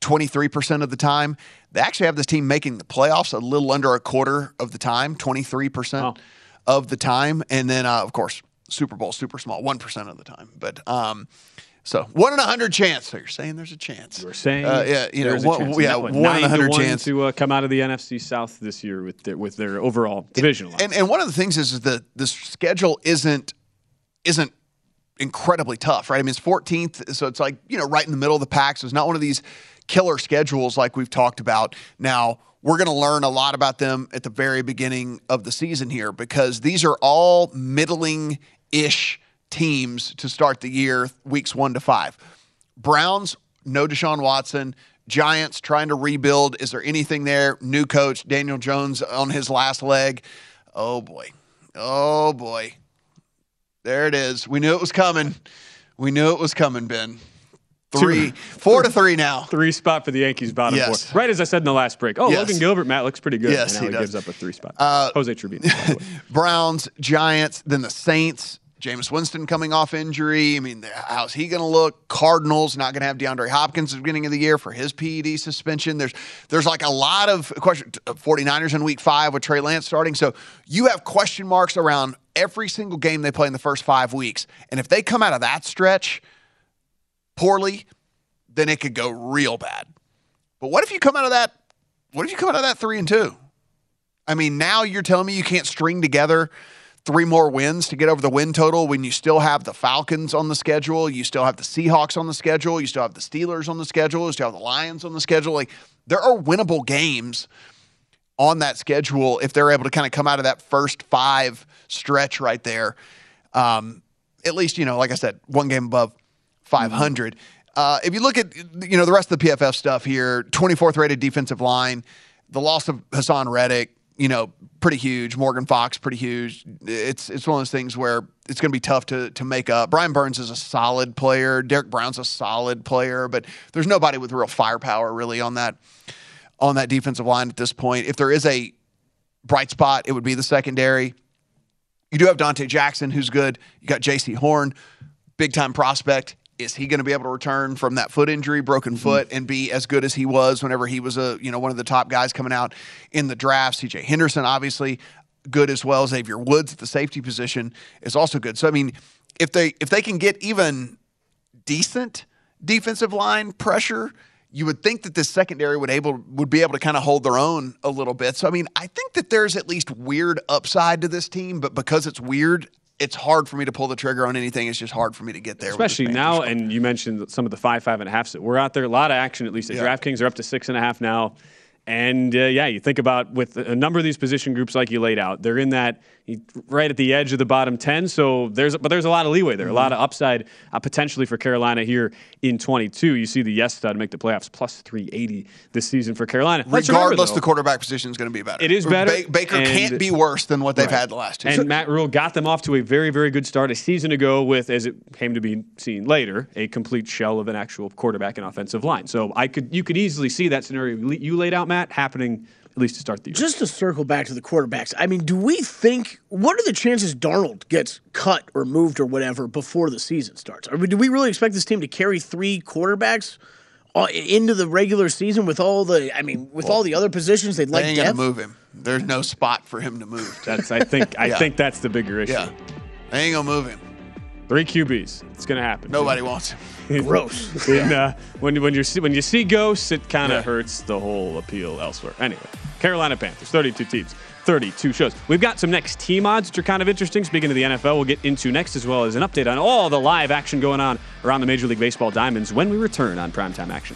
23% 0.01 0.83
of 0.83 0.89
the 0.89 0.95
time. 0.95 1.35
They 1.71 1.81
actually 1.81 2.05
have 2.05 2.15
this 2.15 2.25
team 2.25 2.47
making 2.47 2.77
the 2.77 2.85
playoffs 2.85 3.33
a 3.33 3.37
little 3.37 3.71
under 3.71 3.93
a 3.95 3.99
quarter 3.99 4.53
of 4.59 4.71
the 4.71 4.77
time, 4.77 5.15
23% 5.15 6.17
of 6.67 6.87
the 6.87 6.97
time. 6.97 7.43
And 7.49 7.69
then, 7.69 7.85
uh, 7.85 8.01
of 8.01 8.13
course, 8.13 8.41
Super 8.69 8.95
Bowl 8.95 9.11
super 9.11 9.37
small, 9.37 9.61
one 9.61 9.77
percent 9.77 10.09
of 10.09 10.17
the 10.17 10.23
time. 10.23 10.49
But 10.57 10.87
um, 10.87 11.27
so 11.83 12.03
one 12.13 12.33
in 12.33 12.39
a 12.39 12.43
hundred 12.43 12.73
chance. 12.73 13.09
So 13.09 13.17
you're 13.17 13.27
saying 13.27 13.55
there's 13.57 13.71
a 13.71 13.77
chance. 13.77 14.23
We're 14.23 14.33
saying, 14.33 14.65
uh, 14.65 14.83
yeah, 14.87 15.07
you 15.13 15.23
know, 15.23 15.35
one, 15.41 15.59
chance. 15.59 15.79
yeah, 15.79 15.95
one 15.95 16.15
in 16.15 16.43
a 16.43 16.49
hundred 16.49 16.71
chance. 16.71 17.03
to 17.05 17.25
uh, 17.25 17.31
come 17.31 17.51
out 17.51 17.63
of 17.63 17.69
the 17.69 17.81
NFC 17.81 18.19
South 18.19 18.59
this 18.59 18.83
year 18.83 19.03
with 19.03 19.21
their, 19.23 19.37
with 19.37 19.55
their 19.55 19.79
overall 19.79 20.27
division. 20.33 20.71
line. 20.71 20.81
And 20.81 20.93
and 20.93 21.07
one 21.07 21.21
of 21.21 21.27
the 21.27 21.33
things 21.33 21.57
is, 21.57 21.73
is 21.73 21.81
that 21.81 22.03
the 22.15 22.25
schedule 22.25 22.99
isn't 23.03 23.53
isn't 24.25 24.51
incredibly 25.19 25.77
tough, 25.77 26.09
right? 26.09 26.19
I 26.19 26.21
mean, 26.21 26.29
it's 26.29 26.39
14th, 26.39 27.15
so 27.15 27.27
it's 27.27 27.39
like 27.39 27.55
you 27.67 27.77
know 27.77 27.85
right 27.85 28.05
in 28.05 28.11
the 28.11 28.17
middle 28.17 28.35
of 28.35 28.41
the 28.41 28.47
pack. 28.47 28.77
So 28.77 28.85
it's 28.85 28.93
not 28.93 29.07
one 29.07 29.15
of 29.15 29.21
these 29.21 29.41
killer 29.87 30.17
schedules 30.17 30.77
like 30.77 30.97
we've 30.97 31.09
talked 31.09 31.39
about. 31.39 31.75
Now 31.99 32.39
we're 32.61 32.77
going 32.77 32.87
to 32.87 32.93
learn 32.93 33.23
a 33.23 33.29
lot 33.29 33.53
about 33.53 33.77
them 33.77 34.07
at 34.11 34.23
the 34.23 34.29
very 34.29 34.63
beginning 34.63 35.21
of 35.29 35.43
the 35.43 35.51
season 35.51 35.89
here 35.89 36.11
because 36.11 36.61
these 36.61 36.83
are 36.83 36.97
all 36.99 37.51
middling 37.53 38.39
ish 38.71 39.19
teams 39.51 40.15
to 40.15 40.27
start 40.27 40.61
the 40.61 40.69
year, 40.69 41.09
weeks 41.23 41.53
one 41.53 41.75
to 41.75 41.79
five. 41.79 42.17
Browns, 42.75 43.37
no 43.63 43.87
Deshaun 43.87 44.21
Watson. 44.21 44.75
Giants 45.07 45.61
trying 45.61 45.89
to 45.89 45.95
rebuild. 45.95 46.55
Is 46.59 46.71
there 46.71 46.83
anything 46.83 47.25
there? 47.25 47.59
New 47.61 47.85
coach, 47.85 48.27
Daniel 48.27 48.57
Jones 48.57 49.03
on 49.03 49.29
his 49.29 49.49
last 49.49 49.83
leg. 49.83 50.23
Oh 50.73 51.01
boy. 51.01 51.29
Oh 51.75 52.33
boy. 52.33 52.73
There 53.85 54.07
it 54.07 54.15
is. 54.15 54.47
We 54.47 54.59
knew 54.59 54.73
it 54.73 54.81
was 54.81 54.91
coming. 54.91 55.35
We 55.95 56.09
knew 56.09 56.31
it 56.31 56.39
was 56.39 56.55
coming, 56.55 56.87
Ben. 56.87 57.19
Three, 57.91 58.31
four 58.31 58.81
to 58.81 58.89
three 58.89 59.15
now. 59.15 59.43
Three 59.43 59.71
spot 59.71 60.03
for 60.05 60.11
the 60.11 60.19
Yankees 60.19 60.51
bottom 60.51 60.75
Yes. 60.75 61.11
four. 61.11 61.21
Right 61.21 61.29
as 61.29 61.39
I 61.39 61.43
said 61.43 61.57
in 61.59 61.65
the 61.65 61.71
last 61.71 61.99
break. 61.99 62.17
Oh, 62.19 62.29
Yes. 62.29 62.39
Logan 62.39 62.57
Gilbert, 62.57 62.87
Matt 62.87 63.03
looks 63.05 63.19
pretty 63.19 63.37
good. 63.37 63.51
Yes, 63.51 63.75
and 63.75 63.83
now 63.83 63.89
he 63.91 63.95
he, 63.95 64.01
gives 64.01 64.15
up 64.15 64.27
a 64.27 64.33
three 64.33 64.53
spot. 64.53 64.73
Uh, 64.79 65.11
Jose 65.13 65.31
Trevino. 65.35 65.69
Browns, 66.31 66.89
Giants, 66.99 67.61
then 67.67 67.83
the 67.83 67.91
Saints. 67.91 68.59
Jameis 68.81 69.09
Winston 69.09 69.47
coming 69.47 69.71
off 69.71 69.93
injury. 69.93 70.57
I 70.57 70.59
mean, 70.59 70.83
how's 70.93 71.33
he 71.33 71.47
going 71.47 71.61
to 71.61 71.65
look? 71.65 72.07
Cardinals 72.07 72.75
not 72.75 72.93
going 72.93 73.01
to 73.01 73.07
have 73.07 73.17
DeAndre 73.17 73.49
Hopkins 73.49 73.93
at 73.93 73.97
the 73.97 74.01
beginning 74.01 74.25
of 74.25 74.31
the 74.31 74.37
year 74.37 74.57
for 74.57 74.71
his 74.71 74.91
PED 74.93 75.39
suspension. 75.39 75.97
There's 75.97 76.11
there's 76.49 76.65
like 76.65 76.83
a 76.83 76.89
lot 76.89 77.29
of 77.29 77.53
question. 77.61 77.91
49ers 78.05 78.75
in 78.75 78.83
week 78.83 78.99
five 78.99 79.33
with 79.33 79.43
Trey 79.43 79.61
Lance 79.61 79.85
starting. 79.85 80.13
So 80.13 80.33
you 80.67 80.87
have 80.87 81.03
question 81.03 81.47
marks 81.47 81.77
around 81.77 82.15
every 82.35 82.69
single 82.69 82.97
game 82.97 83.21
they 83.21 83.31
play 83.31 83.47
in 83.47 83.53
the 83.53 83.59
first 83.59 83.83
five 83.83 84.13
weeks. 84.13 84.47
And 84.69 84.79
if 84.79 84.87
they 84.87 85.01
come 85.01 85.23
out 85.23 85.33
of 85.33 85.41
that 85.41 85.65
stretch 85.65 86.21
poorly, 87.35 87.85
then 88.53 88.69
it 88.69 88.79
could 88.79 88.93
go 88.93 89.09
real 89.09 89.57
bad. 89.57 89.87
But 90.59 90.71
what 90.71 90.83
if 90.83 90.91
you 90.91 90.99
come 90.99 91.15
out 91.15 91.25
of 91.25 91.31
that? 91.31 91.53
What 92.13 92.25
if 92.25 92.31
you 92.31 92.37
come 92.37 92.49
out 92.49 92.55
of 92.55 92.61
that 92.61 92.77
three 92.77 92.97
and 92.97 93.07
two? 93.07 93.35
I 94.27 94.33
mean, 94.33 94.57
now 94.57 94.83
you're 94.83 95.01
telling 95.01 95.27
me 95.27 95.33
you 95.33 95.43
can't 95.43 95.67
string 95.67 96.01
together 96.01 96.49
three 97.05 97.25
more 97.25 97.49
wins 97.49 97.87
to 97.89 97.95
get 97.95 98.09
over 98.09 98.21
the 98.21 98.29
win 98.29 98.51
total 98.51 98.87
when 98.87 99.03
you 99.03 99.11
still 99.11 99.39
have 99.39 99.63
the 99.63 99.73
Falcons 99.73 100.33
on 100.33 100.47
the 100.49 100.55
schedule, 100.55 101.07
you 101.07 101.23
still 101.23 101.45
have 101.45 101.57
the 101.57 101.63
Seahawks 101.63 102.17
on 102.17 102.25
the 102.25 102.33
schedule, 102.33 102.81
you 102.81 102.87
still 102.87 103.03
have 103.03 103.13
the 103.13 103.21
Steelers 103.21 103.69
on 103.69 103.77
the 103.77 103.85
schedule, 103.85 104.25
you 104.25 104.31
still 104.33 104.47
have 104.47 104.55
the 104.55 104.59
Lions 104.59 105.05
on 105.05 105.13
the 105.13 105.21
schedule. 105.21 105.53
Like 105.53 105.69
there 106.07 106.19
are 106.19 106.35
winnable 106.35 106.83
games 106.83 107.47
on 108.37 108.59
that 108.59 108.77
schedule 108.77 109.39
if 109.39 109.53
they're 109.53 109.71
able 109.71 109.83
to 109.83 109.89
kind 109.89 110.05
of 110.05 110.11
come 110.11 110.27
out 110.27 110.39
of 110.39 110.43
that 110.43 110.61
first 110.61 111.03
five 111.03 111.65
stretch 111.87 112.39
right 112.39 112.63
there. 112.63 112.95
Um, 113.53 114.01
at 114.45 114.55
least, 114.55 114.77
you 114.77 114.85
know, 114.85 114.97
like 114.97 115.11
I 115.11 115.15
said, 115.15 115.39
one 115.47 115.67
game 115.67 115.85
above 115.85 116.13
500. 116.65 117.35
Uh, 117.75 117.99
if 118.03 118.13
you 118.13 118.21
look 118.21 118.37
at, 118.37 118.55
you 118.55 118.97
know, 118.97 119.05
the 119.05 119.11
rest 119.11 119.31
of 119.31 119.39
the 119.39 119.47
PFF 119.47 119.75
stuff 119.75 120.05
here, 120.05 120.43
24th 120.43 120.97
rated 120.97 121.19
defensive 121.19 121.61
line, 121.61 122.03
the 122.49 122.61
loss 122.61 122.87
of 122.87 122.97
Haason 123.11 123.49
Reddick, 123.49 123.95
you 124.17 124.29
know, 124.29 124.53
pretty 124.79 124.97
huge. 124.97 125.35
Morgan 125.35 125.65
Fox, 125.65 125.97
pretty 125.97 126.17
huge. 126.17 126.63
It's 126.85 127.29
it's 127.29 127.45
one 127.47 127.55
of 127.55 127.61
those 127.61 127.71
things 127.71 127.97
where 127.97 128.21
it's 128.47 128.61
going 128.61 128.69
to 128.69 128.75
be 128.75 128.79
tough 128.79 129.05
to 129.07 129.29
to 129.31 129.43
make 129.43 129.69
up. 129.69 129.89
Brian 129.89 130.13
Burns 130.13 130.39
is 130.39 130.49
a 130.49 130.55
solid 130.55 131.17
player. 131.17 131.61
Derrick 131.61 131.89
Brown's 131.89 132.17
a 132.17 132.23
solid 132.23 132.85
player, 132.85 133.27
but 133.27 133.45
there's 133.73 133.87
nobody 133.87 134.17
with 134.17 134.31
real 134.31 134.47
firepower 134.47 135.13
really 135.13 135.41
on 135.41 135.55
that 135.55 135.75
on 136.59 136.75
that 136.75 136.89
defensive 136.89 137.25
line 137.25 137.49
at 137.49 137.57
this 137.57 137.73
point. 137.73 138.07
If 138.07 138.15
there 138.15 138.31
is 138.31 138.45
a 138.45 138.73
bright 139.43 139.69
spot, 139.69 140.07
it 140.07 140.11
would 140.11 140.23
be 140.23 140.33
the 140.33 140.43
secondary. 140.43 141.13
You 142.11 142.17
do 142.17 142.25
have 142.27 142.37
Donte 142.37 142.67
Jackson, 142.67 143.11
who's 143.11 143.29
good. 143.29 143.59
You 143.81 143.87
got 143.87 144.01
Jaycee 144.01 144.35
Horn, 144.35 144.73
big 145.37 145.53
time 145.53 145.73
prospect. 145.73 146.35
Is 146.57 146.73
he 146.73 146.87
going 146.87 146.99
to 146.99 147.03
be 147.03 147.11
able 147.11 147.23
to 147.23 147.29
return 147.29 147.75
from 147.75 147.95
that 147.95 148.11
foot 148.11 148.29
injury, 148.29 148.61
broken 148.61 148.93
mm-hmm. 148.93 149.03
foot, 149.03 149.27
and 149.31 149.45
be 149.45 149.71
as 149.71 149.85
good 149.85 150.05
as 150.05 150.13
he 150.13 150.25
was 150.25 150.63
whenever 150.63 150.87
he 150.87 151.01
was 151.01 151.17
a 151.17 151.37
you 151.41 151.51
know 151.51 151.59
one 151.59 151.71
of 151.71 151.77
the 151.77 151.83
top 151.83 152.09
guys 152.09 152.31
coming 152.31 152.53
out 152.53 152.73
in 153.11 153.27
the 153.27 153.35
draft? 153.35 153.77
C.J. 153.77 154.03
Henderson, 154.03 154.45
obviously, 154.45 154.99
good 155.49 155.69
as 155.69 155.83
well. 155.83 156.07
Xavier 156.07 156.37
Woods 156.37 156.71
at 156.71 156.79
the 156.79 156.87
safety 156.87 157.19
position 157.19 157.73
is 158.01 158.15
also 158.15 158.39
good. 158.39 158.57
So 158.57 158.69
I 158.69 158.71
mean, 158.71 158.93
if 159.39 159.51
they 159.51 159.73
if 159.81 159.89
they 159.89 160.01
can 160.01 160.17
get 160.17 160.41
even 160.41 160.97
decent 161.65 162.25
defensive 162.63 163.11
line 163.11 163.51
pressure, 163.51 164.13
you 164.55 164.65
would 164.65 164.81
think 164.81 165.03
that 165.03 165.13
this 165.15 165.29
secondary 165.29 165.75
would 165.75 165.89
able 165.89 166.23
would 166.29 166.49
be 166.49 166.61
able 166.61 166.71
to 166.71 166.79
kind 166.79 166.95
of 166.95 167.03
hold 167.03 167.25
their 167.25 167.37
own 167.37 167.75
a 167.83 167.89
little 167.89 168.13
bit. 168.13 168.37
So 168.37 168.47
I 168.47 168.51
mean, 168.51 168.67
I 168.77 168.87
think 168.87 169.11
that 169.13 169.29
there's 169.29 169.57
at 169.57 169.67
least 169.67 169.91
weird 169.91 170.39
upside 170.47 171.01
to 171.01 171.09
this 171.09 171.27
team, 171.27 171.59
but 171.59 171.73
because 171.75 172.07
it's 172.07 172.21
weird, 172.21 172.69
it's 172.97 173.15
hard 173.17 173.49
for 173.49 173.57
me 173.57 173.65
to 173.65 173.73
pull 173.73 173.89
the 173.89 173.97
trigger 173.97 174.25
on 174.25 174.37
anything. 174.37 174.69
It's 174.69 174.79
just 174.79 174.93
hard 174.93 175.13
for 175.13 175.25
me 175.25 175.33
to 175.33 175.41
get 175.41 175.59
there. 175.59 175.71
Especially 175.71 176.07
now, 176.07 176.41
and 176.41 176.71
you 176.71 176.79
mentioned 176.79 177.29
some 177.29 177.43
of 177.43 177.51
the 177.51 177.57
five, 177.57 177.83
five 177.83 177.99
and 177.99 178.07
a 178.07 178.11
halfs 178.11 178.31
that 178.31 178.41
were 178.41 178.57
out 178.57 178.73
there. 178.73 178.85
A 178.85 178.87
lot 178.87 179.11
of 179.11 179.15
action, 179.15 179.45
at 179.45 179.51
least 179.51 179.69
at 179.71 179.75
Yeah. 179.75 179.83
DraftKings. 179.83 180.19
They're 180.19 180.27
up 180.27 180.35
to 180.35 180.43
six 180.43 180.69
and 180.69 180.77
a 180.77 180.81
half 180.81 181.01
now. 181.01 181.35
And 181.87 182.35
uh, 182.35 182.39
yeah, 182.39 182.65
you 182.65 182.79
think 182.79 182.97
about 182.97 183.31
with 183.31 183.57
a 183.57 183.75
number 183.75 183.99
of 183.99 184.03
these 184.05 184.17
position 184.17 184.53
groups 184.55 184.73
like 184.73 184.89
you 184.89 184.99
laid 184.99 185.19
out, 185.19 185.43
they're 185.43 185.59
in 185.59 185.69
that 185.69 186.01
right 186.67 186.89
at 186.89 186.97
the 186.97 187.13
edge 187.13 187.31
of 187.33 187.37
the 187.37 187.45
bottom 187.45 187.77
ten. 187.77 188.07
So 188.07 188.49
there's 188.49 188.75
but 188.77 188.89
there's 188.89 189.05
a 189.05 189.09
lot 189.11 189.27
of 189.27 189.31
leeway 189.31 189.55
there, 189.55 189.67
a 189.67 189.73
lot 189.73 189.93
of 189.93 189.99
upside 189.99 190.45
uh, 190.73 190.79
potentially 190.79 191.27
for 191.27 191.37
Carolina 191.37 191.83
here 191.83 192.11
in 192.41 192.57
22. 192.57 193.13
You 193.13 193.27
see 193.27 193.43
the 193.43 193.53
yes 193.53 193.75
stud 193.75 193.95
make 193.97 194.09
the 194.09 194.17
playoffs 194.17 194.51
plus 194.51 194.81
380 194.81 195.45
this 195.73 195.87
season 195.87 196.15
for 196.15 196.25
Carolina. 196.25 196.63
Let's 196.67 196.87
remember, 196.89 197.09
regardless, 197.09 197.29
though, 197.29 197.35
the 197.35 197.41
quarterback 197.41 197.79
position 197.81 198.09
is 198.09 198.17
going 198.17 198.31
to 198.31 198.33
be 198.33 198.41
better. 198.41 198.63
It 198.65 198.71
is 198.71 198.87
better, 198.87 199.11
Ba- 199.23 199.29
Baker 199.29 199.57
and- 199.57 199.67
can't 199.67 199.99
be 199.99 200.09
worse 200.09 200.45
than 200.45 200.61
what 200.61 200.75
they've 200.75 200.87
Right. 200.87 200.99
had 201.01 201.09
the 201.09 201.15
last 201.15 201.41
two. 201.41 201.49
And 201.49 201.67
Matt 201.67 201.87
Rhule 201.87 202.07
got 202.07 202.33
them 202.33 202.47
off 202.47 202.63
to 202.63 202.73
a 202.75 202.81
very, 202.81 203.11
very 203.11 203.29
good 203.29 203.45
start 203.45 203.69
a 203.69 203.75
season 203.75 204.11
ago 204.11 204.41
with, 204.41 204.71
as 204.71 204.87
it 204.87 204.95
came 205.13 205.35
to 205.35 205.41
be 205.41 205.63
seen 205.77 206.05
later, 206.05 206.49
a 206.55 206.67
complete 206.69 207.07
shell 207.07 207.39
of 207.39 207.47
an 207.47 207.55
actual 207.55 207.91
quarterback 207.91 208.39
and 208.39 208.47
offensive 208.47 208.83
line. 208.83 209.05
So 209.05 209.31
I 209.35 209.47
could, 209.47 209.71
you 209.71 209.83
could 209.83 209.97
easily 209.97 210.29
see 210.29 210.47
that 210.47 210.63
scenario 210.63 210.95
you 211.11 211.37
laid 211.37 211.53
out, 211.53 211.67
Matt, 211.67 211.74
happening 211.91 212.47
at 212.71 212.77
least 212.81 212.95
to 212.95 212.99
start 213.01 213.23
the 213.23 213.29
year. 213.29 213.35
Just 213.35 213.59
to 213.59 213.67
circle 213.67 214.03
back 214.03 214.25
to 214.27 214.33
the 214.33 214.41
quarterbacks, 214.41 214.93
I 214.97 215.07
mean, 215.07 215.21
do 215.23 215.35
we 215.37 215.55
think 215.57 216.19
what 216.29 216.59
are 216.59 216.63
the 216.65 216.73
chances 216.73 217.15
Darnold 217.15 217.67
gets 217.69 218.01
cut 218.11 218.43
or 218.53 218.65
moved 218.65 218.99
or 218.99 219.05
whatever 219.05 219.47
before 219.47 219.89
the 219.89 219.99
season 219.99 220.35
starts? 220.35 220.67
I 220.71 220.75
mean, 220.75 220.89
do 220.89 220.97
we 220.97 221.07
really 221.07 221.29
expect 221.29 221.53
this 221.53 221.63
team 221.63 221.79
to 221.81 221.87
carry 221.87 222.19
three 222.19 222.59
quarterbacks 222.61 223.37
uh, 223.95 224.07
into 224.13 224.53
the 224.53 224.67
regular 224.67 225.07
season 225.07 225.45
with 225.45 225.61
all 225.61 225.85
the? 225.85 226.11
I 226.17 226.21
mean, 226.21 226.49
with 226.51 226.69
all 226.69 226.83
the 226.83 226.95
other 226.95 227.09
positions 227.09 227.55
they'd 227.55 227.69
like 227.69 227.85
ain't 227.85 227.95
going 227.95 228.09
to 228.09 228.13
move 228.13 228.37
him. 228.37 228.57
There's 228.73 229.03
no 229.03 229.21
spot 229.21 229.65
for 229.65 229.79
him 229.79 229.99
to 230.01 230.05
move. 230.05 230.37
to. 230.43 230.45
That's, 230.45 230.69
I 230.69 230.81
think, 230.81 231.15
I 231.17 231.25
Yeah. 231.27 231.37
think 231.37 231.55
that's 231.55 231.79
the 231.79 231.87
bigger 231.87 232.19
issue. 232.19 232.33
yeah, 232.33 232.49
they 233.09 233.21
ain't 233.21 233.33
going 233.35 233.45
to 233.45 233.51
move 233.51 233.67
him. 233.67 233.79
Three 234.49 234.65
QBs, 234.65 235.23
it's 235.31 235.45
going 235.45 235.57
to 235.57 235.63
happen. 235.63 235.91
Nobody 235.91 236.21
wants 236.21 236.51
him. 236.51 236.59
Gross. 237.03 237.67
In, 237.67 237.91
uh, 237.91 238.13
when 238.39 238.61
when 238.61 238.73
you 238.73 238.83
see 238.83 238.99
when 238.99 239.13
you 239.13 239.21
see 239.21 239.43
ghosts, 239.43 239.91
it 239.91 240.07
kind 240.09 240.31
of 240.31 240.39
Yeah. 240.39 240.43
hurts 240.43 240.81
the 240.81 240.99
whole 240.99 241.37
appeal 241.37 241.79
elsewhere. 241.81 242.13
Anyway, 242.19 242.41
Carolina 242.79 243.17
Panthers, 243.17 243.49
32 243.49 243.85
teams, 243.85 244.13
32 244.45 244.93
shows. 244.93 245.15
We've 245.27 245.41
got 245.41 245.59
some 245.59 245.71
next 245.71 245.99
team 245.99 246.25
odds, 246.25 246.49
which 246.49 246.59
are 246.59 246.63
kind 246.63 246.81
of 246.81 246.89
interesting. 246.89 247.23
Speaking 247.23 247.49
of 247.49 247.55
the 247.55 247.63
NFL, 247.63 247.95
we'll 247.95 248.03
get 248.05 248.19
into 248.23 248.51
next 248.51 248.75
as 248.75 248.85
well 248.85 249.03
as 249.05 249.15
an 249.15 249.23
update 249.23 249.51
on 249.51 249.57
all 249.57 249.89
the 249.89 249.99
live 249.99 250.29
action 250.31 250.59
going 250.59 250.79
on 250.79 250.99
around 251.23 251.41
the 251.41 251.47
Major 251.47 251.65
League 251.67 251.79
Baseball 251.79 252.11
diamonds 252.11 252.53
when 252.53 252.69
we 252.69 252.77
return 252.77 253.17
on 253.17 253.31
primetime 253.31 253.69
action. 253.71 253.95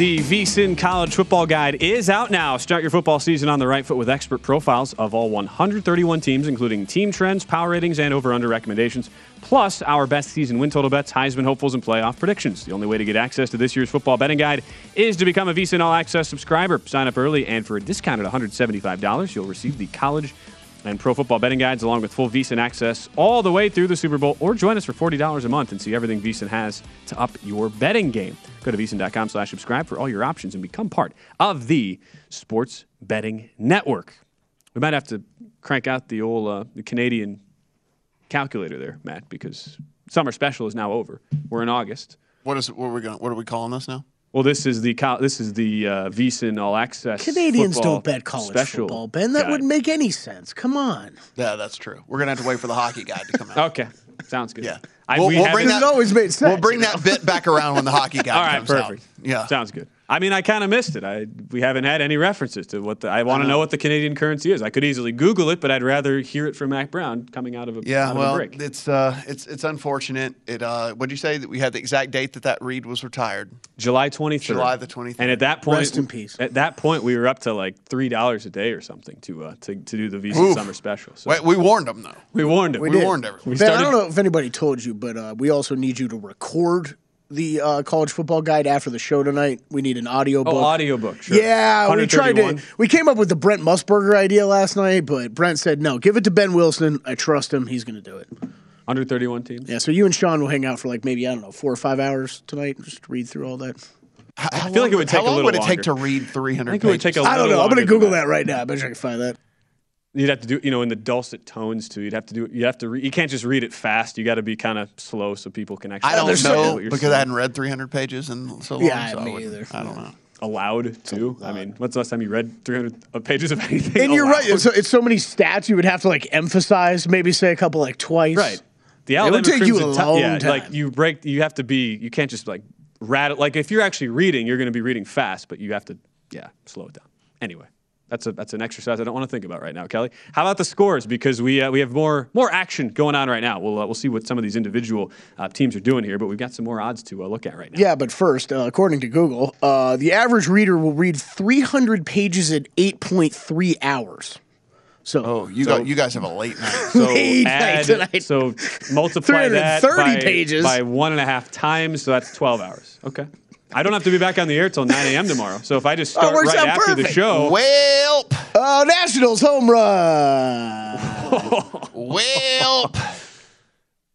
The 0.00 0.20
VSIN 0.20 0.78
College 0.78 1.14
Football 1.14 1.44
Guide 1.44 1.82
is 1.82 2.08
out 2.08 2.30
now. 2.30 2.56
Start 2.56 2.82
your 2.82 2.88
football 2.88 3.20
season 3.20 3.50
on 3.50 3.58
the 3.58 3.66
right 3.66 3.84
foot 3.84 3.98
with 3.98 4.08
expert 4.08 4.40
profiles 4.40 4.94
of 4.94 5.12
all 5.12 5.28
131 5.28 6.22
teams, 6.22 6.48
including 6.48 6.86
team 6.86 7.12
trends, 7.12 7.44
power 7.44 7.68
ratings, 7.68 7.98
and 7.98 8.14
over-under 8.14 8.48
recommendations, 8.48 9.10
plus 9.42 9.82
our 9.82 10.06
best 10.06 10.30
season 10.30 10.58
win 10.58 10.70
total 10.70 10.88
bets, 10.88 11.12
Heisman 11.12 11.44
hopefuls, 11.44 11.74
and 11.74 11.84
playoff 11.84 12.18
predictions. 12.18 12.64
The 12.64 12.72
only 12.72 12.86
way 12.86 12.96
to 12.96 13.04
get 13.04 13.14
access 13.14 13.50
to 13.50 13.58
this 13.58 13.76
year's 13.76 13.90
football 13.90 14.16
betting 14.16 14.38
guide 14.38 14.64
is 14.94 15.18
to 15.18 15.26
become 15.26 15.48
a 15.50 15.52
VSIN 15.52 15.80
All 15.82 15.92
Access 15.92 16.30
subscriber. 16.30 16.80
Sign 16.86 17.06
up 17.06 17.18
early, 17.18 17.46
and 17.46 17.66
for 17.66 17.76
a 17.76 17.80
discounted 17.82 18.26
$175, 18.26 19.34
you'll 19.34 19.44
receive 19.44 19.76
the 19.76 19.88
college 19.88 20.32
and 20.84 20.98
pro 20.98 21.14
football 21.14 21.38
betting 21.38 21.58
guides 21.58 21.82
along 21.82 22.02
with 22.02 22.12
full 22.12 22.28
VSIN 22.28 22.58
access 22.58 23.08
all 23.16 23.42
the 23.42 23.52
way 23.52 23.68
through 23.68 23.86
the 23.86 23.96
Super 23.96 24.18
Bowl 24.18 24.36
or 24.40 24.54
join 24.54 24.76
us 24.76 24.84
for 24.84 24.92
$40 24.92 25.44
a 25.44 25.48
month 25.48 25.72
and 25.72 25.80
see 25.80 25.94
everything 25.94 26.20
VSIN 26.20 26.48
has 26.48 26.82
to 27.06 27.18
up 27.18 27.30
your 27.42 27.68
betting 27.68 28.10
game. 28.10 28.36
Go 28.62 28.70
to 28.70 28.76
VSIN.com 28.76 29.28
slash 29.28 29.50
subscribe 29.50 29.86
for 29.86 29.98
all 29.98 30.08
your 30.08 30.24
options 30.24 30.54
and 30.54 30.62
become 30.62 30.88
part 30.88 31.12
of 31.38 31.66
the 31.66 31.98
Sports 32.28 32.84
Betting 33.00 33.50
Network. 33.58 34.14
We 34.74 34.80
might 34.80 34.94
have 34.94 35.04
to 35.08 35.22
crank 35.60 35.86
out 35.86 36.08
the 36.08 36.22
old 36.22 36.48
uh, 36.48 36.64
the 36.74 36.82
Canadian 36.82 37.40
calculator 38.28 38.78
there, 38.78 38.98
Matt, 39.04 39.28
because 39.28 39.78
summer 40.08 40.32
special 40.32 40.66
is 40.66 40.74
now 40.74 40.92
over. 40.92 41.20
We're 41.48 41.62
in 41.62 41.68
August. 41.68 42.16
What 42.44 42.56
is 42.56 42.70
what 42.70 42.86
are 42.86 42.92
we 42.92 43.00
going? 43.00 43.18
What 43.18 43.32
are 43.32 43.34
we 43.34 43.44
calling 43.44 43.72
this 43.72 43.88
now? 43.88 44.04
Well, 44.32 44.44
this 44.44 44.64
is 44.64 44.80
the 44.82 44.94
this 45.20 45.40
is 45.40 45.54
the 45.54 45.88
uh, 45.88 46.08
VSIN 46.10 46.60
All 46.60 46.76
Access. 46.76 47.24
Canadians 47.24 47.74
football 47.74 47.94
don't 47.94 48.04
bet 48.04 48.24
college 48.24 48.48
special 48.48 48.86
football, 48.86 49.08
Ben. 49.08 49.32
That 49.32 49.42
guide. 49.42 49.50
wouldn't 49.50 49.68
make 49.68 49.88
any 49.88 50.10
sense. 50.10 50.52
Come 50.54 50.76
on. 50.76 51.16
Yeah, 51.36 51.56
that's 51.56 51.76
true. 51.76 52.04
We're 52.06 52.20
gonna 52.20 52.30
have 52.30 52.40
to 52.40 52.46
wait 52.46 52.60
for 52.60 52.68
the 52.68 52.74
hockey 52.74 53.02
guy 53.02 53.22
to 53.28 53.38
come 53.38 53.50
out. 53.50 53.58
Okay, 53.72 53.88
sounds 54.24 54.52
good. 54.52 54.64
Yeah, 54.64 54.78
I- 55.08 55.18
we'll, 55.18 55.28
we 55.28 55.36
we'll 55.36 55.50
bring 55.50 55.66
that. 55.68 55.82
Always 55.82 56.14
made 56.14 56.32
sense. 56.32 56.48
We'll 56.48 56.60
bring 56.60 56.78
you 56.78 56.86
that 56.86 57.02
bit 57.02 57.26
back 57.26 57.48
around 57.48 57.74
when 57.74 57.84
the 57.84 57.90
hockey 57.90 58.18
guide 58.22 58.36
All 58.36 58.42
right, 58.42 58.56
comes 58.58 58.68
perfect. 58.70 59.02
out. 59.18 59.26
Yeah, 59.26 59.46
sounds 59.46 59.72
good. 59.72 59.88
I 60.10 60.18
mean, 60.18 60.32
I 60.32 60.42
kind 60.42 60.64
of 60.64 60.70
missed 60.70 60.96
it. 60.96 61.04
I 61.04 61.26
we 61.52 61.60
haven't 61.60 61.84
had 61.84 62.00
any 62.00 62.16
references 62.16 62.66
to 62.68 62.80
what 62.82 62.98
the. 62.98 63.08
I 63.08 63.22
want 63.22 63.44
to 63.44 63.48
know 63.48 63.58
what 63.58 63.70
the 63.70 63.78
Canadian 63.78 64.16
currency 64.16 64.50
is. 64.50 64.60
I 64.60 64.68
could 64.68 64.82
easily 64.82 65.12
Google 65.12 65.50
it, 65.50 65.60
but 65.60 65.70
I'd 65.70 65.84
rather 65.84 66.18
hear 66.18 66.48
it 66.48 66.56
from 66.56 66.70
Mac 66.70 66.90
Brown 66.90 67.28
coming 67.30 67.54
out 67.54 67.68
of 67.68 67.76
a 67.76 67.82
Yeah, 67.86 68.06
out 68.08 68.10
of 68.10 68.16
a 68.16 68.18
well, 68.18 68.34
break. 68.34 68.60
it's 68.60 68.88
uh, 68.88 69.22
it's 69.28 69.46
it's 69.46 69.62
unfortunate. 69.62 70.34
It 70.48 70.62
uh, 70.62 70.94
what 70.94 71.08
did 71.08 71.12
you 71.12 71.16
say 71.16 71.38
that 71.38 71.48
we 71.48 71.60
had 71.60 71.72
the 71.74 71.78
exact 71.78 72.10
date 72.10 72.32
that 72.32 72.42
that 72.42 72.58
read 72.60 72.86
was 72.86 73.04
retired? 73.04 73.52
July 73.78 74.08
twenty 74.08 74.38
third. 74.38 74.54
July 74.54 74.74
the 74.74 74.88
23rd. 74.88 75.14
And 75.20 75.30
at 75.30 75.38
that 75.38 75.62
point, 75.62 75.78
Rest 75.78 75.96
in 75.96 76.08
peace. 76.08 76.36
At 76.40 76.54
that 76.54 76.76
point, 76.76 77.04
we 77.04 77.16
were 77.16 77.28
up 77.28 77.38
to 77.40 77.54
like 77.54 77.80
three 77.84 78.08
dollars 78.08 78.46
a 78.46 78.50
day 78.50 78.72
or 78.72 78.80
something 78.80 79.16
to 79.20 79.44
uh, 79.44 79.54
to 79.60 79.76
to 79.76 79.96
do 79.96 80.08
the 80.08 80.18
VSIN 80.18 80.36
Oof. 80.50 80.54
summer 80.54 80.74
special. 80.74 81.14
So 81.14 81.30
Wait, 81.30 81.44
we 81.44 81.56
warned 81.56 81.86
them 81.86 82.02
though. 82.02 82.16
we 82.32 82.44
warned 82.44 82.74
them. 82.74 82.82
We 82.82 82.90
did. 82.90 83.04
warned 83.04 83.24
everyone. 83.24 83.50
We 83.50 83.56
Ben, 83.56 83.70
I 83.72 83.80
don't 83.80 83.92
know 83.92 84.08
if 84.08 84.18
anybody 84.18 84.50
told 84.50 84.82
you, 84.82 84.92
but 84.92 85.16
uh, 85.16 85.36
we 85.38 85.50
also 85.50 85.76
need 85.76 86.00
you 86.00 86.08
to 86.08 86.18
record 86.18 86.96
the 87.30 87.60
uh, 87.60 87.82
college 87.82 88.10
football 88.10 88.42
guide 88.42 88.66
after 88.66 88.90
the 88.90 88.98
show 88.98 89.22
tonight. 89.22 89.60
We 89.70 89.82
need 89.82 89.96
an 89.96 90.06
audio 90.06 90.44
book. 90.44 90.54
Oh, 90.54 90.64
audiobook. 90.64 91.22
Sure. 91.22 91.36
Yeah, 91.36 91.94
we 91.94 92.06
tried 92.06 92.36
to. 92.36 92.60
We 92.76 92.88
came 92.88 93.08
up 93.08 93.16
with 93.16 93.28
the 93.28 93.36
Brent 93.36 93.62
Musburger 93.62 94.14
idea 94.14 94.46
last 94.46 94.76
night, 94.76 95.06
but 95.06 95.34
Brent 95.34 95.58
said 95.58 95.80
no. 95.80 95.98
Give 95.98 96.16
it 96.16 96.24
to 96.24 96.30
Ben 96.30 96.52
Wilson. 96.52 97.00
I 97.04 97.14
trust 97.14 97.54
him. 97.54 97.66
He's 97.66 97.84
going 97.84 97.96
to 97.96 98.02
do 98.02 98.16
it. 98.16 98.28
131 98.90 99.44
teams. 99.44 99.70
Yeah, 99.70 99.78
so 99.78 99.92
you 99.92 100.04
and 100.04 100.14
Sean 100.14 100.40
will 100.40 100.48
hang 100.48 100.64
out 100.64 100.80
for 100.80 100.88
like 100.88 101.04
maybe 101.04 101.26
I 101.28 101.32
don't 101.32 101.42
know 101.42 101.52
four 101.52 101.72
or 101.72 101.76
five 101.76 102.00
hours 102.00 102.42
tonight, 102.48 102.76
and 102.76 102.84
just 102.84 103.08
read 103.08 103.28
through 103.28 103.46
all 103.46 103.56
that. 103.58 103.76
I 104.36 104.70
feel 104.70 104.82
like 104.82 104.92
it 104.92 104.96
would 104.96 105.08
take 105.08 105.20
How 105.20 105.26
long 105.26 105.44
would 105.44 105.54
it 105.54 105.62
take 105.62 105.82
to 105.82 105.92
read 105.92 106.26
300 106.26 106.70
I 106.70 106.72
think 106.72 106.84
it 106.84 106.86
would 106.86 106.92
pages? 107.00 107.14
take 107.14 107.24
a 107.24 107.28
I 107.28 107.36
don't 107.36 107.50
know. 107.50 107.60
I'm 107.60 107.68
going 107.68 107.80
to 107.80 107.86
Google 107.86 108.10
than 108.10 108.18
that 108.18 108.26
right 108.26 108.46
now. 108.46 108.62
I 108.62 108.64
bet 108.64 108.78
you 108.78 108.84
I 108.84 108.86
can 108.86 108.94
find 108.94 109.20
that. 109.20 109.36
You'd 110.12 110.28
have 110.28 110.40
to 110.40 110.46
do, 110.48 110.60
you 110.64 110.72
know, 110.72 110.82
in 110.82 110.88
the 110.88 110.96
dulcet 110.96 111.46
tones 111.46 111.88
too. 111.88 112.00
You'd 112.00 112.14
have 112.14 112.26
to 112.26 112.34
do, 112.34 112.48
you 112.50 112.64
have 112.64 112.78
to, 112.78 112.88
re- 112.88 113.00
you 113.02 113.12
can't 113.12 113.30
just 113.30 113.44
read 113.44 113.62
it 113.62 113.72
fast. 113.72 114.18
You 114.18 114.24
got 114.24 114.34
to 114.36 114.42
be 114.42 114.56
kind 114.56 114.76
of 114.76 114.90
slow 114.96 115.36
so 115.36 115.50
people 115.50 115.76
can 115.76 115.92
actually. 115.92 116.10
I 116.12 116.16
don't 116.16 116.42
know 116.42 116.72
what 116.74 116.82
you're 116.82 116.90
because 116.90 117.00
saying. 117.02 117.12
I 117.12 117.18
hadn't 117.18 117.34
read 117.34 117.54
300 117.54 117.88
pages 117.92 118.28
in 118.28 118.60
so 118.60 118.76
long. 118.78 118.86
Yeah, 118.86 119.10
so 119.12 119.18
I 119.20 119.24
me 119.24 119.32
wouldn't- 119.34 119.54
either. 119.54 119.66
I 119.72 119.84
don't 119.84 119.96
know. 119.96 120.10
allowed 120.42 121.04
to. 121.04 121.36
I 121.44 121.52
mean, 121.52 121.74
when's 121.78 121.94
the 121.94 122.00
last 122.00 122.08
time 122.08 122.22
you 122.22 122.28
read 122.28 122.64
300 122.64 122.94
uh, 123.14 123.20
pages 123.20 123.52
of 123.52 123.60
anything? 123.70 124.02
And 124.02 124.12
you're 124.12 124.26
right. 124.26 124.48
It's, 124.48 124.66
it's 124.66 124.88
so 124.88 125.00
many 125.00 125.14
stats 125.16 125.68
you 125.68 125.76
would 125.76 125.84
have 125.84 126.02
to 126.02 126.08
like 126.08 126.26
emphasize. 126.32 127.06
Maybe 127.08 127.30
say 127.30 127.52
a 127.52 127.56
couple 127.56 127.80
like 127.80 127.96
twice. 127.96 128.36
Right. 128.36 128.60
The 129.06 129.14
It 129.14 129.30
would 129.30 129.44
take 129.44 129.64
you 129.64 129.76
a 129.76 129.80
Crimson 129.80 129.94
Ti- 130.02 130.08
long 130.08 130.18
yeah, 130.18 130.38
time. 130.40 130.50
like 130.50 130.72
you 130.72 130.90
break. 130.90 131.24
You 131.24 131.42
have 131.42 131.54
to 131.54 131.62
be. 131.64 131.94
You 131.96 132.10
can't 132.10 132.30
just 132.30 132.48
like 132.48 132.62
rat. 133.00 133.38
Like 133.38 133.54
if 133.54 133.70
you're 133.70 133.80
actually 133.82 134.08
reading, 134.08 134.46
you're 134.46 134.56
going 134.56 134.66
to 134.66 134.72
be 134.72 134.80
reading 134.82 135.04
fast, 135.04 135.46
but 135.48 135.60
you 135.60 135.72
have 135.72 135.84
to, 135.84 135.96
yeah, 136.32 136.48
slow 136.66 136.86
it 136.86 136.94
down. 136.94 137.06
Anyway, 137.40 137.66
that's 138.10 138.26
a 138.26 138.32
that's 138.32 138.52
an 138.52 138.60
exercise 138.60 139.00
I 139.00 139.04
don't 139.04 139.14
want 139.14 139.24
to 139.24 139.30
think 139.30 139.44
about 139.44 139.62
right 139.62 139.74
now, 139.74 139.86
Kelly. 139.86 140.10
How 140.32 140.42
about 140.42 140.58
the 140.58 140.64
scores? 140.64 141.06
Because 141.06 141.40
we 141.40 141.62
uh, 141.62 141.70
we 141.70 141.80
have 141.80 141.92
more 141.92 142.28
more 142.34 142.52
action 142.52 142.88
going 142.88 143.14
on 143.14 143.30
right 143.30 143.40
now. 143.42 143.58
We'll 143.60 143.78
uh, 143.78 143.86
we'll 143.86 143.94
see 143.94 144.08
what 144.08 144.26
some 144.26 144.36
of 144.36 144.42
these 144.42 144.56
individual 144.56 145.10
uh, 145.38 145.48
teams 145.48 145.74
are 145.76 145.80
doing 145.80 146.04
here, 146.04 146.18
but 146.18 146.26
we've 146.26 146.36
got 146.38 146.52
some 146.52 146.64
more 146.64 146.80
odds 146.80 147.02
to 147.04 147.22
uh, 147.24 147.26
look 147.28 147.46
at 147.46 147.56
right 147.56 147.70
now. 147.72 147.78
Yeah, 147.80 147.94
but 147.94 148.12
first, 148.12 148.52
uh, 148.52 148.64
according 148.66 149.00
to 149.00 149.08
Google, 149.08 149.54
uh, 149.62 149.96
the 149.96 150.12
average 150.12 150.48
reader 150.48 150.76
will 150.76 150.92
read 150.92 151.16
300 151.16 152.04
pages 152.04 152.50
in 152.50 152.66
8.3 152.76 153.76
hours. 153.80 154.38
So, 155.02 155.24
Oh, 155.24 155.46
you 155.48 155.64
So- 155.64 155.78
got 155.78 155.86
you 155.86 155.94
guys 155.94 156.12
have 156.14 156.24
a 156.24 156.28
late 156.28 156.58
night. 156.60 156.72
So 156.92 157.06
Late 157.06 157.44
night 157.44 157.84
tonight. 157.84 158.22
so 158.22 158.54
multiply 158.92 159.48
that 159.48 159.80
330 159.80 160.14
by, 160.18 160.20
pages. 160.22 160.64
by 160.64 160.82
one 160.82 161.12
and 161.12 161.20
a 161.20 161.24
half 161.24 161.50
times, 161.50 162.02
so 162.02 162.10
that's 162.10 162.34
12 162.34 162.60
hours. 162.60 162.98
Okay. 163.04 163.26
I 163.72 163.82
don't 163.82 163.92
have 163.92 164.04
to 164.04 164.10
be 164.10 164.18
back 164.18 164.38
on 164.38 164.48
the 164.48 164.58
air 164.58 164.68
till 164.68 164.84
9 164.84 165.06
a.m. 165.06 165.26
tomorrow. 165.28 165.58
So 165.62 165.76
if 165.76 165.86
I 165.86 165.94
just 165.96 166.12
start 166.16 166.34
works 166.34 166.48
right 166.48 166.58
out 166.58 166.68
after 166.78 166.94
the 166.94 167.08
show, 167.08 167.50
Well, 167.50 168.26
uh, 168.54 168.84
Nationals 168.86 169.40
home 169.40 169.70
run. 169.70 170.98
well. 171.94 172.92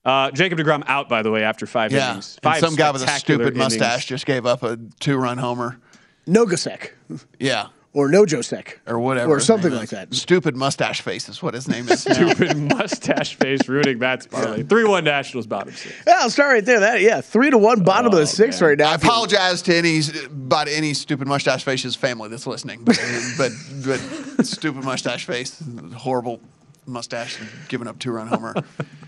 Uh, 0.06 0.30
Jacob 0.30 0.60
Degrom 0.60 0.84
out, 0.86 1.10
by 1.10 1.24
the 1.24 1.32
way, 1.32 1.44
after 1.44 1.66
five 1.66 1.92
Yeah. 1.92 2.12
innings. 2.12 2.36
And 2.36 2.44
Five 2.44 2.60
some 2.60 2.76
guy 2.76 2.92
with 2.92 3.02
a 3.02 3.08
spectacular 3.08 3.46
stupid 3.46 3.58
mustache 3.58 4.06
just 4.06 4.28
gave 4.28 4.46
up 4.46 4.62
a 4.62 4.78
two 5.00 5.18
run 5.18 5.40
homer. 5.40 5.80
Nogosek. 6.28 6.92
Yeah. 7.40 7.70
Or 7.96 8.10
Nojosek. 8.10 8.74
Or 8.86 9.00
whatever. 9.00 9.32
Or 9.32 9.40
something 9.40 9.72
name 9.72 9.80
like 9.80 9.90
that. 9.90 10.14
Stupid 10.14 10.54
mustache 10.58 11.00
face 11.00 11.30
is 11.30 11.42
what 11.42 11.54
his 11.54 11.70
name 11.70 11.88
is. 11.88 12.02
Stupid 12.02 12.58
mustache 12.78 13.36
face 13.36 13.70
ruining 13.70 14.00
Matt's 14.00 14.28
parlay. 14.28 14.64
Three 14.64 14.84
one 14.84 15.06
Nationals 15.06 15.48
bottom 15.48 15.74
six. 15.74 15.96
Yeah, 16.06 16.18
I'll 16.20 16.30
start 16.30 16.52
right 16.52 16.66
there. 16.66 16.82
That 16.82 17.00
yeah, 17.02 17.22
three 17.22 17.50
to 17.50 17.58
one, 17.58 17.84
bottom 17.84 18.08
Oh, 18.08 18.10
of 18.10 18.16
the 18.16 18.22
oh, 18.24 18.26
sixth 18.26 18.62
right 18.62 18.78
now. 18.78 18.92
I 18.92 18.96
apologize 18.96 19.62
to 19.64 19.76
any 19.76 20.02
about 20.26 20.68
any 20.68 20.94
stupid 20.94 21.26
mustache 21.26 21.64
face's 21.64 21.96
family 21.96 22.28
that's 22.28 22.46
listening, 22.46 22.84
but 22.84 23.00
but, 23.38 23.52
but 23.86 24.46
stupid 24.46 24.84
mustache 24.84 25.26
face, 25.26 25.64
horrible 25.96 26.42
mustache, 26.86 27.40
giving 27.70 27.88
up 27.88 28.00
two 28.00 28.12
run 28.12 28.28
homer. 28.28 28.54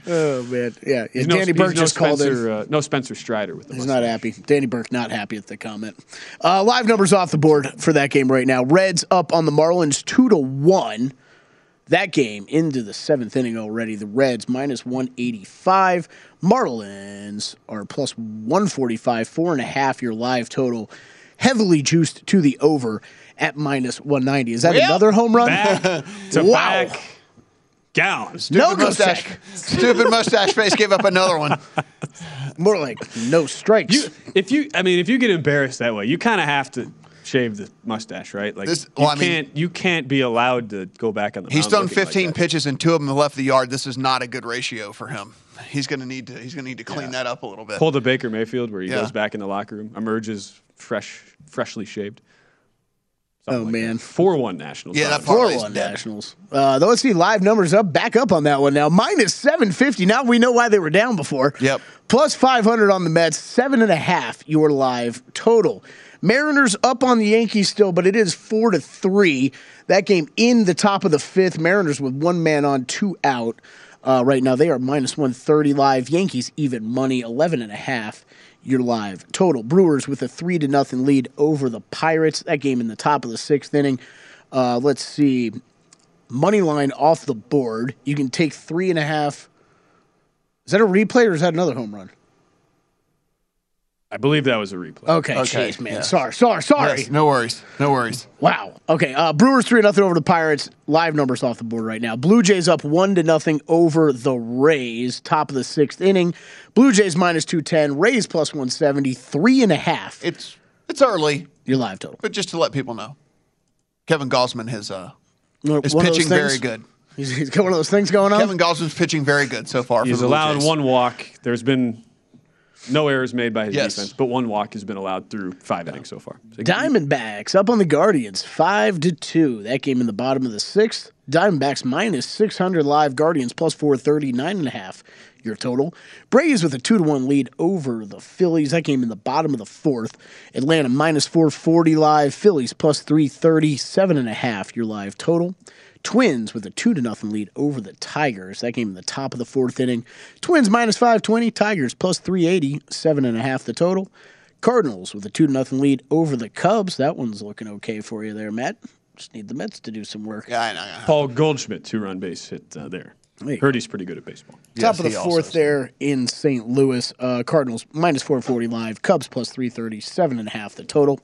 Oh 0.09 0.41
man, 0.43 0.73
yeah. 0.85 1.01
yeah 1.01 1.07
He's 1.11 1.27
no- 1.27 1.35
Danny 1.35 1.51
Burke 1.51 1.75
no 1.75 1.81
just 1.81 1.97
called 1.97 2.21
in. 2.21 2.27
Spencer, 2.27 2.49
uh, 2.51 2.65
no 2.69 2.79
Spencer 2.79 3.13
Strider 3.13 3.57
with 3.57 3.67
the 3.67 3.73
He's 3.75 3.85
not 3.85 4.03
happy. 4.03 4.31
Danny 4.31 4.65
Burke 4.65 4.89
not 4.89 5.11
happy 5.11 5.35
at 5.35 5.47
the 5.47 5.57
comment. 5.57 5.97
Uh, 6.41 6.63
live 6.63 6.87
numbers 6.87 7.11
off 7.11 7.29
the 7.31 7.37
board 7.37 7.67
for 7.77 7.91
that 7.91 8.09
game 8.09 8.31
right 8.31 8.47
now. 8.47 8.63
Reds 8.63 9.03
up 9.11 9.33
on 9.33 9.43
the 9.45 9.51
Marlins 9.51 10.05
two 10.05 10.29
to 10.29 10.37
one. 10.37 11.11
That 11.89 12.13
game 12.13 12.45
into 12.47 12.83
the 12.83 12.93
seventh 12.93 13.35
inning 13.35 13.57
already. 13.57 13.95
The 13.95 14.05
Reds 14.05 14.47
minus 14.47 14.85
one 14.85 15.09
eighty 15.17 15.43
five. 15.43 16.07
Marlins 16.41 17.55
are 17.67 17.83
plus 17.83 18.11
one 18.17 18.67
forty 18.67 18.95
five. 18.95 19.27
Four 19.27 19.51
and 19.51 19.59
a 19.59 19.65
half 19.65 20.01
your 20.01 20.13
live 20.13 20.47
total. 20.47 20.89
Heavily 21.35 21.81
juiced 21.81 22.25
to 22.27 22.39
the 22.39 22.57
over 22.61 23.01
at 23.37 23.57
minus 23.57 23.99
one 23.99 24.23
ninety. 24.23 24.53
Is 24.53 24.61
that 24.61 24.73
Well, 24.73 24.85
another 24.85 25.11
home 25.11 25.35
run? 25.35 25.47
back 25.47 25.81
to 26.31 26.43
wow. 26.43 26.53
back 26.53 26.99
Gown. 27.97 28.37
Stupid 28.37 28.59
No 28.59 28.75
mustache, 28.75 29.25
stupid 29.55 30.09
mustache 30.11 30.53
face 30.53 30.75
gave 30.75 30.91
up 30.91 31.03
another 31.03 31.39
one. 31.39 31.59
More 32.59 32.77
like 32.77 32.97
no 33.29 33.47
strikes. 33.47 33.93
You, 33.95 34.03
if 34.35 34.51
you, 34.51 34.69
I 34.75 34.83
mean, 34.83 34.99
if 34.99 35.09
you 35.09 35.17
get 35.17 35.31
embarrassed 35.31 35.79
that 35.79 35.95
way, 35.95 36.05
you 36.05 36.19
kind 36.19 36.39
of 36.39 36.45
have 36.45 36.69
to 36.71 36.91
shave 37.23 37.57
the 37.57 37.69
mustache, 37.83 38.35
right? 38.35 38.55
Like 38.55 38.67
This- 38.67 38.83
you 38.85 38.91
well, 39.03 39.07
I 39.09 39.15
can't, 39.15 39.57
you 39.57 39.67
can't 39.67 40.07
be 40.07 40.21
allowed 40.21 40.69
to 40.69 40.85
go 40.85 41.11
back 41.11 41.37
on 41.37 41.43
the. 41.43 41.49
He's 41.49 41.65
thrown 41.65 41.83
looking 41.85 41.97
like 41.97 42.05
15 42.07 42.33
pitches 42.33 42.67
and 42.67 42.79
two 42.79 42.93
of 42.93 43.03
them 43.03 43.09
left 43.15 43.35
the 43.35 43.43
yard. 43.43 43.71
This 43.71 43.87
is 43.87 43.97
not 43.97 44.21
a 44.21 44.27
good 44.27 44.45
ratio 44.45 44.93
for 44.93 45.07
him. 45.07 45.33
He's 45.67 45.87
going 45.87 45.99
to 46.01 46.05
need 46.05 46.27
to. 46.27 46.33
He's 46.37 46.53
going 46.53 46.65
to 46.65 46.69
need 46.69 46.77
to 46.77 46.83
clean 46.83 47.09
that 47.11 47.25
up 47.25 47.41
a 47.41 47.47
little 47.47 47.65
bit. 47.65 47.79
Pull 47.79 47.89
the 47.89 47.99
Baker 47.99 48.29
Mayfield 48.29 48.69
where 48.71 48.81
he 48.81 48.89
Yeah. 48.89 49.01
goes 49.01 49.11
back 49.11 49.33
in 49.33 49.39
the 49.39 49.47
locker 49.47 49.75
room, 49.75 49.91
emerges 49.97 50.61
fresh, 50.75 51.19
freshly 51.49 51.83
shaved. 51.85 52.21
Oh 53.49 53.63
man, 53.63 53.97
four 53.97 54.35
one 54.35 54.57
Nationals. 54.57 54.97
Yeah, 54.97 55.09
that 55.09 55.23
four 55.23 55.45
one 55.55 55.71
dead. 55.71 55.91
Nationals. 55.91 56.35
Uh, 56.51 56.79
though 56.79 56.87
let's 56.87 57.01
see 57.01 57.13
live 57.13 57.41
numbers 57.41 57.73
up, 57.73 57.93
back 57.93 58.17
up 58.17 58.31
on 58.33 58.43
that 58.43 58.59
one 58.59 58.73
now. 58.73 58.89
Minus 58.89 59.33
seven 59.33 59.71
fifty. 59.71 60.05
Now 60.05 60.23
we 60.23 60.37
know 60.37 60.51
why 60.51 60.67
they 60.67 60.79
were 60.79 60.89
down 60.89 61.15
before. 61.15 61.53
Yep. 61.61 61.81
Plus 62.09 62.35
five 62.35 62.65
hundred 62.65 62.91
on 62.91 63.05
the 63.05 63.09
Mets. 63.09 63.37
Seven 63.37 63.81
and 63.81 63.91
a 63.91 63.95
half 63.95 64.43
your 64.47 64.69
live 64.69 65.21
total. 65.33 65.83
Mariners 66.21 66.75
up 66.83 67.03
on 67.03 67.19
the 67.19 67.27
Yankees 67.27 67.69
still, 67.69 67.91
but 67.91 68.05
it 68.05 68.15
is 68.15 68.33
four 68.33 68.71
to 68.71 68.81
three. 68.81 69.53
That 69.87 70.05
game 70.05 70.27
in 70.35 70.65
the 70.65 70.73
top 70.73 71.05
of 71.05 71.11
the 71.11 71.19
fifth. 71.19 71.57
Mariners 71.57 72.01
with 72.01 72.15
one 72.15 72.43
man 72.43 72.65
on, 72.65 72.85
two 72.85 73.15
out. 73.23 73.61
Uh, 74.03 74.23
right 74.25 74.43
now 74.43 74.55
they 74.55 74.69
are 74.69 74.79
minus 74.79 75.17
one 75.17 75.31
thirty 75.31 75.73
live. 75.73 76.09
Yankees 76.09 76.51
even 76.57 76.83
money 76.85 77.21
eleven 77.21 77.61
and 77.61 77.71
a 77.71 77.75
half 77.75 78.25
your 78.63 78.79
live 78.79 79.29
total. 79.31 79.63
Brewers 79.63 80.07
with 80.07 80.21
a 80.21 80.27
three 80.27 80.59
to 80.59 80.67
nothing 80.67 81.05
lead 81.05 81.29
over 81.37 81.69
the 81.69 81.81
Pirates. 81.81 82.43
That 82.43 82.57
game 82.57 82.81
in 82.81 82.87
the 82.87 82.95
top 82.95 83.25
of 83.25 83.31
the 83.31 83.37
sixth 83.37 83.73
inning. 83.73 83.99
Uh, 84.51 84.77
let's 84.77 85.03
see. 85.03 85.51
Money 86.29 86.61
line 86.61 86.91
off 86.91 87.25
the 87.25 87.35
board. 87.35 87.95
You 88.03 88.15
can 88.15 88.29
take 88.29 88.53
three 88.53 88.89
and 88.89 88.99
a 88.99 89.03
half. 89.03 89.49
Is 90.65 90.71
that 90.71 90.81
a 90.81 90.85
replay 90.85 91.25
or 91.27 91.33
is 91.33 91.41
that 91.41 91.53
another 91.53 91.73
home 91.73 91.95
run? 91.95 92.11
I 94.09 94.15
believe 94.15 94.45
that 94.45 94.55
was 94.55 94.71
a 94.71 94.77
replay. 94.77 95.07
Okay, 95.09 95.37
Okay, 95.37 95.69
jeez, 95.69 95.81
man. 95.81 95.95
yeah. 95.95 96.01
Sorry, 96.01 96.31
sorry, 96.33 96.63
sorry. 96.63 96.99
Yes, 96.99 97.09
no 97.09 97.25
worries. 97.25 97.61
No 97.77 97.91
worries. 97.91 98.25
Wow. 98.39 98.77
Okay. 98.87 99.13
Uh, 99.13 99.33
Brewers 99.33 99.65
three 99.67 99.81
nothing 99.81 100.01
over 100.03 100.13
the 100.13 100.21
Pirates. 100.21 100.69
Live 100.87 101.13
numbers 101.13 101.43
off 101.43 101.57
the 101.57 101.65
board 101.65 101.83
right 101.83 102.01
now. 102.01 102.15
Blue 102.15 102.41
Jays 102.41 102.69
up 102.69 102.85
one 102.85 103.15
to 103.15 103.23
nothing 103.23 103.59
over 103.67 104.13
the 104.13 104.33
Rays. 104.33 105.19
Top 105.19 105.49
of 105.49 105.55
the 105.55 105.63
sixth 105.65 105.99
inning. 105.99 106.33
Blue 106.73 106.93
Jays 106.93 107.17
minus 107.17 107.43
two 107.43 107.61
ten. 107.61 107.97
Rays 107.99 108.27
plus 108.27 108.53
one 108.53 108.69
seventy. 108.69 109.13
Three 109.13 109.61
and 109.61 109.73
a 109.73 109.75
half. 109.75 110.23
It's 110.23 110.55
it's 110.87 111.01
early, 111.01 111.47
Your 111.65 111.75
live 111.77 111.99
total. 111.99 112.17
but 112.21 112.31
just 112.31 112.47
to 112.49 112.57
let 112.57 112.71
people 112.71 112.93
know, 112.93 113.17
Kevin 114.05 114.29
Gausman 114.29 114.69
has 114.69 114.89
uh 114.89 115.11
is 115.65 115.69
of 115.69 115.83
those 115.83 115.93
pitching 115.95 116.29
very 116.29 116.57
good. 116.59 116.81
He's, 117.17 117.35
he's 117.35 117.49
got 117.49 117.63
one 117.63 117.73
of 117.73 117.77
those 117.77 117.89
things 117.89 118.09
going 118.09 118.31
on. 118.31 118.39
Kevin 118.39 118.57
Gausman's 118.57 118.93
pitching 118.93 119.25
very 119.25 119.47
good 119.47 119.67
so 119.67 119.83
far. 119.83 120.03
for 120.03 120.07
He's 120.07 120.19
the 120.19 120.27
Blue 120.27 120.33
allowed 120.35 120.53
Jays. 120.53 120.65
one 120.65 120.83
walk. 120.83 121.25
There's 121.43 121.63
been 121.63 122.03
no 122.89 123.07
errors 123.07 123.33
made 123.33 123.53
by 123.53 123.65
his 123.65 123.75
Yes. 123.75 123.95
defense, 123.95 124.13
but 124.13 124.25
one 124.25 124.47
walk 124.47 124.73
has 124.73 124.83
been 124.83 124.97
allowed 124.97 125.29
through 125.29 125.53
five 125.63 125.87
innings 125.87 126.09
so 126.09 126.19
far. 126.19 126.39
So 126.55 126.63
Diamondbacks 126.63 127.55
up 127.55 127.69
on 127.69 127.77
the 127.77 127.85
Guardians, 127.85 128.41
five 128.43 128.99
to 129.01 129.11
two. 129.11 129.63
That 129.63 129.81
game 129.81 130.01
in 130.01 130.07
the 130.07 130.13
bottom 130.13 130.45
of 130.45 130.51
the 130.51 130.59
sixth. 130.59 131.11
Diamondbacks 131.29 131.83
minus 131.83 132.25
six 132.25 132.57
hundred 132.57 132.85
live. 132.85 133.15
Guardians 133.15 133.53
plus 133.53 133.73
four 133.73 133.97
thirty 133.97 134.31
nine 134.31 134.57
and 134.57 134.67
a 134.67 134.71
half. 134.71 135.03
Your 135.43 135.55
total. 135.55 135.93
Braves 136.29 136.61
with 136.63 136.73
a 136.73 136.79
two 136.79 136.97
to 136.97 137.03
one 137.03 137.27
lead 137.27 137.49
over 137.59 138.05
the 138.05 138.19
Phillies. 138.19 138.71
That 138.71 138.81
game 138.83 139.03
in 139.03 139.09
the 139.09 139.15
bottom 139.15 139.53
of 139.53 139.59
the 139.59 139.65
fourth. 139.65 140.17
Atlanta 140.53 140.89
minus 140.89 141.27
four 141.27 141.49
forty 141.49 141.95
live. 141.95 142.33
Phillies 142.33 142.73
plus 142.73 143.01
three 143.01 143.27
thirty 143.27 143.77
seven 143.77 144.17
and 144.17 144.27
a 144.27 144.33
half. 144.33 144.75
Your 144.75 144.85
live 144.85 145.17
total. 145.17 145.55
Twins 146.03 146.53
with 146.53 146.65
a 146.65 146.69
two 146.69 146.93
to 146.93 147.01
nothing 147.01 147.29
lead 147.29 147.49
over 147.55 147.79
the 147.81 147.93
Tigers. 147.93 148.61
That 148.61 148.73
game 148.73 148.89
in 148.89 148.93
the 148.95 149.01
top 149.01 149.33
of 149.33 149.39
the 149.39 149.45
fourth 149.45 149.79
inning. 149.79 150.05
Twins 150.41 150.69
minus 150.69 150.97
five 150.97 151.21
twenty. 151.21 151.51
Tigers 151.51 151.93
380, 151.93 152.81
seven 152.89 153.25
and 153.25 153.37
a 153.37 153.41
half 153.41 153.63
The 153.63 153.73
total. 153.73 154.11
Cardinals 154.61 155.13
with 155.13 155.25
a 155.25 155.29
two 155.29 155.47
to 155.47 155.53
nothing 155.53 155.79
lead 155.79 156.01
over 156.09 156.35
the 156.35 156.49
Cubs. 156.49 156.97
That 156.97 157.15
one's 157.15 157.41
looking 157.41 157.67
okay 157.67 158.01
for 158.01 158.23
you 158.23 158.33
there, 158.33 158.51
Matt. 158.51 158.77
Just 159.15 159.33
need 159.33 159.47
the 159.47 159.53
Mets 159.53 159.79
to 159.81 159.91
do 159.91 160.03
some 160.03 160.23
work. 160.23 160.47
Yeah, 160.47 160.61
I 160.61 160.73
know. 160.73 160.83
yeah. 160.85 161.03
Paul 161.05 161.27
Goldschmidt, 161.27 161.83
two 161.83 161.99
run 161.99 162.19
base 162.19 162.47
hit 162.49 162.75
uh, 162.77 162.87
there. 162.87 163.15
There 163.37 163.53
you 163.53 163.59
Heard 163.59 163.75
he's 163.75 163.85
pretty 163.85 164.05
good 164.05 164.17
at 164.17 164.25
baseball. 164.25 164.55
Top 164.55 164.61
Yes, 164.75 164.99
of 164.99 165.05
the 165.05 165.11
fourth 165.11 165.47
is. 165.47 165.53
there 165.53 165.91
in 165.99 166.27
St. 166.27 166.67
Louis. 166.67 167.13
Uh, 167.19 167.43
Cardinals 167.43 167.85
minus 167.93 168.23
440 168.23 168.67
live. 168.67 169.01
Cubs 169.03 169.27
plus 169.27 169.49
330, 169.49 169.99
seven 170.01 170.39
and 170.39 170.47
a 170.47 170.51
half 170.51 170.73
the 170.75 170.83
total. 170.83 171.19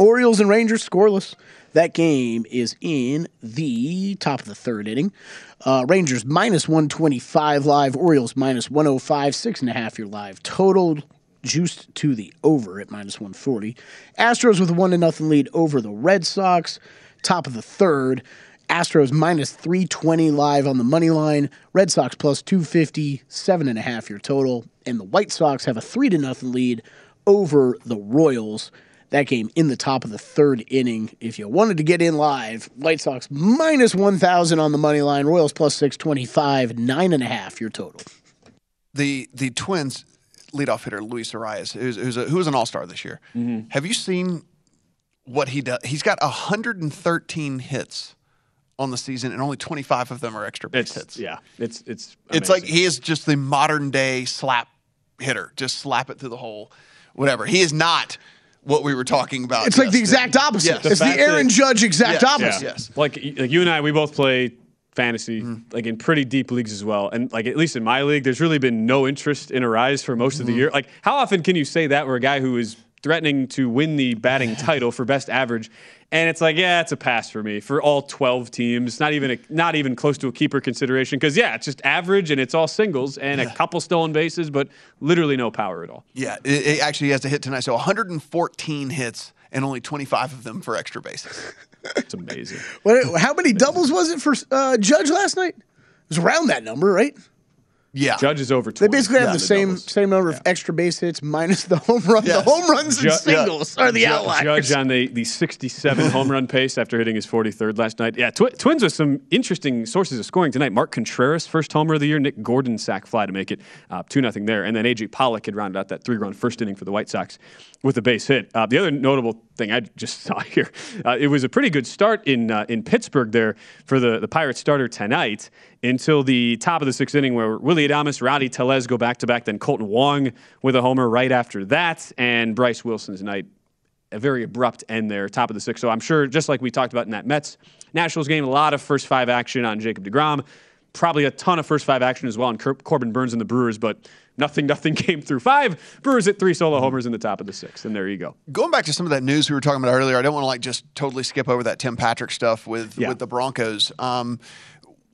Orioles 0.00 0.40
and 0.40 0.48
Rangers 0.48 0.88
scoreless. 0.88 1.34
That 1.74 1.92
game 1.92 2.46
is 2.50 2.74
in 2.80 3.28
the 3.42 4.14
top 4.14 4.40
of 4.40 4.46
the 4.46 4.54
third 4.54 4.88
inning. 4.88 5.12
Uh, 5.60 5.84
Rangers 5.86 6.24
minus 6.24 6.66
125 6.66 7.66
live. 7.66 7.94
Orioles 7.96 8.34
minus 8.34 8.70
105, 8.70 9.34
six 9.34 9.60
and 9.60 9.68
a 9.68 9.74
half 9.74 9.98
your 9.98 10.08
live 10.08 10.42
total. 10.42 10.98
Juiced 11.42 11.94
to 11.96 12.14
the 12.14 12.32
over 12.42 12.80
at 12.80 12.90
minus 12.90 13.20
140. 13.20 13.76
Astros 14.18 14.58
with 14.58 14.70
a 14.70 14.72
one 14.72 14.92
to 14.92 14.96
nothing 14.98 15.28
lead 15.28 15.50
over 15.52 15.82
the 15.82 15.90
Red 15.90 16.24
Sox. 16.24 16.80
Top 17.22 17.46
of 17.46 17.52
the 17.52 17.60
third. 17.60 18.22
Astros 18.70 19.12
minus 19.12 19.52
320 19.52 20.30
live 20.30 20.66
on 20.66 20.78
the 20.78 20.84
money 20.84 21.10
line. 21.10 21.50
Red 21.74 21.90
Sox 21.90 22.14
plus 22.14 22.40
250, 22.40 23.22
seven 23.28 23.68
and 23.68 23.78
a 23.78 23.82
half 23.82 24.08
your 24.08 24.18
total. 24.18 24.64
And 24.86 24.98
the 24.98 25.04
White 25.04 25.30
Sox 25.30 25.66
have 25.66 25.76
a 25.76 25.82
three 25.82 26.08
to 26.08 26.16
nothing 26.16 26.52
lead 26.52 26.82
over 27.26 27.76
the 27.84 27.98
Royals. 27.98 28.72
That 29.10 29.26
game 29.26 29.50
in 29.56 29.68
the 29.68 29.76
top 29.76 30.04
of 30.04 30.10
the 30.10 30.18
third 30.18 30.64
inning. 30.68 31.16
If 31.20 31.38
you 31.38 31.48
wanted 31.48 31.76
to 31.78 31.82
get 31.82 32.00
in 32.00 32.16
live, 32.16 32.70
White 32.76 33.00
Sox 33.00 33.28
minus 33.30 33.94
1,000 33.94 34.58
on 34.60 34.70
the 34.72 34.78
money 34.78 35.02
line. 35.02 35.26
Royals 35.26 35.52
plus 35.52 35.74
625, 35.74 36.78
nine 36.78 37.12
and 37.12 37.22
a 37.22 37.26
half 37.26 37.60
your 37.60 37.70
total. 37.70 38.00
The 38.94 39.28
the 39.34 39.50
Twins 39.50 40.04
leadoff 40.52 40.84
hitter 40.84 41.02
Luis 41.02 41.32
Arraez, 41.32 41.72
who's 41.72 41.96
who's, 41.96 42.16
a, 42.16 42.24
who 42.24 42.36
was 42.36 42.46
an 42.46 42.54
All 42.54 42.66
Star 42.66 42.86
this 42.86 43.04
year. 43.04 43.20
Mm-hmm. 43.34 43.68
Have 43.70 43.84
you 43.84 43.94
seen 43.94 44.42
what 45.24 45.48
he 45.48 45.60
does? 45.60 45.78
He's 45.84 46.02
got 46.02 46.20
113 46.22 47.58
hits 47.58 48.14
on 48.78 48.90
the 48.90 48.96
season, 48.96 49.32
and 49.32 49.42
only 49.42 49.56
25 49.56 50.10
of 50.10 50.20
them 50.20 50.36
are 50.36 50.44
extra 50.44 50.70
base 50.70 50.80
It's 50.80 50.94
hits. 50.94 51.18
yeah, 51.18 51.38
it's 51.58 51.82
it's 51.86 52.16
It's 52.32 52.48
like 52.48 52.64
he 52.64 52.84
is 52.84 52.98
just 52.98 53.26
the 53.26 53.36
modern 53.36 53.90
day 53.90 54.24
slap 54.24 54.68
hitter. 55.20 55.52
Just 55.56 55.78
slap 55.78 56.10
it 56.10 56.18
through 56.18 56.30
the 56.30 56.36
hole, 56.36 56.72
whatever. 57.14 57.44
He 57.44 57.60
is 57.60 57.72
not 57.72 58.16
what 58.62 58.82
we 58.84 58.94
were 58.94 59.04
talking 59.04 59.44
about. 59.44 59.66
It's 59.66 59.78
like 59.78 59.90
the 59.90 59.98
yesterday. 59.98 60.24
exact 60.24 60.36
opposite. 60.36 60.84
Yes. 60.84 60.86
It's 60.86 61.00
the 61.00 61.06
Aaron 61.20 61.46
that- 61.46 61.52
Judge 61.52 61.82
exact 61.82 62.22
Yes, 62.22 62.32
opposite. 62.32 62.62
yes. 62.62 62.90
Like, 62.96 63.16
like 63.16 63.50
you 63.50 63.60
and 63.62 63.70
I, 63.70 63.80
we 63.80 63.90
both 63.92 64.14
play 64.14 64.52
fantasy, 64.94 65.40
Mm-hmm. 65.40 65.72
like 65.72 65.86
in 65.86 65.96
pretty 65.96 66.24
deep 66.24 66.50
leagues 66.50 66.72
as 66.72 66.84
well. 66.84 67.08
And 67.08 67.32
like 67.32 67.46
at 67.46 67.56
least 67.56 67.76
in 67.76 67.84
my 67.84 68.02
league, 68.02 68.24
there's 68.24 68.40
really 68.40 68.58
been 68.58 68.86
no 68.86 69.06
interest 69.06 69.50
in 69.50 69.62
Arraez 69.62 70.04
for 70.04 70.14
most 70.16 70.40
of 70.40 70.46
Mm-hmm. 70.46 70.52
the 70.52 70.58
year. 70.58 70.70
Like, 70.72 70.88
how 71.02 71.14
often 71.16 71.42
can 71.42 71.56
you 71.56 71.64
say 71.64 71.86
that 71.86 72.06
where 72.06 72.16
a 72.16 72.20
guy 72.20 72.40
who 72.40 72.56
is 72.58 72.76
threatening 73.02 73.46
to 73.48 73.68
win 73.70 73.96
the 73.96 74.14
batting 74.14 74.54
title 74.56 74.92
for 74.92 75.04
best 75.06 75.30
average, 75.30 75.70
and 76.12 76.28
it's 76.28 76.40
like, 76.40 76.56
yeah, 76.56 76.80
it's 76.80 76.92
a 76.92 76.96
pass 76.96 77.30
for 77.30 77.42
me 77.42 77.60
for 77.60 77.80
all 77.80 78.02
12 78.02 78.50
teams. 78.50 78.94
It's 78.94 79.00
not 79.00 79.12
even 79.12 79.32
a, 79.32 79.38
not 79.48 79.76
even 79.76 79.94
close 79.94 80.18
to 80.18 80.28
a 80.28 80.32
keeper 80.32 80.60
consideration 80.60 81.18
because 81.18 81.36
yeah, 81.36 81.54
it's 81.54 81.66
just 81.66 81.80
average 81.84 82.30
and 82.30 82.40
it's 82.40 82.54
all 82.54 82.66
singles 82.66 83.16
and 83.16 83.40
a 83.40 83.54
couple 83.54 83.80
stolen 83.80 84.12
bases, 84.12 84.50
but 84.50 84.68
literally 85.00 85.36
no 85.36 85.50
power 85.50 85.84
at 85.84 85.90
all. 85.90 86.04
Yeah, 86.12 86.36
it, 86.44 86.66
it 86.66 86.80
actually 86.80 87.10
has 87.10 87.20
to 87.20 87.28
hit 87.28 87.42
tonight. 87.42 87.60
So 87.60 87.74
114 87.74 88.90
hits 88.90 89.32
and 89.52 89.64
only 89.64 89.80
25 89.80 90.32
of 90.32 90.44
them 90.44 90.60
for 90.60 90.76
extra 90.76 91.00
bases. 91.00 91.52
It's 91.96 92.12
amazing. 92.12 92.58
What, 92.82 93.18
how 93.18 93.32
many 93.32 93.54
doubles 93.54 93.90
was 93.90 94.10
it 94.10 94.20
for 94.20 94.34
uh, 94.50 94.76
Judge 94.76 95.08
last 95.08 95.34
night? 95.34 95.54
It 95.56 95.64
was 96.10 96.18
around 96.18 96.48
that 96.48 96.62
number, 96.62 96.92
right? 96.92 97.16
Yeah. 97.92 98.16
Judge 98.18 98.38
is 98.40 98.52
over 98.52 98.70
They 98.70 98.86
basically 98.86 99.18
have 99.18 99.30
Yeah, 99.30 99.32
the 99.32 99.38
same 99.40 99.68
doubles. 99.70 99.84
same 99.90 100.10
number 100.10 100.30
of 100.30 100.40
extra 100.46 100.72
base 100.72 101.00
hits 101.00 101.22
minus 101.22 101.64
the 101.64 101.76
home 101.78 102.02
run. 102.04 102.24
The 102.24 102.40
home 102.42 102.70
runs 102.70 102.98
and 102.98 103.10
Ju- 103.10 103.16
singles 103.16 103.76
are 103.78 103.90
the 103.90 104.02
Ju- 104.02 104.06
outliers. 104.06 104.42
Judge 104.68 104.72
on 104.78 104.86
the, 104.86 105.08
the 105.08 105.24
67 105.24 106.10
home 106.12 106.30
run 106.30 106.46
pace 106.46 106.78
after 106.78 106.98
hitting 106.98 107.16
his 107.16 107.26
43rd 107.26 107.78
last 107.78 107.98
night. 107.98 108.16
Yeah, 108.16 108.30
twi- 108.30 108.50
Twins 108.50 108.82
with 108.84 108.92
some 108.92 109.20
interesting 109.32 109.86
sources 109.86 110.20
of 110.20 110.24
scoring 110.26 110.52
tonight. 110.52 110.72
Mark 110.72 110.92
Contreras, 110.92 111.48
first 111.48 111.72
homer 111.72 111.94
of 111.94 112.00
the 112.00 112.06
year. 112.06 112.20
Nick 112.20 112.40
Gordon 112.42 112.78
sac 112.78 113.06
fly 113.06 113.26
to 113.26 113.32
make 113.32 113.50
it 113.50 113.60
uh, 113.90 114.04
2 114.08 114.20
0 114.30 114.46
there. 114.46 114.64
And 114.64 114.76
then 114.76 114.86
A.J. 114.86 115.08
Pollock 115.08 115.46
had 115.46 115.56
rounded 115.56 115.78
out 115.78 115.88
that 115.88 116.04
three 116.04 116.16
run 116.16 116.32
first 116.32 116.62
inning 116.62 116.76
for 116.76 116.84
the 116.84 116.92
White 116.92 117.08
Sox 117.08 117.38
with 117.82 117.96
a 117.96 118.02
base 118.02 118.26
hit. 118.26 118.50
Uh, 118.54 118.66
the 118.66 118.78
other 118.78 118.90
notable 118.90 119.42
thing 119.56 119.72
I 119.72 119.80
just 119.80 120.20
saw 120.22 120.40
here, 120.40 120.70
uh, 121.04 121.16
it 121.18 121.28
was 121.28 121.44
a 121.44 121.48
pretty 121.48 121.70
good 121.70 121.86
start 121.86 122.26
in 122.26 122.50
uh, 122.50 122.66
in 122.68 122.82
Pittsburgh 122.82 123.32
there 123.32 123.56
for 123.84 123.98
the, 123.98 124.18
the 124.18 124.28
Pirates 124.28 124.60
starter 124.60 124.88
tonight 124.88 125.50
until 125.82 126.22
the 126.22 126.56
top 126.58 126.82
of 126.82 126.86
the 126.86 126.92
sixth 126.92 127.14
inning 127.14 127.34
where 127.34 127.56
Willy 127.58 127.88
Adames, 127.88 128.20
Rowdy 128.20 128.48
Tellez 128.48 128.86
go 128.86 128.98
back 128.98 129.18
to 129.18 129.26
back, 129.26 129.44
then 129.44 129.58
Kolten 129.58 129.82
Wong 129.86 130.32
with 130.62 130.76
a 130.76 130.82
homer 130.82 131.08
right 131.08 131.32
after 131.32 131.64
that, 131.66 132.10
and 132.18 132.54
Bryce 132.54 132.84
Wilson's 132.84 133.22
night 133.22 133.46
a 134.12 134.18
very 134.18 134.42
abrupt 134.42 134.84
end 134.88 135.10
there, 135.10 135.28
top 135.28 135.50
of 135.50 135.54
the 135.54 135.60
sixth. 135.60 135.80
So 135.80 135.88
I'm 135.88 136.00
sure, 136.00 136.26
just 136.26 136.48
like 136.48 136.60
we 136.60 136.70
talked 136.70 136.92
about 136.92 137.06
in 137.06 137.12
that 137.12 137.26
Mets 137.26 137.58
Nationals 137.94 138.28
game, 138.28 138.44
a 138.44 138.50
lot 138.50 138.74
of 138.74 138.82
first 138.82 139.06
five 139.06 139.28
action 139.28 139.64
on 139.64 139.80
Jacob 139.80 140.04
DeGrom. 140.04 140.44
Probably 140.92 141.24
a 141.24 141.30
ton 141.30 141.60
of 141.60 141.66
first 141.66 141.84
five 141.84 142.02
action 142.02 142.26
as 142.26 142.36
well 142.36 142.48
on 142.48 142.58
Cor- 142.58 142.74
Corbin 142.74 143.12
Burnes 143.12 143.32
and 143.32 143.40
the 143.40 143.44
Brewers, 143.44 143.78
but 143.78 144.08
nothing, 144.40 144.66
nothing 144.66 144.94
came 144.96 145.20
through. 145.20 145.40
Five 145.40 146.00
Brewers 146.02 146.26
at 146.26 146.38
three 146.38 146.54
solo 146.54 146.80
homers 146.80 147.06
in 147.06 147.12
the 147.12 147.18
top 147.18 147.40
of 147.40 147.46
the 147.46 147.52
sixth, 147.52 147.84
and 147.84 147.94
there 147.94 148.08
you 148.08 148.16
go. 148.16 148.34
Going 148.50 148.70
back 148.70 148.86
to 148.86 148.92
some 148.92 149.06
of 149.06 149.10
that 149.10 149.22
news 149.22 149.48
we 149.48 149.54
were 149.54 149.60
talking 149.60 149.82
about 149.82 149.92
earlier, 149.92 150.16
I 150.16 150.22
don't 150.22 150.34
want 150.34 150.42
to 150.42 150.48
like 150.48 150.60
just 150.60 150.84
totally 150.94 151.22
skip 151.22 151.48
over 151.48 151.62
that 151.64 151.78
Tim 151.78 151.96
Patrick 151.96 152.30
stuff 152.30 152.66
with 152.66 152.98
with 152.98 153.18
the 153.18 153.26
Broncos. 153.26 153.92
Um, 153.98 154.40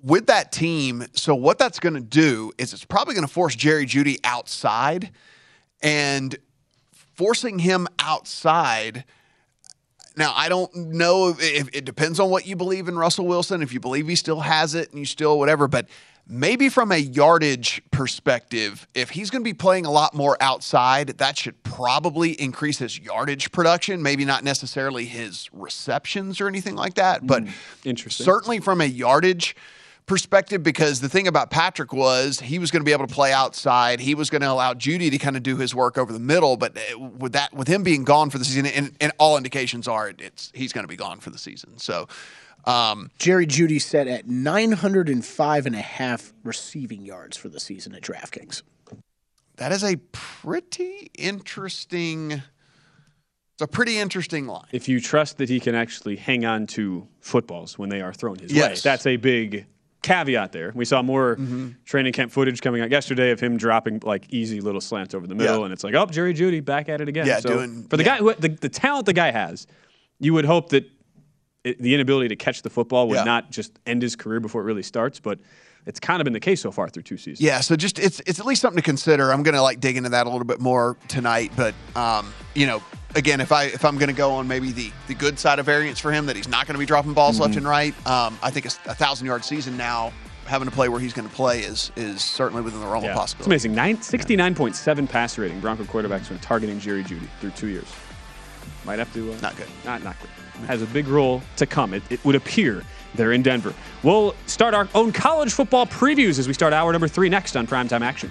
with 0.03 0.27
that 0.27 0.53
team, 0.53 1.05
so 1.14 1.35
what 1.35 1.59
that's 1.59 1.81
going 1.81 1.95
to 1.95 2.01
do 2.01 2.53
is 2.59 2.72
it's 2.72 2.85
probably 2.85 3.14
going 3.14 3.27
to 3.27 3.33
force 3.33 3.57
Jerry 3.57 3.87
Jeudy 3.87 4.18
outside, 4.22 5.11
and 5.83 6.37
forcing 7.14 7.59
him 7.59 7.89
outside. 7.99 9.05
Now 10.16 10.33
I 10.35 10.49
don't 10.49 10.74
know 10.77 11.35
if 11.39 11.68
it 11.74 11.85
depends 11.85 12.20
on 12.20 12.31
what 12.31 12.47
you 12.47 12.57
believe 12.57 12.89
in 12.89 12.97
Russell 12.97 13.27
Wilson. 13.27 13.62
If 13.62 13.72
you 13.72 13.81
believe 13.81 14.07
he 14.07 14.16
still 14.16 14.41
has 14.41 14.74
it 14.74 14.91
and 14.91 14.99
you 14.99 15.05
still 15.05 15.39
whatever, 15.39 15.66
but 15.66 15.89
maybe 16.27 16.68
from 16.68 16.93
a 16.93 16.97
yardage 16.97 17.83
perspective, 17.91 18.87
if 18.95 19.11
he's 19.11 19.31
going 19.31 19.43
to 19.43 19.49
be 19.49 19.55
playing 19.55 19.87
a 19.87 19.91
lot 19.91 20.14
more 20.14 20.37
outside, 20.41 21.09
that 21.18 21.39
should 21.39 21.62
probably 21.62 22.33
increase 22.33 22.79
his 22.79 22.99
yardage 22.99 23.53
production. 23.53 24.03
Maybe 24.03 24.24
not 24.24 24.45
necessarily 24.45 25.05
his 25.05 25.49
receptions 25.53 26.41
or 26.41 26.49
anything 26.49 26.77
like 26.77 26.95
that, 26.95 27.27
but 27.27 27.45
interesting. 27.85 28.24
certainly 28.24 28.61
from 28.61 28.81
a 28.81 28.87
yardage 28.87 29.57
perspective 30.07 30.62
because 30.62 31.01
the 31.01 31.09
thing 31.09 31.27
about 31.27 31.51
Patrick 31.51 31.93
was 31.93 32.39
he 32.41 32.59
was 32.59 32.70
going 32.70 32.81
to 32.81 32.85
be 32.85 32.93
able 32.93 33.07
to 33.07 33.14
play 33.14 33.33
outside. 33.33 34.01
He 34.01 34.14
was 34.14 34.31
going 34.31 34.43
to 34.43 34.51
allow 34.51 34.72
Jeudy 34.72 35.11
to 35.11 35.18
kind 35.18 35.37
of 35.37 35.43
do 35.43 35.57
his 35.57 35.74
work 35.74 35.99
over 35.99 36.12
the 36.12 36.20
middle. 36.20 36.57
But 36.57 36.79
uh, 36.79 36.99
with 36.99 37.33
that, 37.33 37.53
with 37.53 37.68
him 37.68 37.83
being 37.83 38.05
gone 38.05 38.31
for 38.31 38.39
the 38.39 38.45
season, 38.45 38.66
and, 38.66 38.93
and 39.01 39.12
all 39.18 39.37
indications 39.37 39.89
are 39.89 40.12
it's 40.18 40.53
he's 40.55 40.72
going 40.72 40.85
to 40.85 40.89
be 40.89 40.97
gone 40.97 41.20
for 41.20 41.31
the 41.31 41.39
season. 41.39 41.79
So. 41.79 42.09
Um, 42.67 43.11
Jerry 43.19 43.47
Jeudy 43.47 43.81
set 43.81 44.09
at 44.09 44.27
905 44.27 45.67
and 45.67 45.75
a 45.77 45.81
half 45.81 46.33
receiving 46.43 47.03
yards 47.03 47.37
for 47.37 47.49
the 47.49 47.61
season 47.61 47.95
at 47.95 48.03
DraftKings. 48.03 48.62
that 49.57 49.73
is 49.73 49.85
a 49.85 49.97
pretty 50.12 51.11
interesting. 51.17 52.33
It's 52.33 53.62
a 53.62 53.67
pretty 53.69 53.99
interesting 53.99 54.47
line. 54.47 54.67
If 54.73 54.87
you 54.89 55.01
trust 55.01 55.39
that 55.39 55.49
he 55.49 55.61
can 55.61 55.75
actually 55.75 56.17
hang 56.17 56.45
on 56.45 56.67
to 56.69 57.09
footballs 57.21 57.79
when 57.79 57.89
they 57.89 58.03
are 58.03 58.12
thrown 58.12 58.39
his 58.39 58.53
way, 58.53 58.59
Yes. 58.59 58.83
that's 58.83 59.07
a 59.07 59.17
big 59.17 59.64
caveat 60.03 60.53
there. 60.53 60.73
We 60.75 60.85
saw 60.85 61.01
more 61.03 61.37
Mm-hmm. 61.37 61.69
training 61.87 62.12
camp 62.12 62.33
footage 62.33 62.61
coming 62.61 62.83
out 62.83 62.91
yesterday 62.91 63.31
of 63.31 63.41
him 63.41 63.57
dropping 63.57 64.01
like 64.05 64.27
easy 64.29 64.61
little 64.61 64.81
slants 64.83 65.14
over 65.14 65.27
the 65.27 65.35
middle, 65.35 65.61
Yeah. 65.61 65.64
and 65.64 65.73
it's 65.73 65.85
like, 65.85 65.95
oh, 65.95 66.05
Jerry 66.07 66.35
Jeudy 66.35 66.62
back 66.62 66.89
at 66.91 67.01
it 67.01 67.09
again. 67.09 67.27
Yeah, 67.27 67.41
so 67.41 67.49
doing- 67.49 67.85
for 67.89 67.97
the 67.97 68.03
yeah. 68.05 68.19
guy 68.19 68.19
who 68.19 68.35
the, 68.35 68.49
the 68.49 68.69
talent 68.69 69.07
the 69.07 69.12
guy 69.14 69.31
has, 69.31 69.67
you 70.19 70.35
would 70.35 70.45
hope 70.45 70.69
that 70.71 70.91
it, 71.67 71.79
the 71.83 71.95
inability 71.95 72.29
to 72.29 72.37
catch 72.37 72.62
the 72.62 72.71
football 72.71 73.09
would 73.09 73.17
Yeah. 73.17 73.25
not 73.25 73.51
just 73.51 73.79
end 73.87 74.03
his 74.03 74.17
career 74.17 74.41
before 74.41 74.62
it 74.62 74.64
really 74.64 74.83
starts, 74.83 75.21
but 75.21 75.39
it's 75.85 76.01
kind 76.01 76.21
of 76.21 76.25
been 76.25 76.33
the 76.33 76.41
case 76.41 76.61
so 76.61 76.71
far 76.73 76.89
through 76.89 77.03
two 77.05 77.17
seasons. 77.17 77.41
Yeah, 77.41 77.61
so 77.61 77.77
just 77.77 77.99
it's 77.99 78.21
it's 78.27 78.41
at 78.41 78.47
least 78.47 78.61
something 78.62 78.81
to 78.83 78.85
consider. 78.85 79.33
I'm 79.33 79.43
gonna 79.43 79.62
like 79.62 79.81
dig 79.81 79.97
into 79.97 80.11
that 80.11 80.27
a 80.27 80.31
little 80.31 80.45
bit 80.47 80.61
more 80.61 80.97
tonight, 81.09 81.53
but 81.57 81.75
um, 81.95 82.33
you 82.55 82.67
know, 82.67 82.83
again, 83.14 83.41
if 83.41 83.53
I 83.53 83.64
if 83.64 83.85
I'm 83.85 83.97
gonna 83.99 84.12
go 84.12 84.33
on 84.33 84.49
maybe 84.49 84.73
the 84.73 84.91
the 85.09 85.14
good 85.14 85.39
side 85.39 85.59
of 85.59 85.67
variance 85.67 85.99
for 86.01 86.11
him 86.12 86.27
that 86.27 86.37
he's 86.37 86.49
not 86.49 86.67
gonna 86.67 86.79
be 86.79 86.87
dropping 86.87 87.12
balls 87.12 87.39
left 87.39 87.55
Mhm. 87.55 87.59
and 87.59 87.69
right, 87.69 88.07
um, 88.07 88.39
I 88.43 88.51
think 88.51 88.67
a, 88.67 88.71
a 88.91 88.95
thousand 88.95 89.27
yard 89.27 89.45
season 89.45 89.77
now 89.77 90.12
having 90.47 90.69
to 90.69 90.75
play 90.75 90.89
where 90.89 91.01
he's 91.01 91.12
gonna 91.12 91.29
play 91.29 91.61
is 91.61 91.91
is 91.97 92.21
certainly 92.23 92.62
within 92.62 92.81
the 92.81 92.87
realm 92.87 93.05
Yeah. 93.05 93.11
of 93.11 93.17
possibility. 93.17 93.55
It's 93.55 93.64
amazing. 93.64 93.75
Nine, 93.75 93.97
69.7 93.99 95.07
passer 95.09 95.43
rating. 95.43 95.61
Bronco 95.61 95.85
quarterbacks 95.85 96.31
when 96.31 96.39
targeting 96.41 96.79
Jerry 96.81 97.03
Jeudy 97.05 97.29
through 97.41 97.51
two 97.51 97.69
years. 97.69 97.87
Might 98.85 98.99
have 98.99 99.12
to. 99.14 99.33
Uh, 99.33 99.37
not 99.41 99.57
good. 99.57 99.67
Not 99.85 100.03
not 100.03 100.17
good. 100.21 100.31
Has 100.67 100.83
a 100.83 100.87
big 100.87 101.07
role 101.09 101.43
to 101.57 101.67
come. 101.67 101.95
It, 101.95 102.03
it 102.11 102.25
would 102.25 102.35
appear 102.35 102.83
they're 103.15 103.33
in 103.33 103.43
Denver. 103.43 103.75
We'll 104.03 104.35
start 104.47 104.75
our 104.75 104.89
own 104.95 105.13
college 105.13 105.53
football 105.53 105.87
previews 105.87 106.39
as 106.39 106.47
we 106.47 106.55
start 106.55 106.73
hour 106.73 106.93
number 106.93 107.09
three 107.09 107.29
next 107.29 107.57
on 107.57 107.67
Primetime 107.67 108.03
Action. 108.03 108.31